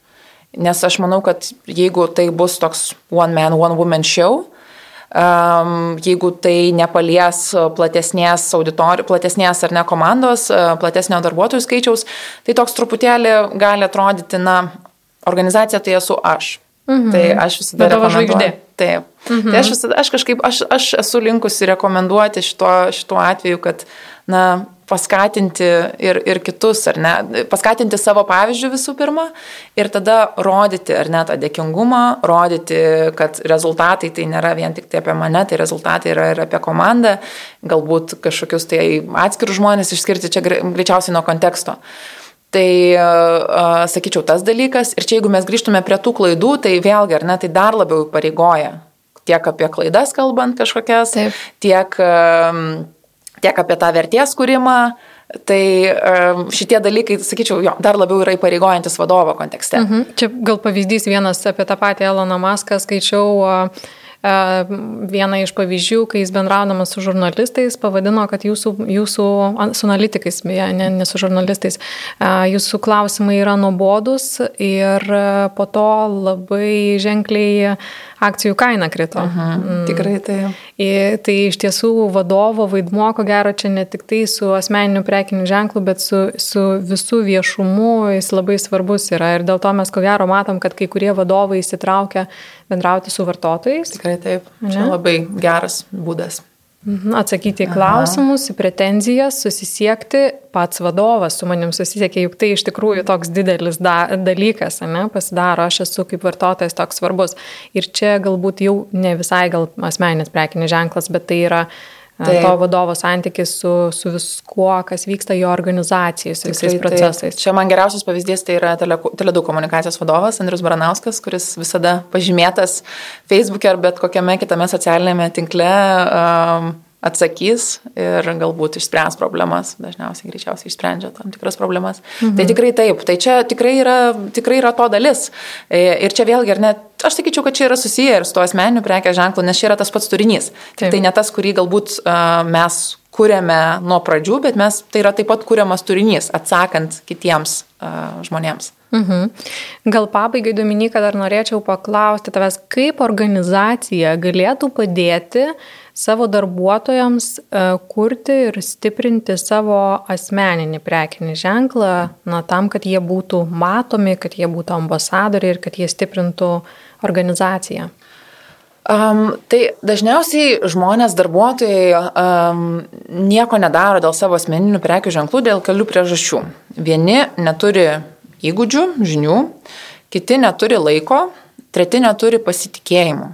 Nes 0.56 0.82
aš 0.88 1.00
manau, 1.04 1.20
kad 1.26 1.50
jeigu 1.68 2.08
tai 2.16 2.30
bus 2.32 2.58
toks 2.62 2.94
one 3.12 3.36
man, 3.36 3.58
one 3.60 3.76
woman 3.76 4.06
show, 4.08 4.46
jeigu 5.16 6.32
tai 6.44 6.74
nepalies 6.76 7.54
platesnės 7.78 8.50
auditorijos, 8.58 9.08
platesnės 9.08 9.64
ar 9.64 9.76
ne 9.76 9.84
komandos, 9.88 10.50
platesnio 10.82 11.22
darbuotojų 11.24 11.64
skaičiaus, 11.64 12.04
tai 12.44 12.56
toks 12.58 12.76
truputėlį 12.76 13.36
gali 13.62 13.88
atrodyti, 13.88 14.42
na, 14.42 14.58
organizacija 15.26 15.80
tai 15.80 15.96
esu 16.02 16.18
aš. 16.24 16.60
Mhm. 16.90 17.12
Tai 17.12 17.24
aš 17.46 17.60
visada 17.64 17.90
rekomenduoju. 17.96 18.54
Taip. 18.76 19.08
Mhm. 19.30 19.52
Tai 19.52 19.60
aš, 19.60 19.70
visada, 19.72 19.96
aš 19.98 20.12
kažkaip, 20.14 20.42
aš, 20.44 20.62
aš 20.70 20.94
esu 21.00 21.22
linkusi 21.24 21.66
rekomenduoti 21.72 22.44
šituo, 22.44 22.92
šituo 22.92 23.18
atveju, 23.24 23.62
kad, 23.64 23.86
na, 24.28 24.66
paskatinti 24.90 25.68
ir, 26.04 26.20
ir 26.30 26.40
kitus, 26.46 26.84
ar 26.92 27.00
ne, 27.02 27.14
paskatinti 27.50 27.98
savo 27.98 28.22
pavyzdžių 28.30 28.70
visų 28.76 28.94
pirma 29.00 29.28
ir 29.78 29.90
tada 29.94 30.18
rodyti, 30.46 30.94
ar 30.94 31.10
ne, 31.12 31.24
tą 31.26 31.38
dėkingumą, 31.42 32.04
rodyti, 32.26 32.78
kad 33.18 33.40
rezultatai 33.50 34.12
tai 34.16 34.28
nėra 34.30 34.54
vien 34.58 34.76
tik 34.78 34.90
tai 34.92 35.02
apie 35.02 35.16
mane, 35.18 35.42
tai 35.50 35.60
rezultatai 35.62 36.14
yra 36.14 36.30
ir 36.34 36.44
apie 36.46 36.62
komandą, 36.62 37.18
galbūt 37.66 38.20
kažkokius 38.26 38.70
tai 38.70 38.84
atskirus 39.26 39.58
žmonės 39.58 39.96
išskirti 39.96 40.32
čia 40.34 40.46
greičiausiai 40.46 41.16
nuo 41.16 41.26
konteksto. 41.26 41.80
Tai, 42.56 42.70
sakyčiau, 43.92 44.22
tas 44.24 44.46
dalykas. 44.48 44.94
Ir 44.96 45.04
čia, 45.04 45.18
jeigu 45.18 45.28
mes 45.34 45.44
grįžtume 45.44 45.82
prie 45.84 45.98
tų 46.00 46.14
klaidų, 46.16 46.54
tai 46.64 46.78
vėlgi, 46.80 47.18
ar 47.18 47.26
ne, 47.28 47.36
tai 47.42 47.50
dar 47.52 47.76
labiau 47.76 48.06
pareigoja. 48.08 48.78
Tiek 49.28 49.48
apie 49.50 49.68
klaidas 49.74 50.14
kalbant 50.16 50.56
kažkokias, 50.56 51.16
Taip. 51.18 51.40
tiek 51.60 51.98
tiek 53.44 53.60
apie 53.60 53.78
tą 53.82 53.92
vertės 53.96 54.36
kūrimą. 54.38 54.80
Tai 55.50 55.62
šitie 56.54 56.78
dalykai, 56.86 57.18
sakyčiau, 57.26 57.58
jo, 57.66 57.74
dar 57.82 57.98
labiau 57.98 58.22
yra 58.22 58.36
įpareigojantis 58.38 59.00
vadovo 59.02 59.34
kontekste. 59.36 59.82
Mhm. 59.82 60.04
Čia 60.20 60.30
gal 60.46 60.62
pavyzdys 60.62 61.10
vienas 61.10 61.42
apie 61.50 61.66
tą 61.66 61.80
patį 61.82 62.12
Eloną 62.12 62.38
Maską 62.44 62.78
skaičiau. 62.80 63.72
Vieną 64.26 65.38
iš 65.44 65.52
pavyzdžių, 65.54 66.00
kai 66.10 66.24
jis 66.24 66.32
bendraudamas 66.34 66.96
su 66.96 67.02
žurnalistais 67.06 67.76
pavadino, 67.78 68.24
kad 68.32 68.42
jūsų, 68.48 68.72
jūsų 68.90 69.26
su 69.78 69.86
analitikais, 69.86 70.40
beje, 70.42 70.72
ne, 70.74 70.88
ne 70.96 71.06
su 71.06 71.22
žurnalistais, 71.22 71.78
jūsų 72.50 72.80
klausimai 72.82 73.38
yra 73.44 73.54
nuobodus 73.60 74.40
ir 74.58 75.06
po 75.54 75.68
to 75.70 75.86
labai 76.26 76.98
ženkliai 77.02 77.76
akcijų 78.24 78.56
kaina 78.60 78.88
krito. 78.94 79.20
Aha, 79.20 79.48
mm. 79.58 79.84
Tikrai 79.90 80.16
tai. 80.24 80.38
Ir 80.82 81.18
tai 81.26 81.36
iš 81.50 81.60
tiesų 81.62 81.92
vadovo 82.16 82.68
vaidmuo, 82.72 83.10
ko 83.18 83.26
gero, 83.28 83.52
čia 83.58 83.72
ne 83.74 83.86
tik 83.90 84.06
tai 84.08 84.24
su 84.30 84.54
asmeniniu 84.56 85.04
prekiniu 85.08 85.48
ženklu, 85.50 85.84
bet 85.86 86.04
su, 86.04 86.28
su 86.42 86.66
visų 86.86 87.22
viešumu 87.28 88.16
jis 88.16 88.32
labai 88.36 88.58
svarbus 88.62 89.12
yra. 89.16 89.36
Ir 89.40 89.48
dėl 89.48 89.62
to 89.64 89.76
mes 89.76 89.92
ko 89.94 90.04
gero 90.06 90.28
matom, 90.32 90.62
kad 90.64 90.78
kai 90.78 90.90
kurie 90.92 91.12
vadovai 91.16 91.62
įsitraukia 91.64 92.28
bendrauti 92.72 93.14
su 93.14 93.28
vartotojais. 93.28 93.96
Tikrai 93.98 94.18
taip. 94.24 94.52
Čia 94.64 94.86
ne? 94.86 94.92
labai 94.96 95.20
geras 95.36 95.84
būdas. 95.92 96.44
Mhm, 96.86 97.16
atsakyti 97.18 97.66
į 97.66 97.72
klausimus, 97.74 98.44
Aha. 98.46 98.54
į 98.54 98.58
pretenzijas, 98.60 99.40
susisiekti, 99.42 100.20
pats 100.54 100.84
vadovas 100.86 101.40
su 101.40 101.48
manim 101.50 101.72
susisiekė, 101.74 102.28
juk 102.28 102.36
tai 102.38 102.52
iš 102.54 102.62
tikrųjų 102.68 103.08
toks 103.08 103.32
didelis 103.34 103.80
da, 103.82 103.96
dalykas, 104.22 104.84
ne, 104.86 105.08
pasidaro, 105.10 105.66
aš 105.66 105.82
esu 105.88 106.06
kaip 106.06 106.22
vartotojas 106.28 106.78
toks 106.78 107.02
svarbus. 107.02 107.34
Ir 107.74 107.90
čia 107.90 108.20
galbūt 108.22 108.62
jau 108.68 108.76
ne 108.94 109.16
visai 109.18 109.48
gal 109.54 109.66
asmeninis 109.90 110.30
prekinis 110.30 110.70
ženklas, 110.76 111.10
bet 111.10 111.26
tai 111.32 111.42
yra 111.48 111.64
tai, 112.18 112.38
to 112.44 112.54
vadovo 112.62 112.96
santykis 112.96 113.52
su, 113.60 113.74
su 113.92 114.12
viskuo, 114.14 114.72
kas 114.88 115.04
vyksta 115.08 115.36
jo 115.36 115.50
organizacijai, 115.52 116.36
su 116.36 116.48
visais 116.48 116.78
procesais. 116.80 117.36
Tai, 117.36 117.42
čia 117.42 117.54
man 117.56 117.72
geriausias 117.72 118.08
pavyzdys 118.08 118.46
tai 118.48 118.56
yra 118.60 118.76
tele, 118.80 118.98
Teledu 119.20 119.44
komunikacijos 119.44 120.00
vadovas 120.00 120.40
Andrius 120.44 120.64
Baranauskas, 120.64 121.20
kuris 121.24 121.52
visada 121.60 121.98
pažymėtas 122.14 122.82
Facebook'e 123.32 123.74
ar 123.74 123.82
bet 123.84 124.00
kokiame 124.00 124.38
kitame 124.40 124.70
socialinėme 124.72 125.28
tinkle. 125.36 125.72
Um, 126.16 126.74
atsakys 127.06 127.68
ir 127.94 128.26
galbūt 128.42 128.80
išspręs 128.80 129.18
problemas, 129.20 129.76
dažniausiai 129.82 130.32
greičiausiai 130.32 130.72
išsprendžia 130.72 131.14
tam 131.16 131.34
tikras 131.34 131.60
problemas. 131.60 132.02
Tai 132.02 132.30
mhm. 132.32 132.36
Tai 132.40 132.48
tikrai 132.50 132.74
taip, 132.78 133.06
tai 133.08 133.18
čia 133.22 133.38
tikrai 133.48 133.78
yra, 133.84 133.98
tikrai 134.36 134.60
yra 134.62 134.74
to 134.78 134.90
dalis. 134.94 135.30
E, 135.70 135.86
ir 136.06 136.16
čia 136.16 136.28
vėlgi, 136.28 136.56
ar 136.56 136.62
net, 136.64 136.84
aš 137.06 137.20
sakyčiau, 137.20 137.46
kad 137.46 137.58
čia 137.58 137.70
yra 137.70 137.80
susiję 137.80 138.20
ir 138.20 138.28
su 138.28 138.36
tuo 138.36 138.44
asmeniniu 138.46 138.84
prekės 138.86 139.18
ženklu, 139.18 139.46
nes 139.46 139.60
čia 139.60 139.70
yra 139.70 139.80
tas 139.80 139.94
pats 139.94 140.10
turinys. 140.12 140.52
Taip. 140.76 140.92
Tai 140.94 141.02
ne 141.06 141.14
tas, 141.16 141.32
kurį 141.34 141.56
galbūt 141.62 142.00
uh, 142.02 142.42
mes 142.50 142.84
kūrėme 143.16 143.60
nuo 143.86 144.02
pradžių, 144.04 144.42
bet 144.44 144.58
mes 144.60 144.82
tai 144.92 145.04
yra 145.06 145.14
taip 145.16 145.30
pat 145.32 145.46
kūriamas 145.48 145.86
turinys, 145.88 146.28
atsakant 146.36 147.00
kitiems 147.08 147.62
uh, 147.80 148.20
žmonėms. 148.28 148.74
Mhm. 148.96 149.30
Gal 149.92 150.08
pabaigai, 150.12 150.54
Dominika, 150.56 151.02
dar 151.04 151.18
norėčiau 151.20 151.62
paklausti 151.66 152.32
tavęs, 152.36 152.60
kaip 152.72 153.02
organizacija 153.04 154.16
galėtų 154.22 154.70
padėti 154.76 155.50
savo 155.96 156.28
darbuotojams 156.28 157.28
e, 157.40 157.44
kurti 157.88 158.36
ir 158.50 158.58
stiprinti 158.64 159.38
savo 159.40 159.78
asmeninį 160.12 160.82
prekinį 160.84 161.36
ženklą, 161.40 161.92
na, 162.28 162.42
tam, 162.44 162.68
kad 162.72 162.84
jie 162.84 163.00
būtų 163.00 163.46
matomi, 163.48 164.18
kad 164.20 164.36
jie 164.36 164.50
būtų 164.52 164.76
ambasadoriai 164.76 165.56
ir 165.56 165.62
kad 165.64 165.80
jie 165.80 165.88
stiprintų 165.88 166.50
organizaciją. 167.08 167.88
Um, 168.86 169.40
tai 169.50 169.72
dažniausiai 169.82 170.60
žmonės, 170.70 171.16
darbuotojai 171.18 171.96
um, 171.96 172.60
nieko 173.10 173.58
nedaro 173.58 174.04
dėl 174.04 174.14
savo 174.14 174.38
asmeninių 174.38 174.84
prekių 174.84 175.16
ženklų 175.16 175.42
dėl 175.48 175.64
kelių 175.66 175.88
priežasčių. 175.90 176.44
Vieni 176.76 177.24
neturi 177.40 177.88
įgūdžių, 178.46 178.84
žinių, 179.00 179.40
kiti 180.14 180.38
neturi 180.44 180.78
laiko, 180.78 181.24
treti 181.74 182.04
neturi 182.04 182.38
pasitikėjimo. 182.44 183.32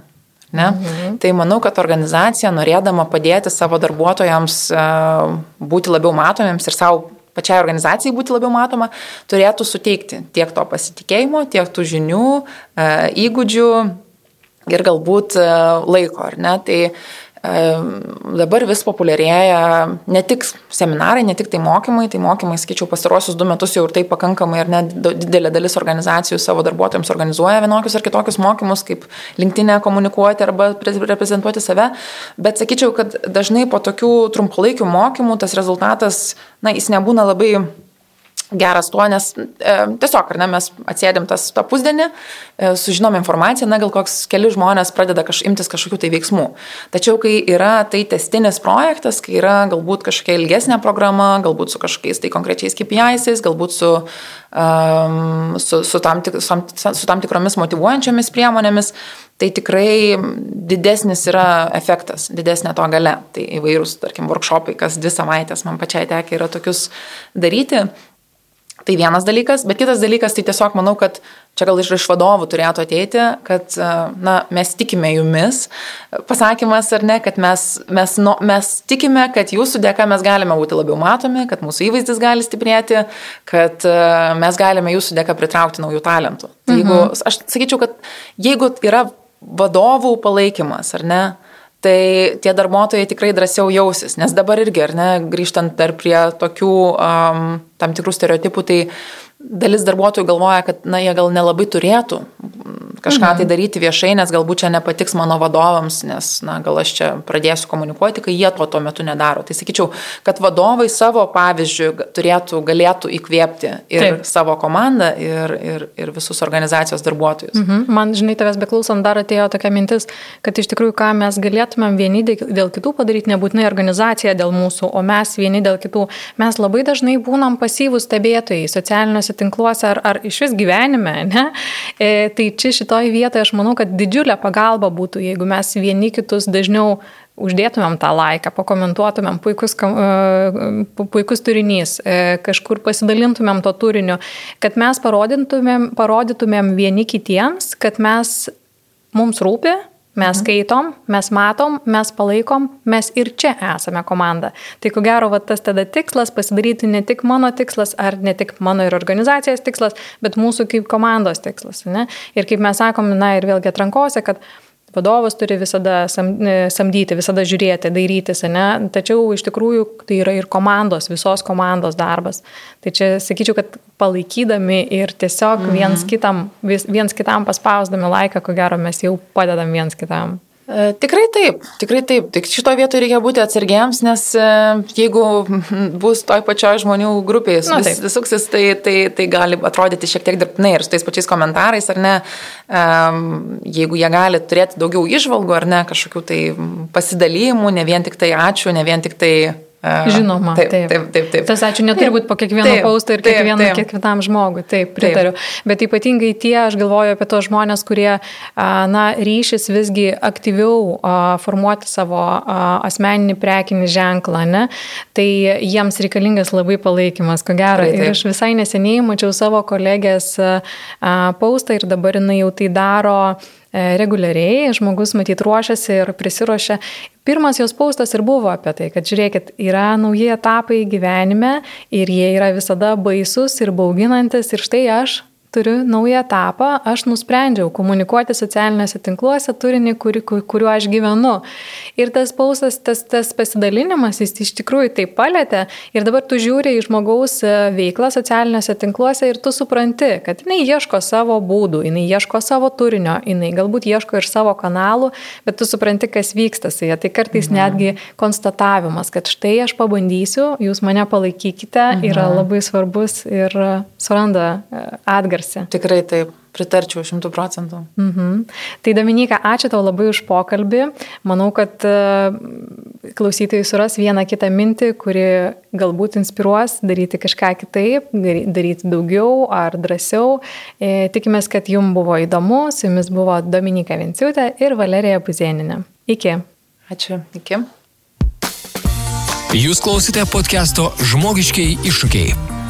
Ne? 0.52 0.68
Mhm. 0.68 1.16
Tai 1.22 1.32
manau, 1.32 1.58
kad 1.64 1.78
organizacija, 1.80 2.52
norėdama 2.52 3.06
padėti 3.08 3.50
savo 3.52 3.78
darbuotojams 3.80 4.58
e, 4.68 4.86
būti 5.72 5.92
labiau 5.94 6.12
matomiems 6.16 6.68
ir 6.68 6.76
savo 6.76 7.06
pačiai 7.32 7.62
organizacijai 7.62 8.12
būti 8.12 8.34
labiau 8.34 8.52
matoma, 8.52 8.90
turėtų 9.32 9.64
suteikti 9.64 10.20
tiek 10.36 10.52
to 10.52 10.64
pasitikėjimo, 10.68 11.46
tiek 11.52 11.68
tų 11.72 11.86
žinių, 11.94 12.26
e, 12.76 12.88
įgūdžių 13.24 13.68
ir 14.76 14.84
galbūt 14.86 15.38
e, 15.40 15.48
laiko? 15.88 16.28
Tai 16.68 16.80
dabar 17.42 18.62
vis 18.70 18.84
populiarėja 18.86 19.58
ne 20.06 20.20
tik 20.22 20.44
seminarai, 20.70 21.24
ne 21.26 21.34
tik 21.34 21.48
tai 21.50 21.58
mokymai, 21.62 22.06
tai 22.12 22.20
mokymai, 22.22 22.54
skaičiau, 22.60 22.86
pastarosius 22.86 23.34
du 23.38 23.46
metus 23.48 23.74
jau 23.74 23.82
ir 23.88 23.94
tai 23.96 24.04
pakankamai 24.06 24.60
ir 24.62 24.70
net 24.70 24.92
didelė 24.94 25.50
dalis 25.50 25.74
organizacijų 25.80 26.38
savo 26.38 26.62
darbuotojams 26.62 27.10
organizuoja 27.10 27.64
vienokius 27.64 27.98
ar 27.98 28.06
kitokius 28.06 28.38
mokymus, 28.42 28.86
kaip 28.86 29.08
linktinę 29.42 29.80
komunikuoti 29.82 30.46
arba 30.46 30.70
reprezentuoti 30.78 31.64
save, 31.64 31.90
bet 32.38 32.62
sakyčiau, 32.62 32.94
kad 32.94 33.18
dažnai 33.26 33.66
po 33.66 33.82
tokių 33.82 34.12
trumpalaikių 34.36 34.86
mokymų 34.86 35.40
tas 35.42 35.58
rezultatas, 35.58 36.22
na, 36.62 36.70
jis 36.78 36.92
nebūna 36.94 37.26
labai 37.32 37.56
geras 38.58 38.90
tuo, 38.92 39.02
nes 39.10 39.30
e, 39.36 39.74
tiesiog, 40.02 40.32
ar 40.34 40.40
ne, 40.40 40.48
mes 40.54 40.68
atsėdėm 40.90 41.26
tas 41.30 41.48
tą 41.54 41.64
pusdienį, 41.68 42.08
e, 42.08 42.72
sužinom 42.78 43.16
informaciją, 43.18 43.68
na, 43.70 43.78
gal 43.82 43.92
koks 43.94 44.26
keli 44.32 44.50
žmonės 44.52 44.92
pradeda 44.96 45.24
kaž, 45.26 45.42
imtis 45.48 45.70
kažkokių 45.72 46.00
tai 46.02 46.12
veiksmų. 46.14 46.46
Tačiau, 46.94 47.18
kai 47.22 47.38
yra 47.42 47.74
tai 47.88 48.04
testinis 48.08 48.60
projektas, 48.62 49.22
kai 49.24 49.38
yra 49.40 49.56
galbūt 49.72 50.06
kažkokia 50.08 50.38
ilgesnė 50.40 50.78
programa, 50.84 51.34
galbūt 51.44 51.74
su 51.74 51.82
kažkokiais 51.82 52.22
tai 52.22 52.32
konkrečiais 52.34 52.76
KPI'ais, 52.78 53.42
galbūt 53.44 53.76
su, 53.76 53.92
um, 54.52 55.58
su, 55.58 55.82
su, 55.88 56.02
tam 56.04 56.22
tik, 56.22 56.40
su, 56.44 56.60
su 56.76 57.10
tam 57.10 57.22
tikromis 57.24 57.58
motivuojančiomis 57.60 58.32
priemonėmis, 58.34 58.92
tai 59.42 59.50
tikrai 59.50 60.16
didesnis 60.70 61.24
yra 61.30 61.46
efektas, 61.74 62.28
didesnė 62.30 62.74
to 62.78 62.86
gale. 62.92 63.16
Tai 63.34 63.46
įvairūs, 63.58 63.96
tarkim, 64.02 64.28
workshopai, 64.30 64.76
kas 64.78 65.00
dvi 65.02 65.10
savaitės 65.10 65.66
man 65.66 65.80
pačiai 65.82 66.06
tekia 66.10 66.38
yra 66.38 66.50
tokius 66.52 66.86
daryti. 67.34 67.88
Tai 68.82 68.96
vienas 68.98 69.26
dalykas, 69.26 69.62
bet 69.68 69.78
kitas 69.78 70.00
dalykas, 70.02 70.34
tai 70.34 70.42
tiesiog 70.46 70.74
manau, 70.74 70.94
kad 70.98 71.20
čia 71.58 71.66
gal 71.68 71.78
iš, 71.78 71.92
iš 71.94 72.06
vadovų 72.10 72.48
turėtų 72.50 72.82
ateiti, 72.82 73.20
kad 73.46 73.76
e, 73.76 73.90
na, 74.24 74.34
mes 74.54 74.72
tikime 74.78 75.12
jumis, 75.14 75.66
pasakymas 76.28 76.88
ar 76.96 77.04
ne, 77.06 77.18
kad 77.22 77.38
mes, 77.42 77.66
mes, 77.92 78.16
no, 78.22 78.34
mes 78.42 78.72
tikime, 78.90 79.28
kad 79.34 79.52
jūsų 79.54 79.82
dėka 79.84 80.06
mes 80.10 80.24
galime 80.26 80.56
būti 80.58 80.78
labiau 80.78 80.96
matomi, 80.98 81.44
kad 81.50 81.62
mūsų 81.62 81.86
įvaizdis 81.90 82.18
gali 82.22 82.42
stiprėti, 82.46 83.04
kad 83.48 83.86
e, 83.86 83.96
mes 84.42 84.58
galime 84.58 84.96
jūsų 84.96 85.20
dėka 85.20 85.36
pritraukti 85.38 85.84
naujų 85.84 86.02
talentų. 86.02 86.50
Tai 86.66 86.78
jeigu, 86.80 86.98
mhm. 87.04 87.22
aš 87.28 87.42
sakyčiau, 87.44 87.78
kad 87.84 87.94
jeigu 88.40 88.72
yra 88.82 89.06
vadovų 89.42 90.16
palaikymas, 90.22 90.94
ar 90.98 91.06
ne, 91.06 91.22
tai 91.82 91.98
tie 92.42 92.54
darbuotojai 92.54 93.08
tikrai 93.10 93.32
drąsiau 93.34 93.70
jausis, 93.74 94.16
nes 94.20 94.34
dabar 94.36 94.60
irgi, 94.62 94.84
ar 94.84 94.94
ne, 94.94 95.08
grįžtant 95.32 95.74
dar 95.78 95.96
prie 95.98 96.16
tokių 96.38 96.72
um, 96.92 97.46
tam 97.82 97.96
tikrų 97.98 98.14
stereotipų, 98.14 98.64
tai 98.68 98.78
dalis 99.42 99.82
darbuotojų 99.86 100.28
galvoja, 100.28 100.62
kad, 100.68 100.84
na, 100.86 101.02
jie 101.02 101.14
gal 101.18 101.32
nelabai 101.34 101.66
turėtų 101.66 102.22
kažką 103.02 103.26
mhm. 103.26 103.40
tai 103.40 103.46
daryti 103.50 103.82
viešai, 103.82 104.12
nes 104.18 104.32
galbūt 104.32 104.62
čia 104.64 104.70
nepatiks 104.72 105.16
mano 105.18 105.38
vadovams, 105.42 106.02
nes, 106.06 106.30
na, 106.46 106.58
gal 106.64 106.78
aš 106.82 106.94
čia 106.98 107.08
pradėsiu 107.26 107.70
komunikuoti, 107.70 108.22
kai 108.24 108.34
jie 108.36 108.50
to 108.54 108.66
tuo 108.70 108.80
metu 108.84 109.04
nedaro. 109.06 109.42
Tai 109.46 109.56
sakyčiau, 109.56 109.90
kad 110.26 110.40
vadovai 110.42 110.88
savo 110.92 111.24
pavyzdžių 111.34 111.90
turėtų, 112.14 112.60
galėtų 112.66 113.10
įkvėpti 113.18 113.72
ir 113.92 114.06
Taip. 114.06 114.22
savo 114.28 114.56
komandą, 114.60 115.12
ir, 115.18 115.56
ir, 115.58 115.86
ir 115.98 116.12
visus 116.14 116.42
organizacijos 116.44 117.04
darbuotojus. 117.04 117.58
Mhm. 117.58 117.84
Man, 117.92 118.14
žinai, 118.18 118.36
tavęs 118.38 118.60
beklausant 118.60 119.04
dar 119.04 119.20
atėjo 119.20 119.48
tokia 119.52 119.72
mintis, 119.74 120.08
kad 120.46 120.58
iš 120.58 120.70
tikrųjų, 120.72 120.94
ką 120.98 121.10
mes 121.18 121.38
galėtumėm 121.42 121.98
vieni 121.98 122.22
dėl 122.26 122.70
kitų 122.72 122.94
padaryti, 122.98 123.32
nebūtinai 123.32 123.66
organizacija 123.68 124.36
dėl 124.38 124.54
mūsų, 124.54 124.92
o 124.92 125.02
mes 125.06 125.34
vieni 125.40 125.62
dėl 125.64 125.80
kitų. 125.82 126.06
Mes 126.42 126.60
labai 126.62 126.84
dažnai 126.86 127.18
būnam 127.22 127.58
pasyvūs 127.60 128.06
stebėtojai 128.06 128.70
socialiniuose 128.70 129.36
tinkluose 129.38 129.88
ar, 129.90 130.02
ar 130.04 130.20
iš 130.26 130.42
vis 130.46 130.56
gyvenime, 130.58 131.14
ne? 131.30 131.44
E, 131.98 132.30
tai 132.36 132.50
čia 132.58 132.72
šitą 132.76 132.91
šitoj 132.92 133.10
vietoje 133.10 133.42
aš 133.42 133.52
manau, 133.56 133.72
kad 133.72 133.88
didžiulė 133.96 134.36
pagalba 134.36 134.90
būtų, 134.92 135.22
jeigu 135.24 135.46
mes 135.48 135.70
vieni 135.80 136.10
kitus 136.12 136.44
dažniau 136.44 137.00
uždėtumėm 137.40 137.96
tą 137.96 138.10
laiką, 138.12 138.52
pakomentuotumėm 138.52 139.38
puikus, 139.40 139.72
e, 139.80 140.84
puikus 141.00 141.40
turinys, 141.40 142.02
e, 142.04 142.36
kažkur 142.44 142.82
pasidalintumėm 142.84 143.62
to 143.64 143.72
turiniu, 143.72 144.18
kad 144.60 144.76
mes 144.76 145.00
parodytumėm, 145.00 145.94
parodytumėm 145.96 146.74
vieni 146.76 147.06
kitiems, 147.08 147.74
kad 147.80 147.96
mes 147.96 148.50
mums 149.16 149.40
rūpi, 149.40 149.72
Mes 150.14 150.36
mhm. 150.36 150.40
skaitom, 150.42 150.90
mes 151.08 151.30
matom, 151.32 151.78
mes 151.88 152.10
palaikom, 152.12 152.66
mes 152.84 153.08
ir 153.16 153.30
čia 153.40 153.54
esame 153.72 154.02
komanda. 154.04 154.50
Tai 154.84 154.90
ko 154.92 155.00
gero, 155.04 155.30
va, 155.32 155.40
tas 155.40 155.64
tada 155.64 155.86
tikslas 155.88 156.34
pasidaryti 156.36 156.90
ne 156.90 157.00
tik 157.08 157.24
mano 157.24 157.48
tikslas, 157.56 157.94
ar 157.98 158.18
ne 158.20 158.34
tik 158.36 158.58
mano 158.60 158.84
ir 158.84 158.96
organizacijos 158.98 159.64
tikslas, 159.64 159.96
bet 160.20 160.36
mūsų 160.36 160.68
kaip 160.74 160.90
komandos 160.92 161.40
tikslas. 161.40 161.86
Ne? 161.88 162.04
Ir 162.36 162.48
kaip 162.50 162.60
mes 162.60 162.76
sakom, 162.82 163.08
na 163.16 163.38
ir 163.38 163.48
vėlgi 163.48 163.72
atrankose, 163.72 164.20
kad 164.26 164.42
Vadovas 164.92 165.36
turi 165.40 165.56
visada 165.56 166.04
e, 166.04 166.54
samdyti, 166.68 167.16
visada 167.16 167.44
žiūrėti, 167.48 167.90
dairytis, 167.94 168.44
ne? 168.52 168.66
tačiau 168.92 169.24
iš 169.32 169.46
tikrųjų 169.46 169.86
tai 170.04 170.20
yra 170.20 170.36
ir 170.36 170.48
komandos, 170.52 171.08
visos 171.08 171.44
komandos 171.46 171.96
darbas. 171.96 172.42
Tai 172.84 172.92
čia 172.92 173.08
sakyčiau, 173.22 173.56
kad 173.56 173.78
palaikydami 174.02 174.82
ir 174.92 175.14
tiesiog 175.16 175.64
mhm. 175.64 175.76
viens, 175.78 176.06
kitam, 176.08 176.46
viens 176.62 177.16
kitam 177.16 177.48
paspausdami 177.48 178.10
laiką, 178.16 178.44
ko 178.44 178.56
gero 178.58 178.80
mes 178.80 179.00
jau 179.04 179.16
padedam 179.32 179.72
viens 179.72 179.96
kitam. 179.96 180.40
E, 180.72 180.92
tikrai 180.96 181.26
taip, 181.32 181.64
tikrai 181.80 182.00
taip. 182.08 182.28
Tik 182.32 182.46
šito 182.48 182.72
vietoje 182.78 183.02
reikia 183.04 183.20
būti 183.22 183.42
atsargiems, 183.42 184.00
nes 184.06 184.22
e, 184.38 184.46
jeigu 184.96 185.24
bus 186.02 186.22
toj 186.28 186.44
pačioj 186.46 186.80
žmonių 186.84 187.10
grupėje 187.28 187.64
vis, 187.68 188.00
vis 188.00 188.16
suksis, 188.16 188.46
tai, 188.52 188.64
tai, 188.80 188.96
tai 189.12 189.26
gali 189.32 189.58
atrodyti 189.68 190.08
šiek 190.08 190.24
tiek 190.26 190.38
dirbtinai 190.40 190.74
ir 190.76 190.86
su 190.86 190.94
tais 190.94 191.04
pačiais 191.04 191.28
komentarais, 191.28 191.90
ar 191.92 192.00
ne, 192.00 192.14
jeigu 193.80 193.98
jie 194.00 194.12
gali 194.12 194.40
turėti 194.48 194.80
daugiau 194.80 195.04
išvalgų, 195.18 195.56
ar 195.58 195.68
ne, 195.68 195.82
kažkokių 195.88 196.24
tai 196.30 196.40
pasidalymų, 196.94 197.74
ne 197.76 197.84
vien 197.88 198.06
tik 198.06 198.16
tai 198.20 198.32
ačiū, 198.38 198.72
ne 198.72 198.86
vien 198.88 199.04
tik 199.04 199.18
tai 199.20 199.34
Žinoma, 199.82 200.52
taip, 200.54 200.68
taip, 200.70 200.84
taip, 200.92 201.06
taip, 201.10 201.30
taip. 201.32 201.46
Tas 201.48 201.62
ačiū 201.66 201.82
neturi 201.82 202.12
būti 202.14 202.28
po 202.28 202.36
kiekvieno 202.38 202.76
pausto 202.84 203.16
ir 203.16 203.22
kiekvieno, 203.24 203.56
taip, 203.58 203.72
taip. 203.74 203.88
kiekvienam 203.90 204.20
žmogui, 204.22 204.62
taip, 204.62 204.92
pritariu. 204.94 205.32
Taip. 205.34 205.64
Bet 205.66 205.80
ypatingai 205.82 206.30
tie, 206.38 206.54
aš 206.68 206.76
galvoju 206.78 207.16
apie 207.16 207.26
tos 207.26 207.48
žmonės, 207.48 207.82
kurie, 207.88 208.12
na, 208.54 209.02
ryšys 209.18 209.66
visgi 209.74 210.12
aktyviau 210.14 211.00
formuoti 211.42 211.90
savo 211.90 212.20
asmeninį 212.86 213.34
prekinį 213.42 213.88
ženklą, 213.90 214.44
ne? 214.46 214.68
tai 215.18 215.26
jiems 215.58 215.98
reikalingas 216.06 216.54
labai 216.54 216.78
palaikymas, 216.82 217.42
ko 217.42 217.56
gero. 217.58 217.82
Taip, 217.82 217.96
taip. 217.96 218.04
Ir 218.06 218.14
aš 218.14 218.22
visai 218.28 218.52
neseniai 218.58 219.02
mačiau 219.02 219.34
savo 219.34 219.64
kolegės 219.66 220.36
paustą 221.42 221.80
ir 221.80 221.88
dabar 221.90 222.20
jinai 222.20 222.38
jau 222.38 222.52
tai 222.54 222.70
daro 222.70 223.18
reguliariai, 223.72 224.72
žmogus 224.76 225.14
matyt 225.16 225.40
ruošiasi 225.44 225.98
ir 226.02 226.12
prisiruošia. 226.18 226.78
Pirmas 227.24 227.60
jos 227.60 227.72
paustas 227.76 228.12
ir 228.14 228.24
buvo 228.26 228.50
apie 228.52 228.74
tai, 228.76 228.90
kad 228.92 229.06
žiūrėkit, 229.08 229.54
yra 229.62 229.92
nauji 230.00 230.28
etapai 230.34 230.82
gyvenime 230.90 231.60
ir 231.94 232.10
jie 232.10 232.32
yra 232.36 232.52
visada 232.54 232.94
baisus 233.00 233.60
ir 233.62 233.72
bauginantis 233.72 234.52
ir 234.52 234.64
štai 234.64 234.86
aš 235.02 235.20
turiu 235.52 235.84
naują 235.84 236.20
etapą, 236.20 236.78
aš 236.84 237.04
nusprendžiau 237.04 237.70
komunikuoti 237.70 238.34
socialiniuose 238.34 238.98
tinkluose 239.04 239.52
turinį, 239.52 239.94
kuri, 240.00 240.22
kuriuo 240.24 240.70
aš 240.72 240.88
gyvenu. 240.92 241.34
Ir 242.00 242.12
tas 242.14 242.32
pausas, 242.32 242.78
tas, 242.80 243.02
tas 243.04 243.32
pasidalinimas, 243.36 244.22
jis 244.22 244.32
iš 244.46 244.54
tikrųjų 244.62 244.94
tai 244.96 245.06
palėtė. 245.18 245.66
Ir 245.92 246.06
dabar 246.08 246.24
tu 246.24 246.38
žiūri 246.40 246.72
į 246.78 246.86
žmogaus 246.86 247.38
e, 247.44 247.52
veiklą 247.76 248.08
socialiniuose 248.14 248.76
tinkluose 248.80 249.28
ir 249.28 249.40
tu 249.44 249.52
supranti, 249.52 250.08
kad 250.24 250.40
jinai 250.44 250.62
ieško 250.64 251.02
savo 251.04 251.36
būdų, 251.44 251.82
jinai 251.88 252.06
ieško 252.08 252.40
savo 252.40 252.72
turinio, 252.72 253.18
jinai 253.28 253.52
galbūt 253.56 253.90
ieško 253.92 254.22
ir 254.22 254.28
savo 254.28 254.56
kanalų, 254.56 255.12
bet 255.44 255.60
tu 255.60 255.68
supranti, 255.68 256.08
kas 256.08 256.32
vyksta 256.38 256.72
su 256.72 256.88
ja. 256.88 256.96
Tai 256.96 257.12
kartais 257.12 257.50
mhm. 257.50 257.58
netgi 257.58 258.16
konstatavimas, 258.20 259.12
kad 259.12 259.28
štai 259.28 259.58
aš 259.66 259.76
pabandysiu, 259.76 260.54
jūs 260.64 260.80
mane 260.86 261.04
palaikykite, 261.12 261.84
mhm. 261.98 262.08
yra 262.08 262.30
labai 262.32 262.64
svarbus 262.64 263.26
ir 263.28 263.52
suranda 264.00 264.48
e, 264.72 264.86
atgarsį 265.12 265.41
tarsi. 265.42 265.66
Tikrai 265.70 266.02
taip, 266.06 266.30
pritarčiau 266.52 267.02
šimtų 267.06 267.30
procentų. 267.32 267.82
Mhm. 267.96 268.44
Tai 268.82 268.94
Dominika, 268.94 269.38
ačiū 269.42 269.70
tau 269.72 269.82
labai 269.82 270.10
už 270.10 270.24
pokalbį. 270.28 270.92
Manau, 271.24 271.50
kad 271.52 271.82
e, 271.84 272.30
klausytojai 273.16 273.64
suras 273.64 273.98
vieną 273.98 274.24
kitą 274.28 274.50
mintį, 274.52 274.92
kuri 275.00 275.26
galbūt 275.72 276.18
inspiruos 276.20 276.80
daryti 276.82 277.18
kažką 277.18 277.54
kitaip, 277.64 278.12
daryti 278.12 278.88
daugiau 278.88 279.48
ar 279.50 279.76
drąsiau. 279.76 280.40
E, 280.78 281.08
tikimės, 281.12 281.48
kad 281.48 281.68
jums 281.68 281.94
buvo 281.94 282.18
įdomu. 282.20 282.70
Su 282.72 282.86
jumis 282.86 283.10
buvo 283.10 283.40
Dominika 283.42 283.96
Vinciutė 283.96 284.52
ir 284.62 284.76
Valerija 284.78 285.20
Puzieninė. 285.24 285.82
Iki. 286.06 286.40
Ačiū. 286.92 287.22
Iki. 287.38 287.64
Jūs 289.52 289.82
klausite 289.84 290.24
podcast'o 290.32 290.92
Žmogiškiai 291.12 291.76
iššūkiai. 291.84 292.61